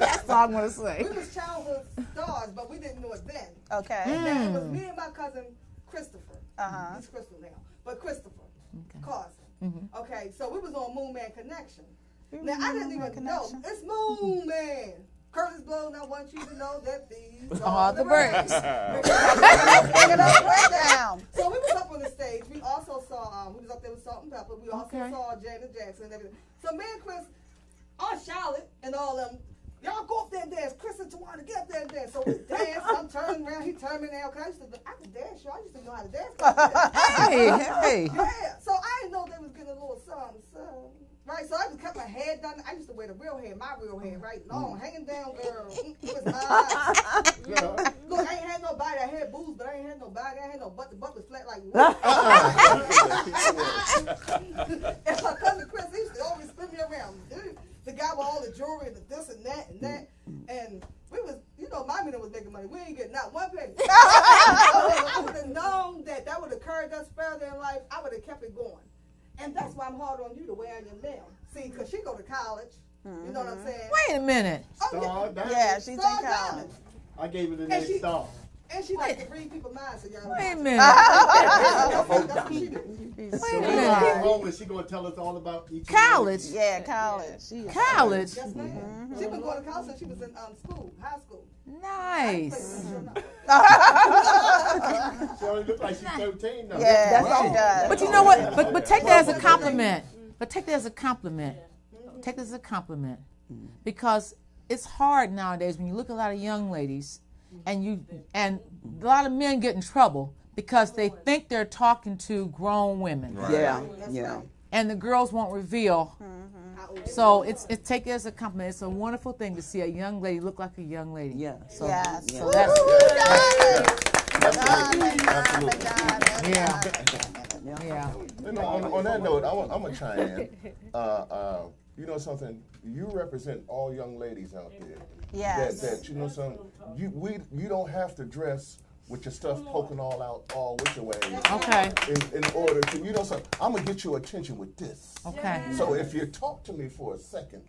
That's 0.00 0.28
all 0.28 0.44
I'm 0.44 0.52
gonna 0.52 0.70
say. 0.70 1.06
We 1.08 1.16
was 1.16 1.34
childhood 1.34 1.86
stars, 2.12 2.50
but 2.54 2.68
we 2.70 2.78
didn't 2.78 3.00
know 3.00 3.12
it 3.12 3.26
then. 3.26 3.48
Okay. 3.72 4.02
Now, 4.06 4.48
it 4.48 4.52
was 4.52 4.64
me 4.64 4.84
and 4.86 4.96
my 4.96 5.08
cousin 5.10 5.44
Christopher. 5.86 6.34
Uh-huh. 6.58 6.96
He's 6.96 7.06
Crystal 7.06 7.38
now, 7.40 7.48
but 7.84 8.00
Christopher 8.00 8.30
Carson. 9.02 9.32
Mm-hmm. 9.66 9.96
Okay, 10.02 10.30
so 10.36 10.48
we 10.52 10.58
was 10.60 10.72
on 10.74 10.94
Moon 10.94 11.12
Man 11.12 11.30
Connection. 11.36 11.84
Now 12.32 12.56
I 12.60 12.72
didn't 12.72 12.88
Moon 12.90 13.06
even 13.06 13.24
Man 13.24 13.24
know 13.24 13.50
it's 13.64 13.82
Moon 13.82 14.46
Man. 14.46 14.92
Kurtis 15.32 15.64
Blow, 15.66 15.88
and 15.88 15.96
I 15.96 16.04
want 16.06 16.32
you 16.32 16.42
to 16.46 16.56
know 16.56 16.80
that 16.80 17.10
these 17.10 17.60
All 17.60 17.92
the 17.92 18.04
birds. 18.04 18.50
Bring 18.52 20.10
it 20.10 20.20
up, 20.20 20.44
right 20.44 20.68
down. 20.70 21.22
So 21.34 21.50
we 21.50 21.58
was 21.58 21.72
up 21.76 21.90
on 21.92 22.00
the 22.00 22.08
stage. 22.08 22.44
We 22.52 22.60
also 22.62 23.02
saw 23.06 23.46
um, 23.46 23.54
we 23.54 23.60
was 23.60 23.70
up 23.70 23.82
there 23.82 23.90
with 23.90 24.02
Salt-N-Pepa. 24.02 24.58
We 24.62 24.70
also 24.70 24.96
Okay. 24.96 25.10
saw 25.10 25.34
Janet 25.36 25.74
Jackson 25.74 26.04
and 26.06 26.14
everything. 26.14 26.36
So 26.64 26.72
me 26.74 26.84
and 26.94 27.02
Chris, 27.04 27.24
on 28.00 28.18
Charlotte 28.24 28.68
and 28.82 28.94
all 28.94 29.16
them, 29.16 29.38
y'all 29.82 30.04
go 30.04 30.20
up 30.20 30.30
there 30.30 30.42
and 30.42 30.50
dance. 30.50 30.74
Chris 30.78 30.98
and 31.00 31.10
Tawana 31.10 31.46
get 31.46 31.56
up 31.58 31.68
there 31.68 31.82
and 31.82 31.90
dance. 31.90 32.12
So 32.12 32.22
we 32.26 32.34
dance. 32.48 32.82
I'm 32.84 33.08
turning 33.08 33.46
around. 33.46 33.62
He 33.64 33.72
turned 33.72 34.02
me 34.02 34.08
down. 34.08 34.30
Cause 34.32 34.42
I 34.44 34.48
used 34.48 34.60
to, 34.60 34.66
I 34.86 34.92
could 35.00 35.12
dance. 35.14 35.44
Y'all 35.44 35.54
I 35.54 35.60
used 35.62 35.74
to 35.76 35.84
know 35.84 35.92
how 35.92 36.02
to 36.02 36.08
dance. 36.08 36.34
Hey, 37.28 37.48
hey. 37.48 38.08
yeah. 38.14 38.58
So 38.60 38.72
I 38.72 39.00
didn't 39.02 39.12
know 39.12 39.26
they 39.30 39.38
was 39.42 39.52
getting 39.52 39.70
a 39.70 39.74
little 39.74 40.00
something. 40.06 40.42
So. 40.52 40.90
Right, 41.28 41.44
so 41.48 41.56
I 41.56 41.66
just 41.66 41.80
kept 41.80 41.96
my 41.96 42.04
hair 42.04 42.36
done. 42.40 42.62
I 42.70 42.74
used 42.74 42.86
to 42.88 42.94
wear 42.94 43.08
the 43.08 43.14
real 43.14 43.36
hair, 43.36 43.56
my 43.56 43.74
real 43.82 43.98
hair, 43.98 44.16
right? 44.18 44.46
Long, 44.46 44.78
hanging 44.78 45.04
down, 45.06 45.34
girl. 45.34 45.66
Mm, 45.76 45.96
It 46.02 46.14
was 46.14 46.24
mine. 46.24 47.94
Look, 48.08 48.20
I 48.28 48.32
ain't 48.34 48.44
had 48.48 48.62
nobody. 48.62 48.98
I 49.02 49.06
had 49.08 49.32
booze, 49.32 49.56
but 49.58 49.66
I 49.66 49.74
ain't 49.78 49.88
had 49.88 49.98
nobody. 49.98 50.38
I 50.38 50.46
had 50.52 50.60
no 50.60 50.70
butt. 50.70 50.90
The 50.90 50.94
butt 50.96 51.16
was 51.16 51.24
flat 51.24 51.44
like 51.48 51.62
wood. 51.64 51.74
and 55.04 55.22
my 55.22 55.34
cousin 55.34 55.68
Chris, 55.68 55.86
he 55.92 55.98
used 55.98 56.14
to 56.14 56.22
always 56.24 56.48
spin 56.48 56.70
me 56.70 56.78
around. 56.78 57.16
Dude, 57.28 57.58
The 57.86 57.92
guy 57.92 58.10
with 58.10 58.26
all 58.26 58.42
the 58.44 58.52
jewelry 58.52 58.88
and 58.88 58.96
the 58.96 59.00
this 59.08 59.28
and 59.28 59.44
that 59.44 59.70
and 59.70 59.80
that. 59.80 60.08
And 60.48 60.84
we 61.10 61.20
was, 61.20 61.36
you 61.58 61.68
know, 61.70 61.84
my 61.86 62.02
man 62.02 62.20
was 62.20 62.32
making 62.32 62.52
money. 62.52 62.66
We 62.66 62.80
ain't 62.80 62.96
getting 62.96 63.12
not 63.12 63.32
one 63.32 63.48
penny. 63.50 63.72
I 63.88 65.22
would 65.24 65.36
have 65.36 65.46
known 65.46 66.04
that 66.04 66.26
that 66.26 66.40
would 66.40 66.50
have 66.50 66.60
occurred 66.60 66.92
us 66.92 67.06
further 67.16 67.46
in 67.46 67.58
life. 67.58 67.80
I 67.90 68.02
would 68.02 68.12
have 68.12 68.26
kept 68.26 68.42
it 68.42 68.54
going. 68.54 68.84
And 69.38 69.54
that's 69.54 69.74
why 69.74 69.86
I'm 69.86 69.98
hard 69.98 70.20
on 70.20 70.36
you 70.36 70.46
to 70.46 70.54
wear 70.54 70.76
on 70.76 70.84
your 70.84 70.94
now. 71.02 71.22
See, 71.54 71.68
because 71.68 71.88
she 71.88 72.02
go 72.02 72.16
to 72.16 72.22
college. 72.22 72.72
You 73.04 73.32
know 73.32 73.40
what 73.40 73.50
I'm 73.50 73.58
mm-hmm. 73.58 73.66
saying? 73.66 73.90
Wait 74.08 74.16
a 74.16 74.20
minute. 74.20 74.64
Oh, 74.82 74.88
Star 74.88 75.28
Diamond. 75.28 75.52
Yeah, 75.52 75.74
she's 75.76 75.88
in 75.88 75.98
college. 75.98 76.24
Diamond. 76.24 76.70
I 77.18 77.28
gave 77.28 77.52
it 77.52 77.60
a 77.60 77.62
And 77.62 77.88
name 77.88 77.98
Star. 77.98 78.26
And 78.70 78.84
she 78.84 78.96
like 78.96 79.24
to 79.24 79.32
read 79.32 79.52
people's 79.52 79.74
minds, 79.74 80.02
so 80.02 80.08
y'all 80.08 80.32
Wait 80.36 80.52
a 80.52 80.56
minute. 80.56 80.78
That's 80.78 82.08
what 82.08 82.52
she 82.52 82.68
do. 82.68 82.80
Wait 83.16 83.32
a 83.32 83.60
minute. 83.60 84.00
get 84.00 84.16
home, 84.18 84.44
and 84.44 84.54
she 84.54 84.64
gonna 84.64 84.82
tell 84.82 85.06
us 85.06 85.16
all 85.16 85.36
about 85.36 85.68
each. 85.70 85.86
College. 85.86 86.42
Yeah, 86.46 86.82
college. 86.82 87.40
She 87.48 87.56
is- 87.56 87.72
College. 87.72 88.30
Yes, 88.36 88.54
ma'am. 88.54 89.14
She 89.18 89.26
was 89.26 89.40
going 89.40 89.64
to 89.64 89.70
college 89.70 89.86
since 89.86 89.98
she 89.98 90.04
was 90.04 90.20
in 90.20 90.30
um, 90.36 90.54
school, 90.62 90.92
high 91.00 91.18
school. 91.18 91.44
Nice. 91.82 92.84
She 95.38 95.44
only 95.46 95.64
looks 95.64 95.80
like 95.80 95.96
she's 95.96 96.08
13 96.08 96.68
now. 96.68 96.78
Yeah, 96.78 97.22
That's 97.22 97.42
she 97.42 97.54
does. 97.54 97.88
But 97.88 98.00
you 98.00 98.10
know 98.10 98.22
what? 98.22 98.56
But 98.56 98.72
but 98.72 98.86
take 98.86 99.02
that 99.04 99.20
as 99.20 99.28
a 99.28 99.38
compliment. 99.38 100.04
But 100.38 100.50
take 100.50 100.66
that 100.66 100.74
as 100.74 100.86
a 100.86 100.90
compliment. 100.90 101.56
Take 102.22 102.36
that 102.36 102.42
as 102.42 102.52
a 102.52 102.58
compliment. 102.58 103.20
Because 103.84 104.34
it's 104.68 104.84
hard 104.84 105.32
nowadays 105.32 105.78
when 105.78 105.86
you 105.86 105.94
look 105.94 106.10
at 106.10 106.12
a 106.12 106.16
lot 106.16 106.32
of 106.32 106.40
young 106.40 106.70
ladies 106.70 107.20
and 107.66 107.84
you 107.84 108.04
and 108.34 108.60
a 109.00 109.04
lot 109.04 109.26
of 109.26 109.32
men 109.32 109.60
get 109.60 109.74
in 109.74 109.80
trouble 109.80 110.34
because 110.54 110.92
they 110.92 111.08
think 111.24 111.48
they're 111.48 111.64
talking 111.64 112.16
to 112.18 112.46
grown 112.48 113.00
women. 113.00 113.36
Yeah, 113.50 113.82
yeah. 114.10 114.40
And 114.72 114.90
the 114.90 114.94
girls 114.94 115.32
won't 115.32 115.52
reveal. 115.52 116.16
So 117.04 117.42
it's 117.42 117.66
it's 117.68 117.86
take 117.88 118.06
it 118.06 118.10
as 118.10 118.26
a 118.26 118.32
compliment. 118.32 118.70
It's 118.70 118.82
a 118.82 118.88
wonderful 118.88 119.32
thing 119.32 119.54
to 119.56 119.62
see 119.62 119.80
a 119.82 119.86
young 119.86 120.20
lady 120.20 120.40
look 120.40 120.58
like 120.58 120.76
a 120.78 120.82
young 120.82 121.12
lady. 121.12 121.34
Yeah. 121.36 121.56
So, 121.68 121.86
Yes. 121.86 122.32
so 122.32 122.50
that's 122.50 122.78
yeah. 126.48 126.80
Yeah. 127.84 128.12
You 128.44 128.52
know, 128.52 128.62
on, 128.62 128.84
on 128.84 129.04
that 129.04 129.22
note, 129.22 129.44
I 129.44 129.52
want, 129.52 129.72
I'm 129.72 129.82
gonna 129.82 129.94
chime 129.94 130.18
in. 130.20 130.48
Uh, 130.94 130.96
uh, 130.98 131.62
you 131.96 132.06
know 132.06 132.18
something? 132.18 132.62
You 132.84 133.08
represent 133.12 133.62
all 133.68 133.92
young 133.94 134.18
ladies 134.18 134.54
out 134.54 134.72
there. 134.80 134.98
Yes. 135.32 135.80
That, 135.80 136.02
that 136.02 136.08
you 136.08 136.14
know 136.14 136.28
something. 136.28 136.58
You 136.96 137.10
we 137.14 137.38
you 137.54 137.68
don't 137.68 137.90
have 137.90 138.14
to 138.16 138.24
dress 138.24 138.78
with 139.08 139.24
your 139.24 139.32
stuff 139.32 139.64
poking 139.66 140.00
all 140.00 140.20
out 140.22 140.52
all 140.54 140.76
with 140.76 140.96
your 140.96 141.04
ways. 141.04 141.40
Okay. 141.50 141.92
In, 142.08 142.44
in 142.44 142.50
order 142.54 142.80
to 142.80 142.98
you 142.98 143.12
know 143.12 143.22
something, 143.22 143.46
I'm 143.60 143.72
gonna 143.72 143.84
get 143.84 144.04
your 144.04 144.16
attention 144.18 144.58
with 144.58 144.76
this. 144.76 145.14
Okay. 145.24 145.62
So 145.76 145.94
if 145.94 146.14
you 146.14 146.26
talk 146.26 146.64
to 146.64 146.72
me 146.72 146.88
for 146.88 147.14
a 147.14 147.18
second, 147.18 147.62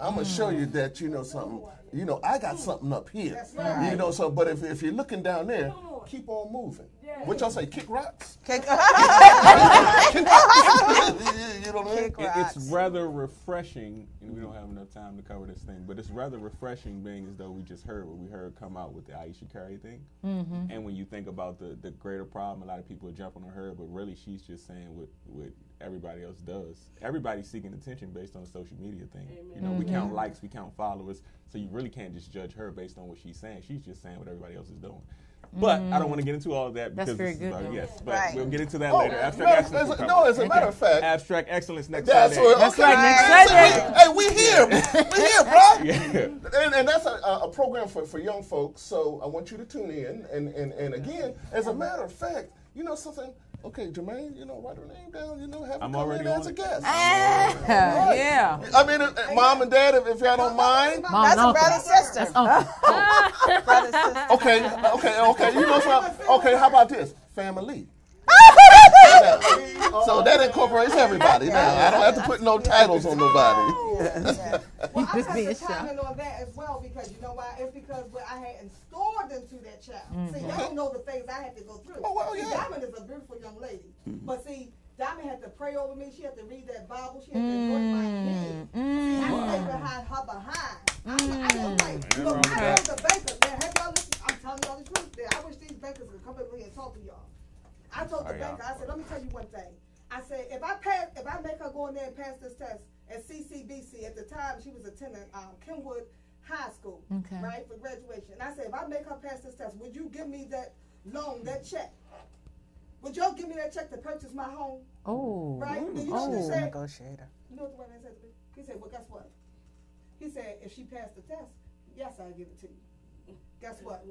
I'm 0.00 0.14
gonna 0.14 0.24
show 0.26 0.50
you 0.50 0.66
that 0.66 1.00
you 1.00 1.08
know 1.08 1.22
something. 1.22 1.62
You 1.92 2.04
know, 2.04 2.20
I 2.22 2.38
got 2.38 2.58
something 2.58 2.92
up 2.92 3.08
here. 3.10 3.44
You 3.90 3.96
know, 3.96 4.10
so 4.10 4.30
but 4.30 4.48
if, 4.48 4.62
if 4.62 4.82
you're 4.82 4.92
looking 4.92 5.22
down 5.22 5.46
there, 5.46 5.72
keep 6.06 6.28
on 6.28 6.52
moving. 6.52 6.86
What 7.24 7.40
y'all 7.40 7.50
say? 7.50 7.64
Kick 7.66 7.88
rocks? 7.88 8.36
Kick- 8.46 8.62
Kick 8.62 8.68
rocks. 8.70 10.14
you 10.14 11.72
know 11.72 11.80
what 11.80 11.86
I 11.86 11.94
mean? 11.94 11.96
Kick 11.96 12.14
It- 12.18 12.24
rocks. 12.26 12.56
it's 12.56 12.66
rather 12.70 13.08
refreshing, 13.10 14.06
and 14.20 14.34
we 14.34 14.40
don't 14.40 14.52
have 14.54 14.68
enough 14.68 14.90
time 14.92 15.16
to 15.16 15.22
cover 15.22 15.46
this 15.46 15.62
thing, 15.62 15.84
but 15.86 15.98
it's 15.98 16.10
rather 16.10 16.36
refreshing 16.38 17.02
being 17.02 17.26
as 17.26 17.36
though 17.36 17.50
we 17.50 17.62
just 17.62 17.86
heard 17.86 18.06
what 18.06 18.18
we 18.18 18.28
heard 18.28 18.54
come 18.58 18.76
out 18.76 18.92
with 18.92 19.06
the 19.06 19.14
Ayesha 19.18 19.46
Curry 19.50 19.78
thing. 19.78 20.04
Mm-hmm. 20.24 20.70
And 20.70 20.84
when 20.84 20.94
you 20.94 21.04
think 21.06 21.26
about 21.26 21.58
the, 21.58 21.76
the 21.80 21.90
greater 21.92 22.24
problem, 22.26 22.62
a 22.62 22.66
lot 22.70 22.78
of 22.78 22.86
people 22.88 23.08
are 23.08 23.12
jumping 23.12 23.42
on 23.44 23.50
her, 23.50 23.72
but 23.72 23.84
really 23.84 24.14
she's 24.14 24.42
just 24.42 24.66
saying 24.66 24.94
what, 24.94 25.08
what 25.24 25.48
everybody 25.80 26.22
else 26.24 26.38
does. 26.38 26.90
Everybody's 27.02 27.48
seeking 27.48 27.72
attention 27.72 28.10
based 28.10 28.36
on 28.36 28.42
the 28.42 28.48
social 28.48 28.76
media 28.78 29.06
thing. 29.06 29.28
You 29.54 29.60
know, 29.60 29.72
we 29.72 29.84
count 29.84 30.14
likes, 30.14 30.42
we 30.42 30.48
count 30.48 30.74
followers, 30.76 31.22
so 31.48 31.58
you 31.58 31.68
really 31.70 31.90
can't 31.90 32.14
just 32.14 32.32
judge 32.32 32.54
her 32.54 32.70
based 32.70 32.98
on 32.98 33.08
what 33.08 33.18
she's 33.18 33.36
saying. 33.36 33.62
She's 33.66 33.82
just 33.82 34.02
saying 34.02 34.18
what 34.18 34.28
everybody 34.28 34.56
else 34.56 34.68
is 34.68 34.78
doing. 34.78 35.02
But 35.52 35.80
I 35.80 35.98
don't 35.98 36.02
mm. 36.02 36.08
want 36.08 36.20
to 36.20 36.24
get 36.24 36.34
into 36.34 36.52
all 36.52 36.66
of 36.66 36.74
that 36.74 36.96
That's 36.96 37.06
because 37.12 37.16
very 37.16 37.34
good, 37.34 37.52
about, 37.52 37.72
yes, 37.72 38.00
but 38.04 38.14
Right. 38.14 38.34
we'll 38.34 38.46
get 38.46 38.60
into 38.60 38.78
that 38.78 38.92
Oh, 38.92 38.98
later. 38.98 39.16
Abstract 39.16 39.50
no, 39.50 39.56
excellence. 39.78 39.90
as 39.90 40.00
a- 40.00 40.06
no, 40.06 40.24
as 40.24 40.38
a 40.38 40.46
matter 40.46 40.66
of 40.66 40.74
fact, 40.74 41.02
Abstract 41.02 41.48
excellence 41.50 41.88
next 41.88 42.06
That's 42.06 42.34
Friday. 42.34 42.48
what, 42.48 42.58
That's 42.58 42.74
okay. 42.74 42.82
right, 42.82 43.02
next 43.02 43.50
Hey, 43.50 43.78
Friday. 43.78 43.98
Hey, 43.98 44.08
we 44.08 44.24
here. 44.34 44.66
we 45.12 45.20
here, 45.22 45.44
bro. 45.44 46.50
Yeah. 46.52 46.62
And, 46.62 46.74
and 46.74 46.88
that's 46.88 47.06
a, 47.06 47.20
a 47.24 47.38
a 47.44 47.48
program 47.48 47.88
for, 47.88 48.04
for 48.04 48.18
young 48.18 48.42
folks. 48.42 48.82
So 48.82 49.20
I 49.22 49.26
want 49.26 49.50
you 49.50 49.56
to 49.56 49.64
tune 49.64 49.90
in. 49.90 50.26
And, 50.32 50.48
and, 50.48 50.72
and 50.72 50.94
again, 50.94 51.34
as 51.52 51.68
a 51.68 51.74
matter 51.74 52.02
of 52.02 52.12
fact, 52.12 52.50
you 52.74 52.84
know 52.84 52.94
something? 52.94 53.32
Okay, 53.64 53.88
Jermaine, 53.88 54.36
you 54.36 54.44
know, 54.44 54.60
write 54.64 54.76
her 54.76 54.86
name 54.86 55.10
down. 55.12 55.40
You 55.40 55.48
know, 55.48 55.64
have 55.64 55.80
her 55.80 55.84
I'm 55.84 55.92
come 55.92 55.96
already 56.02 56.20
in 56.24 56.28
on 56.28 56.40
as 56.40 56.46
a 56.46 56.50
it. 56.50 56.56
guest. 56.56 56.82
yeah. 56.82 58.60
I 58.74 58.84
mean, 58.86 59.00
uh, 59.02 59.06
uh, 59.16 59.34
mom 59.34 59.62
and 59.62 59.70
dad, 59.70 59.94
if, 59.96 60.06
if 60.06 60.20
y'all 60.20 60.36
don't 60.36 60.56
mind. 60.56 61.02
Mom 61.02 61.22
That's 61.24 61.40
a 61.40 61.52
brother 61.52 61.80
sister. 61.82 62.32
That's 62.32 63.64
brother 63.64 63.92
sister. 63.92 64.26
Okay, 64.32 64.64
okay, 64.94 65.20
okay. 65.20 65.54
You 65.54 65.66
know 65.66 65.80
something? 65.80 66.26
Okay, 66.28 66.56
how 66.56 66.68
about 66.68 66.88
this? 66.88 67.14
Family. 67.34 67.88
so 70.06 70.22
that 70.22 70.40
incorporates 70.44 70.94
everybody. 70.94 71.46
Now 71.48 71.74
I 71.74 71.90
don't 71.90 72.02
have 72.02 72.14
to 72.16 72.22
put 72.22 72.42
no 72.42 72.58
titles 72.58 73.06
on 73.06 73.18
nobody. 73.18 73.72
Well, 74.92 75.08
I 75.12 75.16
Just 75.16 75.28
have 75.28 75.34
being 75.34 75.48
to 75.48 75.54
shy. 75.54 75.66
comment 75.66 75.98
on 75.98 76.16
that 76.16 76.40
as 76.40 76.54
well 76.54 76.80
because 76.82 77.10
you 77.10 77.20
know 77.20 77.34
why? 77.34 77.56
It's 77.58 77.72
because 77.72 78.04
what 78.10 78.24
I 78.30 78.38
had 78.38 78.56
installed 78.62 79.30
into 79.32 79.56
that 79.64 79.82
child. 79.82 80.34
See, 80.34 80.40
y'all 80.40 80.56
don't 80.56 80.74
know 80.74 80.90
the 80.92 81.00
things 81.10 81.24
I 81.28 81.42
had 81.42 81.56
to 81.56 81.64
go 81.64 81.78
through. 81.78 82.02
Oh, 82.04 82.14
well, 82.14 82.34
see. 82.34 82.42
Diamond 82.42 82.84
is 82.84 82.98
a 82.98 83.02
beautiful 83.02 83.38
young 83.40 83.60
lady, 83.60 83.94
mm-hmm. 84.08 84.26
but 84.26 84.44
see, 84.44 84.72
Diamond 84.98 85.28
had 85.28 85.42
to 85.42 85.48
pray 85.48 85.76
over 85.76 85.94
me. 85.94 86.12
She 86.16 86.22
had 86.22 86.36
to 86.36 86.44
read 86.44 86.66
that 86.68 86.88
Bible. 86.88 87.22
She 87.24 87.32
had 87.32 87.40
to 87.40 87.46
anoint 87.46 87.94
my 87.94 88.02
head. 88.02 88.68
See, 88.72 88.80
I 88.80 89.28
stayed 89.28 89.66
behind 89.66 90.08
her 90.08 90.24
behind. 90.24 90.78
I, 91.06 91.12
I 91.12 91.48
didn't 91.48 91.80
like, 91.82 92.18
look, 92.18 92.46
I 92.46 92.74
told 92.74 92.98
the 92.98 93.02
banker, 93.02 93.34
man, 93.46 93.60
have 93.60 93.72
y'all 93.76 93.92
listened? 93.92 94.16
I'm 94.26 94.36
telling 94.38 94.62
y'all 94.64 94.78
the 94.78 94.84
truth. 94.84 95.16
Man. 95.16 95.26
I 95.36 95.46
wish 95.46 95.56
these 95.56 95.72
bankers 95.72 96.08
would 96.10 96.24
come 96.24 96.34
over 96.34 96.56
here 96.56 96.66
and 96.66 96.74
talk 96.74 96.94
to 96.94 97.00
y'all. 97.00 97.26
I 97.96 98.04
told 98.06 98.24
the 98.24 98.28
Sorry, 98.28 98.38
banker, 98.40 98.62
I 98.64 98.78
said, 98.78 98.88
let 98.88 98.98
me 98.98 99.04
tell 99.08 99.20
you 99.22 99.28
one 99.30 99.46
thing. 99.46 99.72
I 100.10 100.20
said, 100.22 100.46
if 100.50 100.62
I 100.62 100.74
pass, 100.74 101.06
if 101.16 101.26
I 101.26 101.40
make 101.40 101.58
her 101.58 101.70
go 101.72 101.86
in 101.88 101.94
there 101.94 102.06
and 102.06 102.16
pass 102.16 102.36
this 102.40 102.54
test 102.54 102.80
at 103.10 103.26
CCBC, 103.26 104.04
at 104.06 104.14
the 104.16 104.22
time 104.22 104.60
she 104.62 104.70
was 104.70 104.84
attending 104.84 105.22
um, 105.34 105.50
Kenwood 105.64 106.04
High 106.42 106.70
School, 106.70 107.02
Okay. 107.12 107.40
right, 107.42 107.66
for 107.66 107.76
graduation. 107.76 108.32
And 108.34 108.42
I 108.42 108.54
said, 108.54 108.66
if 108.68 108.74
I 108.74 108.86
make 108.86 109.04
her 109.06 109.16
pass 109.16 109.40
this 109.40 109.54
test, 109.54 109.76
would 109.78 109.94
you 109.96 110.10
give 110.12 110.28
me 110.28 110.46
that 110.50 110.74
loan, 111.10 111.42
that 111.44 111.64
check? 111.64 111.92
Would 113.02 113.16
y'all 113.16 113.32
give 113.32 113.48
me 113.48 113.54
that 113.56 113.72
check 113.72 113.90
to 113.90 113.96
purchase 113.98 114.32
my 114.34 114.44
home? 114.50 114.82
Oh. 115.04 115.56
Right? 115.58 115.82
And 115.82 115.98
you 115.98 116.06
know 116.06 116.26
what 116.26 116.32
he 116.32 116.44
Oh. 116.44 116.48
said? 116.48 116.64
Negotiator. 116.64 117.28
You 117.50 117.56
know 117.56 117.62
what 117.64 117.72
the 117.72 117.78
white 117.78 117.90
man 117.90 118.00
said 118.02 118.16
to 118.16 118.22
me? 118.22 118.30
He 118.56 118.62
said, 118.62 118.80
well, 118.80 118.90
guess 118.90 119.04
what? 119.08 119.30
He 120.18 120.28
said, 120.30 120.58
if 120.62 120.74
she 120.74 120.84
passed 120.84 121.14
the 121.14 121.22
test, 121.22 121.50
yes, 121.96 122.14
I'll 122.20 122.30
give 122.30 122.46
it 122.48 122.58
to 122.60 122.66
you. 122.66 122.76
Guess 123.66 123.82
what? 123.82 124.04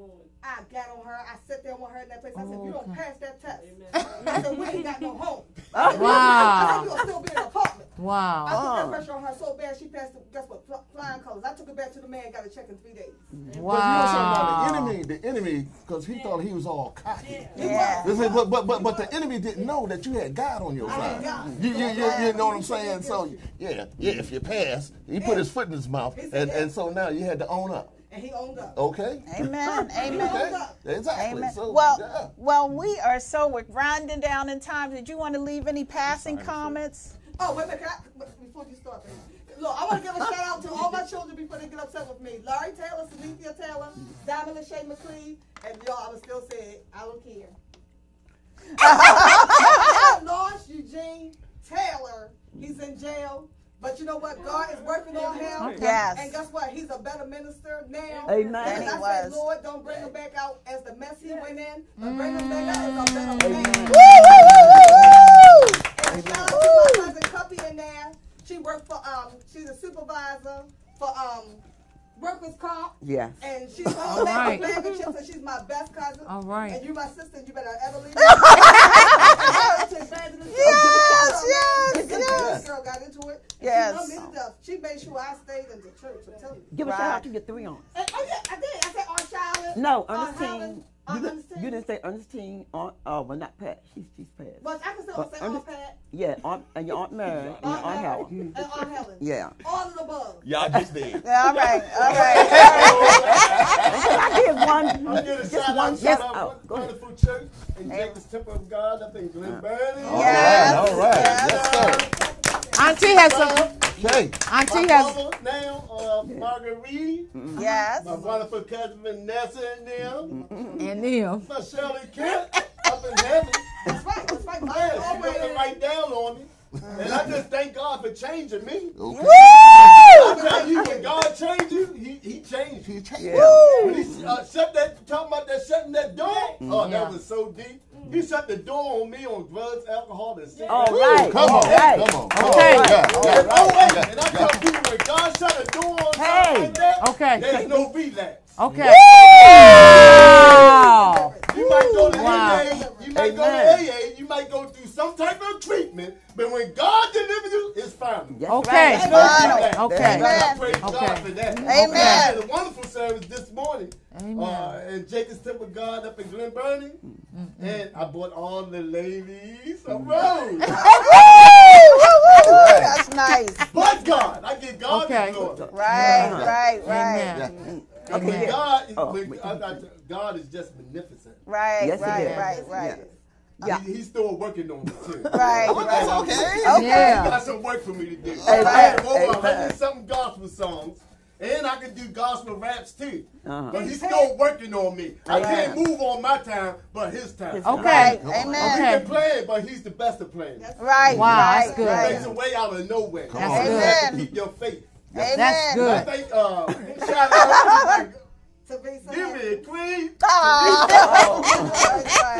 I 0.44 0.58
got 0.70 0.90
on 1.00 1.06
her. 1.06 1.14
I 1.16 1.38
sat 1.48 1.64
there 1.64 1.78
with 1.78 1.90
her 1.90 2.02
in 2.02 2.10
that 2.10 2.20
place. 2.20 2.34
I 2.36 2.44
said, 2.44 2.60
if 2.60 2.66
you 2.66 2.72
don't 2.74 2.90
Okay. 2.92 3.02
pass 3.02 3.16
that 3.22 3.42
test, 3.42 4.28
I 4.28 4.42
said, 4.42 4.58
we 4.58 4.66
ain't 4.66 4.84
got 4.84 5.02
no 5.02 5.18
home. 5.18 5.44
Wow. 5.74 5.86
I 5.86 6.78
said, 6.78 6.84
you'll 6.86 6.98
still 6.98 7.22
be 7.22 7.32
in 7.32 7.38
an 7.38 7.44
apartment. 7.46 7.90
Wow. 7.98 8.46
I 8.48 8.54
Wow. 8.54 8.60
put 8.60 8.76
that 8.76 8.86
oh. 8.86 8.90
pressure 8.90 9.12
on 9.14 9.24
her 9.24 9.36
so 9.40 9.54
bad, 9.58 9.78
she 9.78 9.86
passed, 9.88 10.14
the, 10.14 10.20
guess 10.34 10.44
what? 10.50 10.66
Fl- 10.68 10.84
flying 10.94 11.22
colors. 11.22 11.44
I 11.46 11.54
took 11.54 11.70
it 11.70 11.76
back 11.78 11.94
to 11.94 12.00
the 12.02 12.08
man, 12.10 12.32
got 12.34 12.46
a 12.46 12.50
check 12.50 12.68
in 12.70 12.78
three 12.80 12.94
days. 12.94 13.14
But 13.32 13.40
you 13.56 13.62
know 13.62 13.62
something 13.62 13.72
Wow. 13.72 14.34
about 14.34 14.72
the 14.72 14.78
enemy, 14.78 15.04
the 15.04 15.26
enemy, 15.26 15.68
because 15.88 16.06
he 16.06 16.20
thought 16.20 16.40
he 16.40 16.52
was 16.52 16.66
all 16.66 16.92
cocky. 16.92 17.48
Yeah. 17.56 18.04
This 18.06 18.20
is- 18.20 18.28
But, 18.30 18.50
but, 18.50 18.68
but, 18.68 18.84
but 18.84 18.98
the 18.98 19.14
enemy 19.14 19.40
didn't 19.40 19.66
know 19.66 19.88
that 19.88 20.06
you 20.06 20.14
had 20.14 20.36
God 20.36 20.62
on 20.64 20.76
your 20.76 20.90
side. 20.90 21.24
God. 21.24 21.64
You, 21.64 21.70
you, 21.72 21.88
you, 21.88 22.12
you 22.26 22.34
know 22.34 22.48
what 22.48 22.58
I'm 22.58 22.62
saying? 22.64 23.02
So, 23.04 23.34
yeah, 23.58 23.86
yeah, 23.98 24.12
if 24.20 24.32
you 24.34 24.42
pass, 24.42 24.92
he 25.10 25.22
put 25.22 25.38
his 25.38 25.50
foot 25.50 25.68
in 25.68 25.74
his 25.74 25.88
mouth, 25.88 26.18
and, 26.34 26.50
and 26.52 26.70
so 26.72 26.90
now 26.90 27.08
you 27.08 27.24
had 27.24 27.40
to 27.40 27.48
own 27.48 27.72
up. 27.72 27.95
And 28.16 28.24
he 28.24 28.32
owned 28.32 28.58
up. 28.60 28.78
Okay? 28.78 29.22
Amen. 29.38 29.92
Amen. 29.98 30.22
Okay? 30.22 30.96
Exactly. 30.98 31.38
Amen. 31.38 31.52
So, 31.54 31.74
well, 31.74 31.98
yeah. 32.00 32.28
well, 32.38 32.70
we 32.70 32.98
are 33.00 33.20
so 33.20 33.50
we're 33.50 33.64
grinding 33.64 34.22
down 34.22 34.48
in 34.48 34.62
time. 34.62 34.94
Did 34.94 35.10
you 35.10 35.18
want 35.18 35.34
to 35.34 35.42
leave 35.42 35.68
any 35.68 35.84
passing 35.84 36.38
comments? 36.38 37.16
Oh, 37.42 37.54
wait 37.54 37.66
a 37.66 37.68
minute. 37.68 37.84
I, 37.86 38.26
before 38.40 38.66
you 38.70 38.76
start, 38.78 39.04
baby. 39.04 39.18
Look, 39.60 39.76
I 39.78 39.86
want 39.86 40.02
to 40.02 40.08
give 40.08 40.16
a 40.16 40.20
shout 40.20 40.46
out 40.46 40.62
to 40.62 40.72
all 40.72 40.92
my 40.92 41.04
children 41.04 41.36
before 41.36 41.58
they 41.58 41.68
get 41.68 41.80
upset 41.80 42.08
with 42.08 42.22
me. 42.22 42.40
Larry 42.46 42.72
Taylor, 42.72 43.06
Cynthia 43.22 43.54
Taylor, 43.60 43.90
Diamond 44.26 44.58
and 44.58 44.68
Shay 44.68 44.84
McClee, 44.88 45.36
and 45.68 45.84
y'all, 45.86 46.08
I 46.08 46.10
would 46.12 46.24
still 46.24 46.48
say. 46.50 46.78
I 46.94 47.00
don't 47.00 47.22
care. 47.22 47.50
I 48.80 50.20
lost 50.24 50.70
Eugene 50.70 51.34
Taylor. 51.68 52.32
He's 52.62 52.80
in 52.80 52.98
jail. 52.98 53.50
But 53.86 54.00
you 54.00 54.06
know 54.06 54.18
what? 54.18 54.44
God 54.44 54.74
is 54.74 54.80
working 54.80 55.16
on 55.16 55.38
him. 55.38 55.76
Yes. 55.80 56.18
And 56.20 56.32
guess 56.32 56.48
what? 56.52 56.72
He's 56.72 56.90
a 56.90 56.98
better 56.98 57.24
minister 57.24 57.86
now. 57.88 58.26
Amen. 58.28 58.56
And 58.68 58.84
he 58.84 58.90
I 58.90 58.98
was. 58.98 59.24
said, 59.26 59.32
Lord, 59.32 59.62
don't 59.62 59.84
bring 59.86 60.00
him 60.00 60.12
back 60.12 60.34
out 60.36 60.60
as 60.66 60.82
the 60.82 60.96
mess 60.96 61.22
he 61.22 61.34
went 61.34 61.60
in, 61.60 61.84
but 62.00 62.18
bring 62.18 62.36
him 62.36 62.50
back 62.50 62.76
out 62.76 62.84
as 62.84 62.98
a 63.12 63.14
better 63.14 63.48
man. 63.48 63.86
Woo! 63.86 63.94
Woo! 64.26 64.42
Woo! 64.90 65.70
And 66.14 66.28
shout 66.28 66.36
out 66.36 66.50
to 66.50 66.56
my 66.66 66.90
cousin 66.96 67.22
Cuppy 67.30 67.62
in 67.70 67.76
there. 67.78 68.12
She 68.44 68.58
worked 68.58 68.88
for 68.88 69.00
um 69.08 69.34
she's 69.54 69.70
a 69.70 69.76
supervisor 69.76 70.64
for 70.98 71.10
um 71.10 71.58
workers 72.20 72.56
comp. 72.60 72.94
Yes. 73.04 73.34
And 73.44 73.70
she's 73.70 73.86
all 73.86 74.18
All 74.20 74.26
right. 74.26 74.60
right. 74.60 74.84
and 74.84 74.98
she's 75.28 75.44
my 75.44 75.62
best 75.68 75.94
cousin. 75.94 76.26
All 76.28 76.42
right. 76.42 76.74
And 76.74 76.84
you 76.84 76.92
my 76.96 77.06
sister, 77.06 77.38
and 77.38 77.48
you 77.48 77.54
better 77.54 77.70
ever 77.88 78.00
leave. 78.00 78.16
Yes, 81.30 81.46
yes, 81.48 82.10
yes. 82.10 82.62
This 82.62 82.70
girl 82.70 82.84
got 82.84 83.02
into 83.02 83.28
it. 83.30 83.54
and 83.60 83.62
Yes. 83.62 83.92
She, 84.10 84.16
loved 84.18 84.26
me 84.26 84.32
to 84.32 84.36
death. 84.36 84.54
she 84.64 84.78
made 84.78 85.02
sure 85.02 85.18
I 85.20 85.36
stayed 85.36 85.66
in 85.74 85.82
the 85.82 85.90
church. 86.00 86.22
I'm 86.28 86.40
telling 86.42 86.58
you. 86.60 86.66
Give 86.78 86.88
a 86.88 86.92
Right. 86.92 86.98
shout 86.98 87.12
out 87.12 87.24
to 87.24 87.30
your 87.30 87.42
three 87.42 87.66
aunts. 87.66 87.84
And, 87.96 88.12
oh 88.14 88.26
yeah, 88.28 88.52
I 88.52 88.56
did. 88.56 88.86
I 88.86 88.92
said 88.94 89.06
Aunt 89.10 89.30
Charlotte. 89.30 89.78
No, 89.78 90.06
Aunt 90.10 90.38
Helen, 90.38 90.62
Ernestine. 90.62 90.84
Aunt 91.08 91.22
You, 91.22 91.28
Ernestine. 91.30 91.50
didn't, 91.50 91.64
you 91.64 91.72
didn't 91.72 91.88
say 91.88 92.00
Ernestine. 92.04 92.66
Aunt, 92.74 92.96
uh, 93.06 93.24
well, 93.26 93.38
not 93.38 93.58
Pat. 93.60 93.84
She's 93.94 94.06
she's 94.18 94.26
passed. 94.38 94.64
But 94.64 94.82
I 94.86 94.94
can 94.94 95.04
still 95.04 95.16
But 95.18 95.32
say 95.36 95.40
Aunt 95.46 95.52
Ernest- 95.54 95.68
Pat, 95.68 95.98
Yeah, 96.12 96.36
aunt, 96.44 96.66
and 96.76 96.88
your 96.88 96.98
aunt 96.98 97.12
Mary 97.20 97.40
and 97.40 97.48
your 97.48 97.74
aunt 97.74 97.86
Mary, 97.86 97.98
Helen. 98.02 98.54
and 98.56 98.66
Aunt 98.66 98.90
Helen. 98.92 99.18
Yeah. 99.22 99.50
All 99.66 99.88
of 99.88 99.94
the 99.94 100.02
above. 100.04 100.36
Y'all 100.46 100.70
just 100.70 100.94
did. 100.94 101.22
Yeah, 101.26 101.44
all 101.48 101.54
right, 101.56 101.84
all 101.84 102.14
right. 102.14 102.48
I 104.26 104.42
did 104.46 104.56
one. 104.56 104.90
I'm 104.90 105.04
gonna 105.04 105.24
Just 105.24 105.52
shout 105.52 105.76
one 105.76 105.94
out 105.94 106.02
yes. 106.02 106.20
to 106.20 106.26
Oh, 106.26 106.56
go 106.68 106.76
ahead. 106.76 106.88
wonderful 107.02 107.16
church 107.16 107.48
and 107.78 107.92
Jacob's 107.92 108.26
Temple 108.26 108.54
of 108.54 108.70
God 108.70 109.02
up 109.02 109.16
in 109.16 109.28
Glen 109.30 109.60
Burnie. 109.62 110.02
Yes. 110.02 110.76
All 110.76 110.98
right. 111.00 111.16
Yes, 111.16 111.72
sir. 111.72 112.10
Auntie 112.80 113.08
has 113.16 113.32
some. 113.34 113.50
Okay. 114.04 114.30
Auntie 114.52 114.86
My 114.86 114.94
has. 114.94 115.16
mother 115.16 115.38
now, 115.44 115.88
uh, 115.92 116.24
Marguerite, 116.24 117.28
Yes. 117.60 118.06
my 118.06 118.16
wonderful 118.16 118.62
cousin 118.64 119.00
Vanessa 119.02 119.62
and 119.78 119.88
them, 119.88 120.46
And 120.80 121.04
them. 121.04 121.46
my 121.48 121.62
Shirley 121.62 122.02
Kent 122.14 122.50
up 122.86 123.06
in 123.06 123.18
heaven. 123.26 123.50
That's 123.86 124.06
right. 124.06 124.28
That's 124.28 124.46
right. 124.46 124.62
Yeah, 124.66 124.92
she 124.94 124.98
Always. 125.00 125.24
wrote 125.24 125.50
it 125.50 125.56
right 125.56 125.80
down 125.80 126.12
on 126.12 126.38
me. 126.40 126.46
And 127.00 127.14
I 127.14 127.30
just 127.30 127.50
thank 127.50 127.74
God 127.76 128.02
for 128.02 128.12
changing 128.12 128.66
me. 128.66 128.90
Okay. 129.00 129.26
I 129.30 130.36
tell 130.50 130.68
you, 130.68 130.84
when 130.84 131.02
God 131.02 131.34
changed 131.38 131.72
you, 131.72 131.94
He, 131.94 132.20
he 132.22 132.42
changed 132.42 132.90
you. 132.90 133.02
Yeah. 133.18 133.86
When 133.86 133.94
He 133.96 134.26
uh, 134.26 134.44
shut 134.44 134.74
that, 134.74 135.08
talking 135.08 135.28
about 135.30 135.48
that 135.48 135.62
shutting 135.66 135.94
that 135.94 136.18
door, 136.18 136.36
oh, 136.62 136.88
Yeah. 136.90 137.06
that 137.06 137.14
was 137.14 137.26
so 137.26 137.52
deep. 137.52 137.82
He 138.12 138.22
shut 138.22 138.48
the 138.48 138.56
door 138.58 139.02
on 139.02 139.10
me 139.10 139.26
on 139.26 139.48
drugs, 139.48 139.86
alcohol, 139.88 140.38
and 140.40 140.50
cigarettes. 140.50 140.72
All 140.72 140.98
right. 140.98 141.30
Come 141.32 141.50
on. 141.50 141.66
All 141.66 141.72
right. 141.72 141.98
Come 142.10 142.22
on. 142.22 142.30
Come 142.30 142.50
Okay. 142.52 142.76
on. 142.78 142.86
Yeah, 142.90 143.08
yeah, 143.24 143.40
And, 143.40 143.48
oh, 143.52 143.68
wait, 143.68 143.94
yeah, 143.94 144.12
and 144.12 144.20
I 144.20 144.24
tell 144.30 144.50
people, 144.50 144.82
when 144.90 144.98
God 145.06 145.38
shut 145.38 145.60
a 145.60 145.66
door 145.72 145.98
on 146.00 146.14
Hey. 146.16 146.60
like 146.62 146.74
that, 146.76 147.10
Okay. 147.10 147.40
there's 147.40 147.68
no 147.68 147.92
relapse. 147.92 148.54
Okay. 148.58 148.84
Wow. 148.88 150.25
You 151.56 151.70
might 151.70 151.92
go 151.94 152.12
to 152.12 152.18
Wow. 152.22 152.56
AA, 152.56 153.06
you 153.06 153.12
might 153.14 153.36
go 153.36 153.44
to 153.44 153.50
AA, 153.76 154.18
you 154.18 154.28
might 154.28 154.50
go 154.52 154.66
through 154.66 154.88
some 154.88 155.16
type 155.16 155.42
of 155.42 155.62
treatment, 155.62 156.16
but 156.36 156.52
when 156.52 156.74
God 156.74 157.14
delivers 157.14 157.52
you, 157.52 157.74
it's 157.78 157.94
final. 157.94 158.28
That's 158.40 158.52
Okay. 158.52 158.94
right. 158.98 159.10
There's 159.10 159.32
Final. 159.72 159.86
Okay. 159.86 160.04
And 160.04 160.24
I 160.26 160.36
Amen. 160.52 160.58
praise 160.60 160.76
God 160.82 161.20
for 161.20 161.32
that. 161.32 161.60
Amen. 161.60 161.92
I 161.94 161.98
had 161.98 162.38
a 162.44 162.48
wonderful 162.48 162.84
service 162.84 163.26
this 163.28 163.52
morning 163.52 163.94
Amen. 164.20 164.40
uh, 164.44 164.86
in 164.90 165.08
Jacob's 165.08 165.40
Temple 165.40 165.68
God 165.68 166.06
up 166.06 166.20
in 166.20 166.30
Glen 166.30 166.52
Burnie, 166.52 166.92
and 167.62 167.90
I 167.96 168.04
bought 168.06 168.34
all 168.34 168.64
the 168.64 168.82
ladies 168.82 169.84
a 169.88 169.96
rose. 169.96 170.60
That's 172.80 173.10
nice. 173.10 173.56
but 173.74 174.04
God, 174.04 174.42
I 174.44 174.56
give 174.56 174.80
God 174.80 175.06
Okay. 175.06 175.28
the 175.28 175.38
glory. 175.38 175.60
Right, 175.72 176.32
right, 176.32 176.88
right. 176.88 177.08
Amen. 177.18 177.82
I 178.12 178.20
mean, 178.20 178.30
Okay. 178.36 178.46
God, 178.48 178.94
Oh, 178.98 179.12
when- 179.14 179.30
wait. 179.30 179.40
I- 179.44 179.52
I- 179.54 179.80
God 180.08 180.40
is 180.40 180.48
just 180.48 180.76
magnificent. 180.76 181.36
Right, 181.46 181.86
Yes, 181.88 182.00
he 182.00 182.06
right, 182.06 182.28
is. 182.28 182.38
right, 182.38 182.68
right. 182.68 183.08
Yeah. 183.66 183.80
He, 183.80 183.94
he's 183.96 184.08
still 184.08 184.38
working 184.38 184.70
on 184.70 184.84
me 184.86 184.92
too. 185.06 185.22
Right, 185.34 185.68
Oh, 185.70 185.84
that's 185.86 186.08
right. 186.08 186.22
okay. 186.22 186.82
He 186.84 186.88
Yeah. 186.88 187.24
got 187.24 187.42
some 187.44 187.64
work 187.64 187.84
for 187.84 187.92
me 187.94 188.06
to 188.08 188.16
do. 188.18 188.32
Amen. 188.34 188.68
I 188.68 188.72
have 188.82 189.06
over 189.06 189.18
Amen. 189.18 189.34
100 189.42 189.76
something 189.76 190.06
gospel 190.06 190.48
songs. 190.48 191.00
And 191.40 191.68
I 191.68 191.76
can 191.76 191.94
do 191.94 192.06
gospel 192.08 192.56
raps 192.56 192.94
too. 192.94 193.26
Uh-huh. 193.46 193.70
But 193.74 193.84
he's 193.84 193.98
still 193.98 194.38
working 194.38 194.74
on 194.74 194.96
me. 194.96 195.16
I 195.28 195.42
can't 195.42 195.76
move 195.76 196.00
on 196.00 196.22
my 196.22 196.38
time, 196.38 196.76
but 196.94 197.12
his 197.14 197.34
time. 197.34 197.56
His 197.56 197.66
Okay. 197.66 197.82
Right, 197.84 198.22
He 198.22 198.28
amen. 198.30 198.80
Okay. 198.82 198.98
can 199.00 199.06
play 199.08 199.28
it, 199.40 199.48
but 199.48 199.68
he's 199.68 199.84
the 199.84 199.92
best 199.92 200.22
of 200.22 200.32
playing. 200.32 200.62
Right, 200.80 201.18
Wow, 201.18 201.38
right, 201.38 201.64
that's 201.66 201.76
good. 201.78 201.88
right. 201.88 202.08
He 202.08 202.14
makes 202.14 202.26
a 202.26 202.32
way 202.32 202.56
out 202.56 202.74
of 202.74 202.90
nowhere. 202.90 203.28
That's 203.34 203.66
You 203.66 203.70
good. 203.72 203.84
have 203.84 204.12
to 204.12 204.18
keep 204.18 204.36
your 204.36 204.48
faith. 204.48 204.88
Amen. 205.14 205.38
That's 205.38 205.76
good. 205.76 205.92
I 205.92 206.02
think, 206.16 206.28
uh, 206.34 207.06
shout 207.06 207.32
out 207.34 208.08
To 208.68 208.78
be 208.80 208.90
so 209.06 209.12
Give 209.14 209.34
me 209.34 209.48
a 209.54 209.58
queen. 209.58 210.12
Ah. 210.24 210.88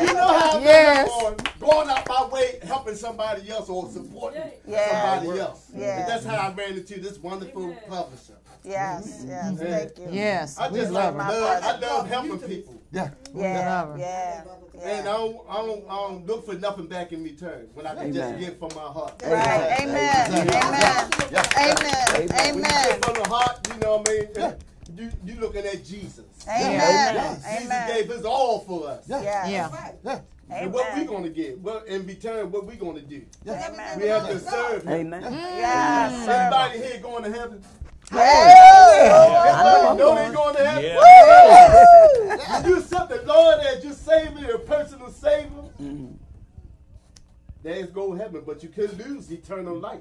You 0.00 0.12
know 0.12 0.26
how 0.38 0.58
Yes. 0.58 1.08
I'm 1.08 1.20
going, 1.20 1.36
going 1.60 1.88
out 1.88 2.08
my 2.08 2.28
way, 2.32 2.58
helping 2.64 2.96
somebody 2.96 3.48
else 3.48 3.68
or 3.68 3.88
supporting 3.88 4.42
Yeah. 4.66 5.20
somebody 5.20 5.38
else. 5.40 5.66
Yeah. 5.74 6.00
And 6.00 6.08
that's 6.08 6.24
how 6.24 6.36
I 6.36 6.52
ran 6.52 6.72
into 6.74 7.00
this 7.00 7.18
wonderful 7.18 7.74
publisher. 7.88 8.34
Yes, 8.64 9.22
yes, 9.24 9.56
thank 9.60 9.96
you. 9.98 10.06
Yes, 10.10 10.58
I 10.58 10.68
we 10.68 10.80
just 10.80 10.90
love 10.90 11.14
love, 11.14 11.26
her. 11.26 11.60
I 11.62 11.78
love 11.78 12.08
helping 12.08 12.38
people. 12.40 12.74
Yeah. 12.90 13.10
Yeah, 13.32 13.68
Love 13.80 13.92
her. 13.92 13.98
yeah, 14.00 14.42
And 14.82 15.08
I 15.08 15.12
don't, 15.12 15.36
I, 15.48 15.54
don't, 15.58 15.84
I 15.88 15.94
don't 16.08 16.26
look 16.26 16.44
for 16.46 16.54
nothing 16.54 16.86
back 16.88 17.12
in 17.12 17.22
return 17.22 17.68
when 17.74 17.86
I 17.86 17.94
can 17.94 18.12
just 18.12 18.40
give 18.40 18.58
from 18.58 18.70
my 18.74 18.80
heart. 18.82 19.22
Right, 19.24 19.78
amen, 19.82 20.32
amen, 20.32 20.48
amen, 20.48 21.10
When 21.20 22.28
you 22.28 22.60
amen, 22.60 22.64
give 22.90 23.04
from 23.04 23.14
the 23.22 23.28
heart, 23.28 23.68
you 23.72 23.78
know 23.80 23.98
what 23.98 24.08
I 24.08 24.12
mean? 24.12 24.54
You, 24.94 25.10
you 25.24 25.40
looking 25.40 25.64
at 25.64 25.84
Jesus. 25.84 26.24
amen, 26.48 27.34
Jesus 27.34 27.64
amen. 27.64 27.88
gave 27.88 28.08
his 28.08 28.24
all 28.24 28.60
for 28.60 28.88
us. 28.88 29.04
Yeah. 29.08 29.22
Yeah, 29.22 29.48
Yeah. 29.48 29.90
Yeah. 30.04 30.20
And 30.48 30.72
what 30.72 30.94
we 30.94 31.00
amen, 31.00 31.06
gonna 31.06 31.28
get? 31.28 31.58
Well, 31.58 31.82
in 31.84 32.06
return, 32.06 32.52
what 32.52 32.66
we 32.66 32.76
gonna 32.76 33.00
do? 33.00 33.22
amen. 33.48 34.00
We 34.00 34.06
have 34.06 34.28
to 34.28 34.38
serve 34.38 34.84
him. 34.84 34.92
Amen. 34.92 35.22
Yes, 35.32 36.24
sir. 36.24 36.30
Everybody 36.30 36.78
here 36.78 37.00
going 37.00 37.24
to 37.24 37.32
heaven? 37.32 37.64
Hey! 38.12 39.10
I'm 39.10 39.96
know 39.96 40.14
going. 40.14 40.28
they 40.28 40.34
going 40.34 40.56
to 40.56 40.64
heaven? 40.64 40.84
Yeah. 40.84 42.60
When 42.60 42.70
you 42.70 42.78
accept 42.78 43.08
the 43.08 43.22
Lord 43.26 43.58
as 43.60 43.82
your 43.82 43.92
Savior, 43.94 44.46
your 44.46 44.58
personal 44.58 45.10
Savior, 45.10 45.64
mm-hmm. 45.80 46.12
there's 47.64 47.90
go 47.90 48.14
heaven, 48.14 48.42
but 48.46 48.62
you 48.62 48.68
can 48.68 48.86
lose 48.98 49.32
eternal 49.32 49.76
life 49.76 49.98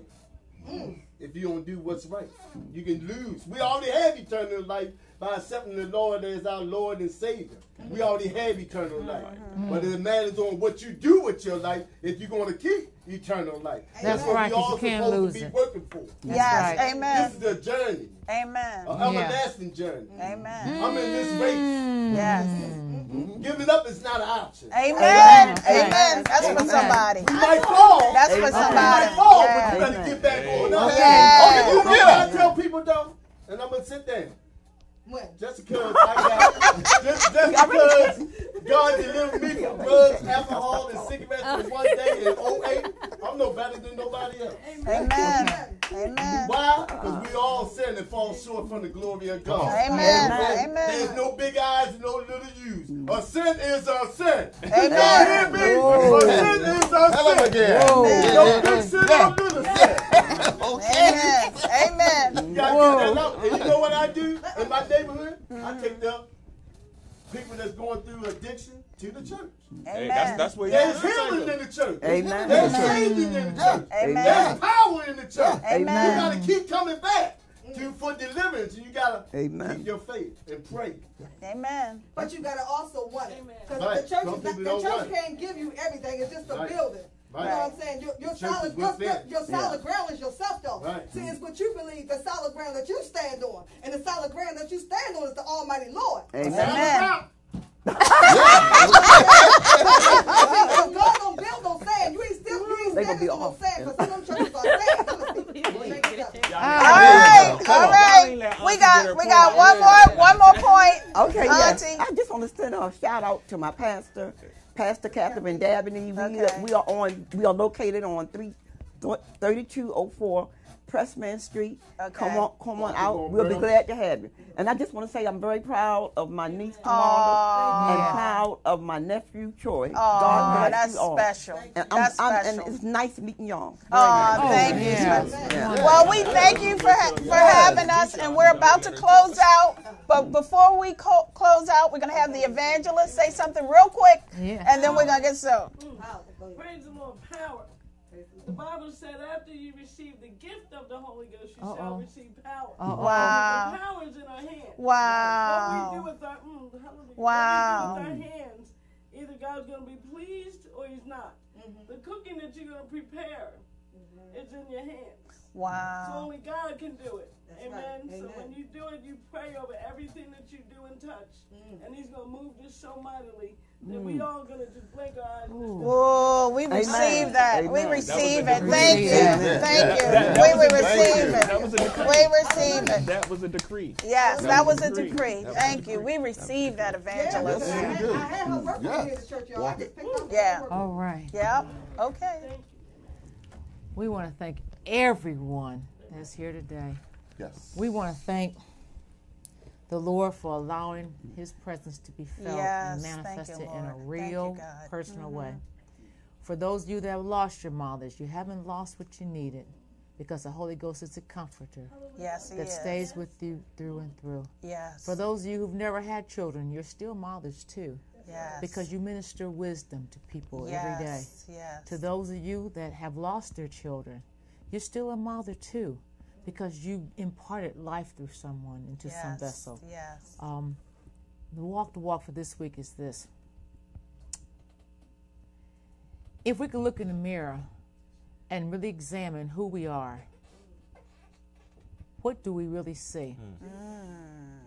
mm. 0.69 1.01
If 1.19 1.35
you 1.35 1.47
don't 1.47 1.65
do 1.65 1.79
what's 1.79 2.05
right. 2.05 2.27
You 2.73 2.83
can 2.83 3.07
lose. 3.07 3.45
We 3.47 3.59
already 3.59 3.91
have 3.91 4.17
eternal 4.17 4.63
life 4.63 4.89
by 5.19 5.35
accepting 5.35 5.75
the 5.77 5.85
Lord 5.87 6.23
as 6.23 6.45
our 6.45 6.61
Lord 6.61 6.99
and 6.99 7.09
Savior. 7.11 7.57
We 7.89 8.01
already 8.01 8.27
have 8.29 8.59
eternal 8.59 9.01
life. 9.01 9.23
Mm-hmm. 9.25 9.69
But 9.69 9.83
it 9.83 9.99
matters 9.99 10.37
on 10.39 10.59
what 10.59 10.81
you 10.81 10.91
do 10.91 11.21
with 11.21 11.45
your 11.45 11.57
life 11.57 11.83
if 12.01 12.19
you're 12.19 12.29
going 12.29 12.51
to 12.51 12.57
keep 12.57 12.89
eternal 13.07 13.59
life. 13.59 13.83
That's 14.01 14.23
what 14.23 14.35
right, 14.35 14.49
we 14.49 14.55
'cause 14.55 14.65
you 14.67 14.71
all 14.73 14.77
can't 14.77 15.03
supposed 15.05 15.21
lose 15.23 15.33
to 15.33 15.39
be 15.39 15.45
it. 15.45 15.53
working 15.53 15.85
for. 15.89 16.03
Yes, 16.23 16.77
right. 16.77 16.93
amen, 16.95 17.31
This 17.39 17.51
is 17.51 17.57
a 17.57 17.61
journey, 17.61 18.09
amen, 18.29 18.87
an 18.87 19.01
everlasting 19.15 19.73
journey. 19.73 20.07
amen. 20.19 20.83
I'm 20.83 20.97
in 20.97 21.11
this 21.11 21.41
race. 21.41 21.55
Mm. 21.55 22.15
Yes, 22.15 22.47
mm. 22.47 22.84
Mm-hmm. 23.05 23.41
Giving 23.41 23.69
up 23.69 23.87
is 23.87 24.03
not 24.03 24.17
an 24.17 24.27
option. 24.27 24.69
amen, 24.73 24.95
Amen. 24.97 25.57
amen. 25.67 26.23
That's 26.25 26.45
for 26.45 26.51
Amen. 26.51 26.67
somebody. 26.67 27.19
We 27.27 27.33
might 27.33 27.61
fall. 27.63 28.13
That's 28.13 28.33
for 28.35 28.41
We 28.41 28.51
somebody. 28.51 29.05
might 29.05 29.13
fall, 29.15 29.41
but 29.43 29.47
Yeah. 29.47 29.73
you 29.73 29.79
better 29.79 30.09
get 30.09 30.21
back 30.21 30.47
on 30.47 30.73
up. 30.73 30.91
Yeah. 30.97 31.67
You 31.69 31.75
know 31.75 31.83
what 31.83 32.07
I 32.07 32.31
tell 32.31 32.55
people 32.55 32.83
though, 32.83 33.13
and 33.47 33.61
I'm 33.61 33.69
gonna 33.69 33.85
sit 33.85 34.05
there. 34.05 34.29
When? 35.07 35.23
Just 35.39 35.65
because 35.67 35.95
I 35.99 36.15
got, 36.15 37.03
just, 37.03 37.33
just 37.33 37.69
because 37.69 38.44
God 38.67 38.97
delivered 39.01 39.41
me 39.41 39.49
from 39.63 39.77
drugs, 39.77 40.23
alcohol, 40.27 40.87
and 40.89 40.99
cigarettes 41.07 41.43
in 41.65 41.69
one 41.69 41.85
day 41.85 42.25
in 42.25 42.27
08, 42.83 42.85
I'm 43.23 43.37
no 43.37 43.51
better 43.53 43.77
than 43.79 43.95
nobody 43.95 44.41
else. 44.41 44.55
Amen, 44.87 45.77
amen, 45.93 46.47
Why? 46.47 46.85
Because 46.87 47.27
we 47.29 47.35
all 47.35 47.67
sin 47.67 47.95
and 47.97 48.07
fall 48.07 48.33
short 48.33 48.67
from 48.69 48.81
the 48.81 48.89
glory 48.89 49.29
of 49.29 49.43
God. 49.43 49.73
amen, 49.73 50.29
There's 50.87 51.09
amen, 51.09 51.15
no 51.15 51.31
big 51.35 51.57
eyes 51.57 51.89
and 51.89 52.01
no 52.01 52.15
little 52.17 52.41
U's. 52.65 52.89
A 53.09 53.21
sin 53.21 53.55
is 53.59 53.87
a 53.87 54.11
sin. 54.13 54.49
Amen. 54.63 54.91
You 54.91 55.31
hear 55.31 55.49
me? 55.51 55.59
A 56.15 56.21
sin 56.21 56.61
is 56.75 56.85
a 56.85 57.11
Tell 57.11 57.29
him 57.31 57.37
sin. 57.37 57.47
again. 57.47 57.79
No 58.33 58.61
big 58.61 58.81
sin, 58.83 59.05
no 59.05 59.35
little 59.37 59.63
sin. 59.63 59.97
amen, 60.95 61.53
amen. 61.87 62.49
You 62.49 62.55
gotta 62.55 62.75
get 62.75 63.15
that 63.15 63.17
out. 63.17 63.43
And 63.45 63.57
you 63.59 63.63
know 63.65 63.79
what 63.79 63.93
I 63.93 64.07
do 64.07 64.39
in 64.59 64.69
my 64.69 64.87
neighborhood? 64.87 65.37
I 65.51 65.77
take 65.79 65.99
the 65.99 66.25
people 67.35 67.55
that's 67.55 67.71
going 67.71 68.01
through 68.01 68.25
addiction 68.25 68.83
to 68.99 69.11
the 69.11 69.21
church. 69.21 69.51
Hey, 69.85 70.07
that's 70.07 70.37
that's 70.37 70.55
where 70.55 70.69
There's 70.69 71.03
you 71.03 71.09
healing 71.09 71.49
in 71.49 71.59
the 71.59 71.71
church. 71.71 71.99
Amen. 72.03 72.49
There's 72.49 72.73
changing 72.73 73.33
in 73.33 73.55
the 73.55 73.61
church. 73.61 73.87
Amen. 73.93 74.23
There's 74.23 74.59
power 74.59 75.03
in 75.07 75.15
the 75.17 75.23
church. 75.23 75.61
Amen. 75.71 76.11
You 76.11 76.39
gotta 76.39 76.39
keep 76.39 76.69
coming 76.69 76.99
back 76.99 77.39
mm. 77.67 77.75
to 77.75 77.91
for 77.93 78.13
deliverance. 78.13 78.77
You 78.77 78.85
gotta 78.93 79.25
Amen. 79.33 79.77
keep 79.77 79.87
your 79.87 79.99
faith 79.99 80.39
and 80.49 80.63
pray. 80.73 80.95
Amen. 81.43 82.01
But 82.15 82.33
you 82.33 82.39
gotta 82.39 82.63
also 82.63 83.07
want 83.07 83.31
it. 83.31 83.43
Because 83.67 83.83
Right. 83.83 84.01
the 84.01 84.09
church, 84.09 84.25
is 84.25 84.57
not, 84.57 84.81
the 84.81 84.89
church 84.89 85.11
can't 85.13 85.39
give 85.39 85.57
you 85.57 85.73
everything. 85.77 86.21
It's 86.21 86.31
just 86.31 86.49
a 86.49 86.55
Right. 86.55 86.69
building. 86.69 87.03
Right. 87.35 87.43
You 87.43 87.49
know 87.49 87.57
what 87.57 87.73
I'm 87.73 87.79
saying? 87.79 88.01
Your, 88.01 88.13
your 88.19 88.35
solid, 88.35 88.71
is 88.71 88.77
your, 88.77 88.91
within. 88.91 89.07
your, 89.07 89.17
your 89.29 89.43
solid 89.45 89.79
Yeah. 89.79 89.85
ground 89.85 90.11
is 90.11 90.19
yourself, 90.19 90.61
though. 90.63 90.81
Right. 90.83 91.13
See, 91.13 91.19
it's 91.21 91.39
what 91.41 91.59
you 91.59 91.73
believe, 91.77 92.07
the 92.07 92.19
solid 92.23 92.53
ground 92.53 92.75
that 92.75 92.87
you 92.87 93.01
stand 93.03 93.43
on. 93.43 93.65
And 93.83 93.93
the 93.93 94.01
solid 94.03 94.31
ground 94.31 94.57
that 94.57 94.71
you 94.71 94.79
stand 94.79 95.15
on 95.17 95.27
is 95.27 95.33
the 95.35 95.43
Almighty 95.43 95.91
Lord. 95.91 96.23
Amen. 96.33 96.53
Amen. 96.53 97.23
So 97.85 97.93
God 100.91 101.15
don't 101.19 101.37
build 101.37 101.63
no 101.63 101.79
sand. 101.85 102.13
You 102.15 102.23
ain't 102.23 102.35
still, 102.35 102.67
you 102.67 102.77
ain't 102.87 102.95
They 102.95 103.03
gonna 103.03 103.17
standing 103.17 103.27
be 103.27 103.29
on 103.29 103.55
sand 103.59 103.85
because 103.85 104.09
some 104.09 104.25
churches 104.25 104.55
are 104.55 104.63
sand. 104.63 105.07
Gonna 105.07 105.43
speak- 105.49 105.65
Shake. 105.65 106.55
All 106.55 106.61
right, 106.61 107.57
all 107.67 107.89
right. 107.91 108.55
We 108.65 108.77
got 108.77 109.17
we 109.17 109.25
got 109.25 109.55
one 109.55 109.79
more 109.79 110.17
one 110.17 110.37
more 110.37 110.53
point. 110.53 111.01
Okay, 111.15 111.45
yes. 111.45 111.81
Auntie. 111.83 111.99
I 111.99 112.11
just 112.15 112.29
want 112.31 112.43
to 112.43 112.49
send 112.55 112.75
a 112.75 112.91
shout 112.99 113.23
out 113.23 113.47
to 113.49 113.57
my 113.57 113.71
pastor, 113.71 114.33
Pastor 114.75 115.09
Catherine 115.09 115.57
Dabney. 115.57 116.11
We, 116.11 116.21
Okay. 116.21 116.61
we 116.61 116.73
are 116.73 116.83
on. 116.87 117.25
We 117.33 117.45
are 117.45 117.53
located 117.53 118.03
on 118.03 118.27
three, 118.27 118.53
3204 119.01 120.47
Presstman 120.91 121.39
Street. 121.39 121.79
Uh, 121.99 122.03
okay. 122.05 122.15
Come 122.15 122.37
on, 122.37 122.51
come 122.63 122.81
on 122.83 122.95
out. 122.95 123.31
We'll 123.31 123.49
be 123.49 123.55
glad 123.55 123.87
to 123.87 123.95
have 123.95 124.21
you. 124.23 124.29
And 124.57 124.69
I 124.69 124.73
just 124.73 124.93
want 124.93 125.07
to 125.07 125.11
say 125.11 125.25
I'm 125.25 125.41
very 125.41 125.59
proud 125.59 126.13
of 126.15 126.29
my 126.29 126.47
niece 126.47 126.77
Tamara 126.77 126.95
Aw. 126.95 127.91
and 127.91 128.13
proud 128.15 128.59
of 128.65 128.81
my 128.81 128.99
nephew 128.99 129.51
Troy. 129.59 129.91
Oh, 129.95 130.19
bless 130.57 130.71
that's 130.71 130.93
you 130.93 130.99
all. 130.99 131.17
special. 131.17 131.57
And, 131.75 131.87
I'm, 131.91 131.97
That's 131.99 132.19
I'm, 132.19 132.45
and 132.45 132.61
it's 132.67 132.83
nice 132.83 133.17
meeting 133.19 133.47
y'all. 133.47 133.77
Oh, 133.91 134.37
nice. 134.39 134.49
thank 134.49 134.75
oh, 134.75 134.77
you. 134.77 134.85
yeah. 134.91 135.49
Yeah. 135.51 135.73
Well, 135.83 136.09
we 136.09 136.23
thank 136.23 136.61
you 136.61 136.77
for 136.77 136.89
ha- 136.91 137.15
for 137.17 137.33
having 137.35 137.89
us, 137.89 138.15
and 138.17 138.35
we're 138.35 138.51
about 138.51 138.81
to 138.83 138.91
close 138.91 139.37
out. 139.41 139.77
But 140.07 140.31
before 140.31 140.79
we 140.79 140.93
co- 140.93 141.29
close 141.33 141.67
out, 141.67 141.91
we're 141.91 141.99
gonna 141.99 142.13
have 142.13 142.31
the 142.31 142.39
evangelist 142.39 143.15
say 143.15 143.29
something 143.31 143.67
real 143.67 143.89
quick, 143.89 144.21
Yeah. 144.39 144.63
and 144.71 144.81
then 144.83 144.95
we're 144.95 145.05
gonna 145.05 145.21
get 145.21 145.35
so. 145.35 145.71
Praise 146.57 146.83
the 146.85 146.91
Lord, 146.91 147.15
power. 147.31 147.65
The 148.55 148.63
Bible 148.63 148.91
said 148.91 149.15
after 149.35 149.53
you 149.53 149.73
receive 149.77 150.21
the 150.21 150.29
gift 150.29 150.71
of 150.71 150.87
the 150.87 150.97
Holy 150.97 151.25
Ghost, 151.27 151.53
you 151.57 151.63
Uh-oh. 151.63 151.75
shall 151.75 151.97
receive 151.97 152.31
power. 152.43 152.73
Uh-oh. 152.79 153.03
Wow. 153.03 153.71
The 153.71 153.77
power 153.77 154.03
is 154.07 154.15
in 154.15 154.23
our 154.23 154.37
hands. 154.39 154.73
Wow. 154.77 155.91
What 155.91 155.91
we 155.91 155.97
do 155.97 156.03
with 156.05 156.23
our, 156.23 156.37
mm, 156.37 156.81
hallelujah. 156.81 157.13
Wow. 157.15 157.95
What 157.95 158.01
we 158.01 158.13
do 158.13 158.13
with 158.13 158.21
our 158.23 158.29
hands, 158.31 158.73
either 159.13 159.33
God's 159.33 159.67
going 159.67 159.81
to 159.81 159.85
be 159.87 159.97
pleased 160.09 160.67
or 160.75 160.87
He's 160.87 161.05
not. 161.05 161.35
The 161.89 161.97
cooking 161.97 162.37
that 162.37 162.55
you're 162.55 162.65
going 162.65 162.79
to 162.79 162.89
prepare 162.89 163.51
is 164.35 164.53
in 164.53 164.71
your 164.71 164.81
hands. 164.85 165.24
So 165.55 165.61
Wow. 165.61 166.13
only 166.23 166.37
God 166.39 166.77
can 166.77 166.95
do 166.95 167.17
it. 167.17 167.31
Amen. 167.65 167.71
right. 167.71 168.19
So 168.19 168.27
when 168.35 168.51
you 168.53 168.65
do 168.73 168.89
it, 168.89 169.01
you 169.05 169.17
pray 169.31 169.55
over 169.55 169.73
everything 169.89 170.25
that 170.31 170.51
you 170.51 170.59
do 170.69 170.83
and 170.83 170.99
touch. 170.99 171.29
Mm. 171.53 171.85
And 171.85 171.95
He's 171.95 172.09
going 172.09 172.25
to 172.25 172.43
move 172.43 172.51
this 172.61 172.75
so 172.75 172.99
mightily 173.01 173.55
that 173.87 174.01
we 174.01 174.13
mm. 174.15 174.21
all 174.21 174.43
going 174.43 174.59
to 174.59 174.65
just 174.73 174.91
blink 174.93 175.15
our 175.17 175.23
eyes. 175.43 175.49
and 175.49 175.79
Whoa, 175.79 176.49
we 176.49 176.65
receive 176.65 177.31
that. 177.31 177.71
We 177.71 177.85
receive 177.85 178.45
That 178.45 178.63
it. 178.63 178.69
Thank 178.69 178.99
you. 178.99 179.09
decree. 179.09 179.59
Thank 179.61 180.01
you. 180.01 180.07
That- 180.11 180.35
that 180.35 180.43
We 180.43 180.57
was 180.57 180.71
will 180.71 180.77
receive 180.81 181.15
decree. 181.15 181.39
That 181.47 181.61
was 181.61 181.73
a 181.73 181.77
it. 181.85 181.97
We 181.97 182.35
receive 182.35 182.89
it. 182.89 183.05
That 183.05 183.29
was 183.29 183.43
a 183.43 183.47
decree. 183.47 183.95
Yes, 184.03 184.41
That 184.41 184.47
that 184.49 184.65
was 184.65 184.81
was 184.81 184.89
a 184.89 184.91
a 184.91 184.95
decree. 184.95 185.09
decree. 185.11 185.33
That 185.43 185.45
was 185.47 185.55
a 185.55 185.59
Thank 185.59 185.87
you. 185.87 186.01
We 186.01 186.17
receive 186.17 186.75
that 186.75 186.93
Yeah, 186.93 186.99
evangelist. 186.99 187.59
because 187.59 187.71
I, 187.71 187.81
you 187.81 187.87
had, 187.87 187.99
do. 187.99 188.13
I 188.13 188.17
had 188.19 188.47
her 188.47 188.59
work 188.59 188.77
Yeah. 188.81 188.97
with 188.97 189.05
me 189.05 189.11
at 189.13 189.21
the 189.21 189.27
church, 189.27 189.49
y'all. 189.49 189.65
I 189.65 189.75
just 189.77 189.95
picked 189.95 190.15
up 190.15 190.31
Yeah. 190.31 190.63
All 190.69 190.89
right. 190.89 191.29
Yep. 191.33 191.67
Okay. 191.99 192.57
We 193.95 194.09
want 194.09 194.27
to 194.29 194.35
thank 194.37 194.57
everyone 194.85 195.85
that's 196.11 196.33
here 196.33 196.51
today. 196.51 196.93
Yes. 197.39 197.73
We 197.75 197.89
want 197.89 198.15
to 198.15 198.21
thank 198.23 198.55
the 199.89 199.99
Lord 199.99 200.33
for 200.33 200.53
allowing 200.55 201.13
His 201.35 201.51
presence 201.51 201.97
to 201.99 202.11
be 202.11 202.25
felt 202.25 202.57
Yes, 202.57 202.93
and 202.93 203.01
thank 203.03 203.17
you, 203.17 203.23
manifested 203.33 203.61
in 203.61 203.67
a 203.67 203.69
Thank 203.89 203.97
you, 203.97 204.03
real, 204.05 204.57
Mm-hmm. 204.59 204.89
personal 204.89 205.31
way. 205.31 205.53
For 206.41 206.55
those 206.55 206.83
of 206.83 206.89
you 206.89 206.99
that 207.01 207.09
have 207.09 207.25
lost 207.25 207.63
your 207.63 207.71
mothers, 207.71 208.19
you 208.19 208.27
haven't 208.27 208.65
lost 208.67 208.99
what 208.99 209.19
you 209.19 209.25
needed. 209.25 209.65
because 210.17 210.43
the 210.43 210.49
Holy 210.51 210.75
Ghost 210.77 211.03
is 211.03 211.17
a 211.17 211.21
comforter 211.21 211.89
Yes, 212.17 212.49
he 212.49 212.55
that 212.55 212.67
is. 212.67 212.73
stays 212.73 213.15
with 213.17 213.27
you 213.41 213.61
through 213.75 213.99
and 213.99 214.17
through. 214.17 214.45
Yes. 214.63 215.03
For 215.03 215.13
those 215.13 215.41
of 215.41 215.47
you 215.51 215.59
who've 215.59 215.73
never 215.73 215.99
had 215.99 216.29
children, 216.29 216.71
you're 216.71 216.83
still 216.83 217.13
mothers 217.13 217.65
too. 217.65 217.99
Yes. 218.25 218.61
Because 218.61 218.93
you 218.93 218.99
minister 218.99 219.49
wisdom 219.49 220.07
to 220.11 220.19
people 220.31 220.67
every 220.69 221.05
day. 221.05 221.19
Yes, 221.19 221.45
yes. 221.49 221.83
To 221.87 221.97
those 221.97 222.29
of 222.29 222.37
you 222.37 222.71
that 222.75 222.93
have 222.93 223.17
lost 223.17 223.57
their 223.57 223.67
children, 223.67 224.23
you're 224.71 224.79
still 224.79 225.11
a 225.11 225.15
mother 225.15 225.53
too, 225.53 225.97
because 226.45 226.85
you 226.85 227.07
imparted 227.17 227.75
life 227.77 228.13
through 228.15 228.29
someone 228.31 228.85
into 228.89 229.09
some 229.09 229.37
vessel. 229.37 229.79
Yes. 229.87 230.35
Um, 230.39 230.75
the 231.55 231.63
walk 231.63 231.93
to 231.93 231.99
walk 231.99 232.25
for 232.25 232.31
this 232.31 232.59
week 232.59 232.73
is 232.77 232.91
this. 232.91 233.27
If 236.43 236.59
we 236.59 236.67
could 236.67 236.81
look 236.81 236.99
in 236.99 237.07
the 237.07 237.13
mirror 237.13 237.63
and 238.49 238.71
really 238.71 238.89
examine 238.89 239.49
who 239.49 239.65
we 239.65 239.87
are, 239.87 240.25
what 242.21 242.43
do 242.43 242.53
we 242.53 242.65
really 242.65 242.93
see? 242.93 243.37
Hmm. 243.59 243.65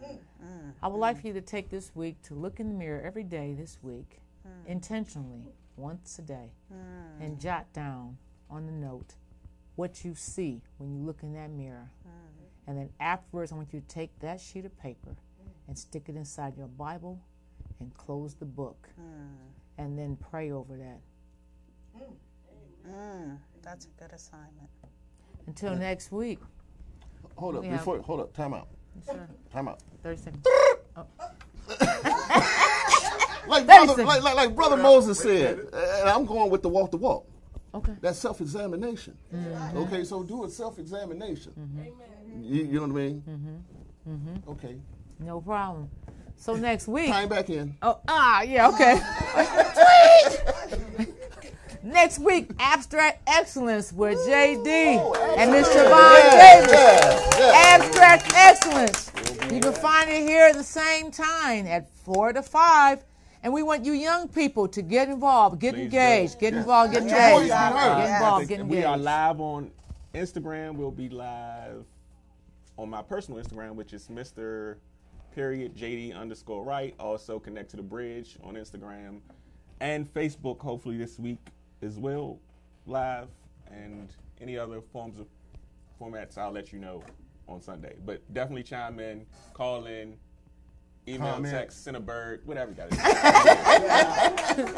Mm, 0.05 0.18
mm, 0.44 0.72
I 0.82 0.88
would 0.88 0.99
like 0.99 1.18
mm. 1.18 1.20
for 1.20 1.26
you 1.28 1.32
to 1.34 1.40
take 1.40 1.70
this 1.70 1.90
week 1.94 2.20
to 2.22 2.34
look 2.34 2.61
in 2.61 2.68
the 2.68 2.74
mirror 2.74 3.03
every 3.05 3.24
day 3.24 3.55
this 3.59 3.78
week, 3.82 4.20
hmm. 4.42 4.70
intentionally, 4.70 5.42
once 5.76 6.18
a 6.18 6.22
day, 6.22 6.53
and 7.20 7.34
hmm. 7.34 7.40
jot 7.40 7.72
down 7.72 8.16
on 8.49 8.66
the 8.66 8.72
note 8.72 9.14
what 9.79 10.05
you 10.05 10.12
see 10.12 10.61
when 10.79 10.93
you 10.93 10.99
look 11.07 11.22
in 11.22 11.33
that 11.35 11.51
mirror. 11.51 11.89
Mm. 12.05 12.11
And 12.66 12.76
then 12.76 12.91
afterwards, 12.99 13.53
I 13.53 13.55
want 13.55 13.72
you 13.72 13.81
to 13.81 13.87
take 13.87 14.11
that 14.18 14.41
sheet 14.41 14.64
of 14.64 14.76
paper 14.76 15.16
and 15.68 15.79
stick 15.79 16.09
it 16.09 16.16
inside 16.16 16.57
your 16.57 16.66
Bible 16.66 17.20
and 17.79 17.95
close 17.95 18.35
the 18.35 18.45
book. 18.45 18.89
Mm. 19.01 19.37
And 19.79 19.97
then 19.97 20.18
pray 20.31 20.51
over 20.51 20.76
that. 20.76 21.01
Mm, 21.97 22.91
mm. 22.91 23.39
that's 23.62 23.87
a 23.87 24.03
good 24.03 24.12
assignment. 24.12 24.68
Until 25.47 25.76
next 25.76 26.11
week. 26.11 26.41
Hold 27.37 27.55
up, 27.55 27.62
We 27.62 27.68
have- 27.68 27.79
before 27.79 28.01
hold 28.01 28.18
up, 28.18 28.35
time 28.35 28.55
out. 28.55 28.66
Sure. 29.07 29.29
Time 29.53 29.68
out. 29.68 29.81
30 30.03 30.16
seconds. 30.16 30.47
Oh. 30.97 31.07
Like 33.47 33.66
Thirty 33.66 33.87
brother, 33.87 34.05
like, 34.05 34.22
like, 34.22 34.35
like 34.35 34.55
brother 34.55 34.76
Moses 34.76 35.18
said, 35.18 35.59
and 35.72 36.09
I'm 36.09 36.26
going 36.26 36.51
with 36.51 36.61
the 36.61 36.68
walk 36.68 36.91
the 36.91 36.99
walk. 36.99 37.26
Okay. 37.75 37.93
That's 38.01 38.19
self-examination. 38.19 39.16
Mhm. 39.35 39.75
Okay, 39.87 40.05
so 40.05 40.23
do 40.23 40.45
a 40.45 40.49
self-examination. 40.51 41.53
Mm-hmm. 41.59 42.43
You, 42.43 42.64
you 42.64 42.73
know 42.75 42.81
what 42.83 42.91
I 42.91 42.93
mean? 42.95 43.23
Mm-hmm. 44.09 44.51
Okay. 44.53 44.77
No 45.21 45.41
problem. 45.41 45.91
So 46.37 46.55
next 46.57 46.89
week. 46.89 47.11
Time 47.11 47.29
back 47.29 47.51
in. 47.51 47.77
Oh, 47.83 47.99
ah, 48.09 48.43
yeah, 48.43 48.69
okay. 48.69 49.01
Next 51.83 52.19
week, 52.19 52.51
Abstract 52.59 53.23
Excellence 53.29 53.93
with 53.93 54.19
JD 54.29 54.66
and 55.39 55.53
Miss 55.53 55.69
Siobhan 55.69 55.91
Yeah, 55.93 56.61
Davis. 56.61 56.73
yeah, 56.73 57.39
yeah. 57.39 57.53
Abstract 57.79 58.33
Excellence. 58.35 59.12
You 59.53 59.61
can 59.61 59.73
find 59.73 60.11
it 60.11 60.23
here 60.29 60.47
at 60.47 60.55
the 60.55 60.64
same 60.64 61.11
time 61.11 61.66
at 61.66 61.89
4 62.05 62.33
to 62.35 62.43
5. 62.43 63.05
And 63.43 63.53
we 63.53 63.62
want 63.62 63.84
you 63.84 63.93
young 63.93 64.28
people 64.28 64.66
to 64.68 64.82
get 64.82 65.09
involved, 65.09 65.61
get 65.61 65.74
Please 65.74 65.84
engaged, 65.84 66.34
do. 66.34 66.41
get 66.41 66.55
involved, 66.55 66.93
get 66.93 67.05
Yes. 67.05 67.12
engaged. 67.12 67.49
Yes. 67.49 67.61
Get 67.61 68.14
involved, 68.14 68.41
Yes. 68.43 68.59
get 68.59 68.66
We 68.66 68.84
are 68.84 68.99
live 68.99 69.41
on 69.41 69.70
Instagram. 70.14 70.74
We'll 70.76 70.91
be 70.91 71.09
live 71.09 71.84
on 72.76 72.91
my 72.91 73.03
personal 73.03 73.43
Instagram, 73.43 73.74
which 73.74 73.93
is 73.93 74.09
Mr. 74.09 74.76
Period 75.34 75.74
JD 75.76 76.12
underscore 76.12 76.64
right. 76.64 76.95
Also 76.99 77.39
connect 77.39 77.70
to 77.70 77.76
the 77.76 77.82
bridge 77.82 78.39
on 78.43 78.55
Instagram 78.55 79.20
and 79.80 80.12
Facebook. 80.12 80.61
Hopefully 80.61 80.97
this 80.97 81.18
week 81.18 81.39
as 81.82 81.97
well, 81.97 82.41
live 82.86 83.28
and 83.70 84.09
any 84.41 84.59
other 84.59 84.80
forms 84.80 85.20
of 85.20 85.26
formats. 86.01 86.39
I'll 86.39 86.51
let 86.51 86.72
you 86.72 86.80
know 86.80 87.05
on 87.47 87.61
Sunday. 87.61 87.97
But 88.05 88.20
definitely 88.34 88.64
chime 88.64 88.99
in, 88.99 89.26
call 89.53 89.86
in, 89.86 90.16
email, 91.15 91.33
Comment. 91.35 91.53
text, 91.55 91.85
send 91.85 91.97
a 91.97 92.01
bird, 92.01 92.41
whatever 92.45 92.71
you 92.71 92.77
got 92.77 92.91
to 92.91 92.97
do. 94.57 94.69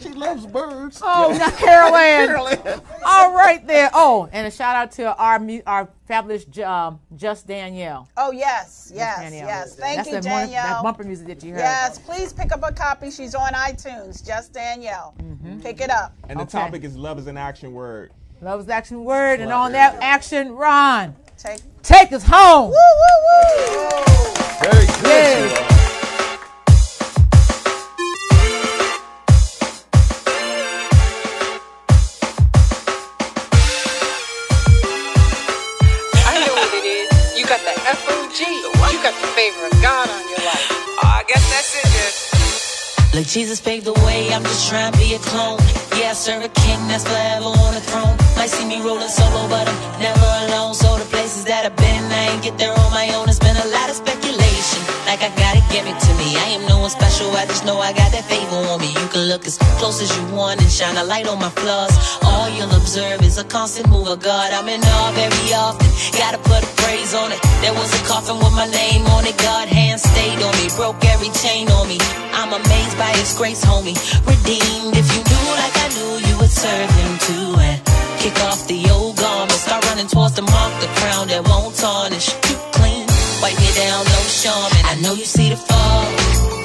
She 0.00 0.08
loves 0.10 0.46
birds. 0.46 1.00
Oh, 1.02 1.34
not 1.38 1.54
Carol 1.56 1.94
Ann. 1.96 2.80
All 3.04 3.32
right 3.34 3.64
there. 3.66 3.90
Oh, 3.94 4.28
and 4.32 4.46
a 4.46 4.50
shout 4.50 4.76
out 4.76 4.92
to 4.92 5.14
our 5.16 5.40
our 5.66 5.88
fabulous 6.06 6.44
um, 6.58 7.00
Just 7.16 7.46
Danielle. 7.46 8.08
Oh 8.16 8.30
yes, 8.32 8.92
yes, 8.94 9.18
Danielle. 9.20 9.46
yes. 9.48 9.76
Thank 9.76 9.96
That's 9.96 10.08
you, 10.08 10.14
that 10.20 10.24
mon- 10.24 10.40
Danielle. 10.48 10.66
that 10.66 10.82
bumper 10.82 11.04
music 11.04 11.26
that 11.28 11.42
you 11.42 11.52
heard. 11.52 11.60
Yes, 11.60 11.98
please 11.98 12.32
pick 12.32 12.52
up 12.52 12.60
a 12.62 12.72
copy. 12.72 13.10
She's 13.10 13.34
on 13.34 13.52
iTunes. 13.52 14.24
Just 14.26 14.52
Danielle. 14.52 15.14
Mm-hmm. 15.18 15.60
Pick 15.60 15.80
it 15.80 15.90
up. 15.90 16.12
And 16.28 16.38
the 16.38 16.42
Okay. 16.44 16.58
topic 16.58 16.84
is 16.84 16.96
love 16.96 17.18
is 17.18 17.26
an 17.26 17.36
action 17.38 17.72
word. 17.72 18.12
Love 18.42 18.60
is 18.60 18.68
action 18.68 19.04
word, 19.04 19.40
and 19.40 19.52
on 19.52 19.72
that 19.72 19.96
action, 20.02 20.52
Ron, 20.54 21.14
Take. 21.38 21.60
Take 21.84 22.12
us 22.12 22.24
home. 22.24 22.70
Woo, 22.70 22.76
woo, 23.00 23.16
woo. 23.26 23.52
Very 24.62 24.86
good. 24.86 25.04
Yes. 25.04 25.60
I 36.24 36.32
know 36.40 36.54
what 36.54 36.72
it 36.72 36.84
is. 36.84 37.38
You 37.38 37.44
got 37.46 37.60
the 37.60 37.74
F-O-G. 37.86 38.44
You 38.44 39.02
got 39.02 39.14
the 39.20 39.26
favor 39.36 39.66
of 39.66 39.82
God 39.82 40.08
on 40.08 40.28
your 40.30 40.38
life. 40.38 40.68
Oh, 40.72 41.00
I 41.04 41.24
guess 41.28 41.44
that's 41.50 41.76
it, 41.76 41.84
just. 41.92 43.14
Like 43.14 43.26
Jesus 43.26 43.60
paved 43.60 43.84
the 43.84 43.92
way, 44.06 44.32
I'm 44.32 44.42
just 44.42 44.68
trying 44.70 44.90
to 44.92 44.98
be 44.98 45.14
a 45.14 45.18
clone. 45.18 45.58
Yeah, 45.94 46.10
I 46.10 46.12
serve 46.14 46.42
a 46.42 46.48
king 46.48 46.80
that's 46.88 47.04
forever 47.04 47.44
on 47.44 47.74
the 47.74 47.80
throne. 47.80 48.16
Might 48.36 48.50
see 48.50 48.64
me 48.66 48.80
rolling 48.82 49.08
solo, 49.08 49.46
but 49.48 49.68
I'm 49.68 50.00
never 50.00 50.26
alone. 50.48 50.74
So 50.74 50.96
the 50.98 51.04
places 51.44 51.52
that 51.52 51.64
I've 51.66 51.76
been, 51.76 52.04
I 52.12 52.32
ain't 52.32 52.42
get 52.42 52.58
there 52.58 52.72
on 52.72 52.90
my 52.90 53.08
own. 53.14 53.28
It's 53.28 53.38
been 53.38 53.56
a 53.56 53.68
lot 53.68 53.88
of 53.88 53.96
speculation, 53.96 54.80
like 55.06 55.20
I 55.22 55.30
got 55.36 55.56
a 55.56 55.62
gimmick 55.72 55.96
to 55.98 56.12
me. 56.16 56.36
I 56.36 56.56
am 56.56 56.66
no 56.68 56.78
one 56.80 56.90
special, 56.90 57.30
I 57.36 57.46
just 57.46 57.64
know 57.64 57.78
I 57.78 57.92
got 57.92 58.12
that 58.12 58.24
favor 58.24 58.56
on 58.56 58.80
me. 58.80 58.88
You 58.88 59.08
can 59.12 59.28
look 59.28 59.46
as 59.46 59.58
close 59.78 60.00
as 60.02 60.10
you 60.16 60.24
want 60.34 60.60
and 60.60 60.70
shine 60.70 60.96
a 60.96 61.04
light 61.04 61.26
on 61.26 61.38
my 61.38 61.50
flaws. 61.50 61.92
All 62.22 62.48
you'll 62.48 62.74
observe 62.74 63.22
is 63.22 63.38
a 63.38 63.44
constant 63.44 63.88
move 63.88 64.08
of 64.08 64.20
God. 64.20 64.52
I'm 64.52 64.68
in 64.68 64.80
awe 64.80 65.12
very 65.14 65.52
often, 65.54 65.88
gotta 66.18 66.38
put 66.38 66.62
a 66.64 66.70
praise 66.82 67.14
on 67.14 67.32
it. 67.32 67.40
There 67.60 67.74
was 67.74 67.90
a 67.92 68.02
coffin 68.06 68.36
with 68.38 68.54
my 68.54 68.68
name 68.68 69.04
on 69.16 69.26
it. 69.26 69.36
God 69.38 69.68
hand 69.68 70.00
stayed 70.00 70.40
on 70.42 70.54
me, 70.60 70.68
broke 70.76 71.04
every 71.04 71.30
chain 71.42 71.70
on 71.70 71.88
me. 71.88 71.98
I'm 72.32 72.52
amazed 72.52 72.96
by 72.98 73.12
His 73.20 73.36
grace, 73.36 73.64
homie. 73.64 73.96
Redeemed. 74.26 74.96
If 74.96 75.06
you 75.12 75.20
knew 75.28 75.46
like 75.60 75.76
I 75.76 75.88
knew, 75.96 76.12
you 76.26 76.34
would 76.40 76.50
serve 76.50 76.90
Him 76.90 77.12
too. 77.26 77.60
And 77.60 77.83
kick 78.24 78.40
off 78.44 78.66
the 78.66 78.88
old 78.90 79.16
garment, 79.18 79.52
start 79.52 79.84
running 79.84 80.06
towards 80.06 80.34
the 80.34 80.40
mark, 80.40 80.72
the 80.80 80.86
crown 80.98 81.28
that 81.28 81.46
won't 81.46 81.76
tarnish. 81.76 82.32
Keep 82.46 82.60
clean, 82.72 83.06
wipe 83.42 83.58
me 83.58 83.70
down, 83.76 84.00
no 84.16 84.20
shaman. 84.40 84.84
I 84.92 84.94
know 85.02 85.12
you 85.12 85.26
see 85.26 85.50
the 85.50 85.56
fall. 85.56 86.63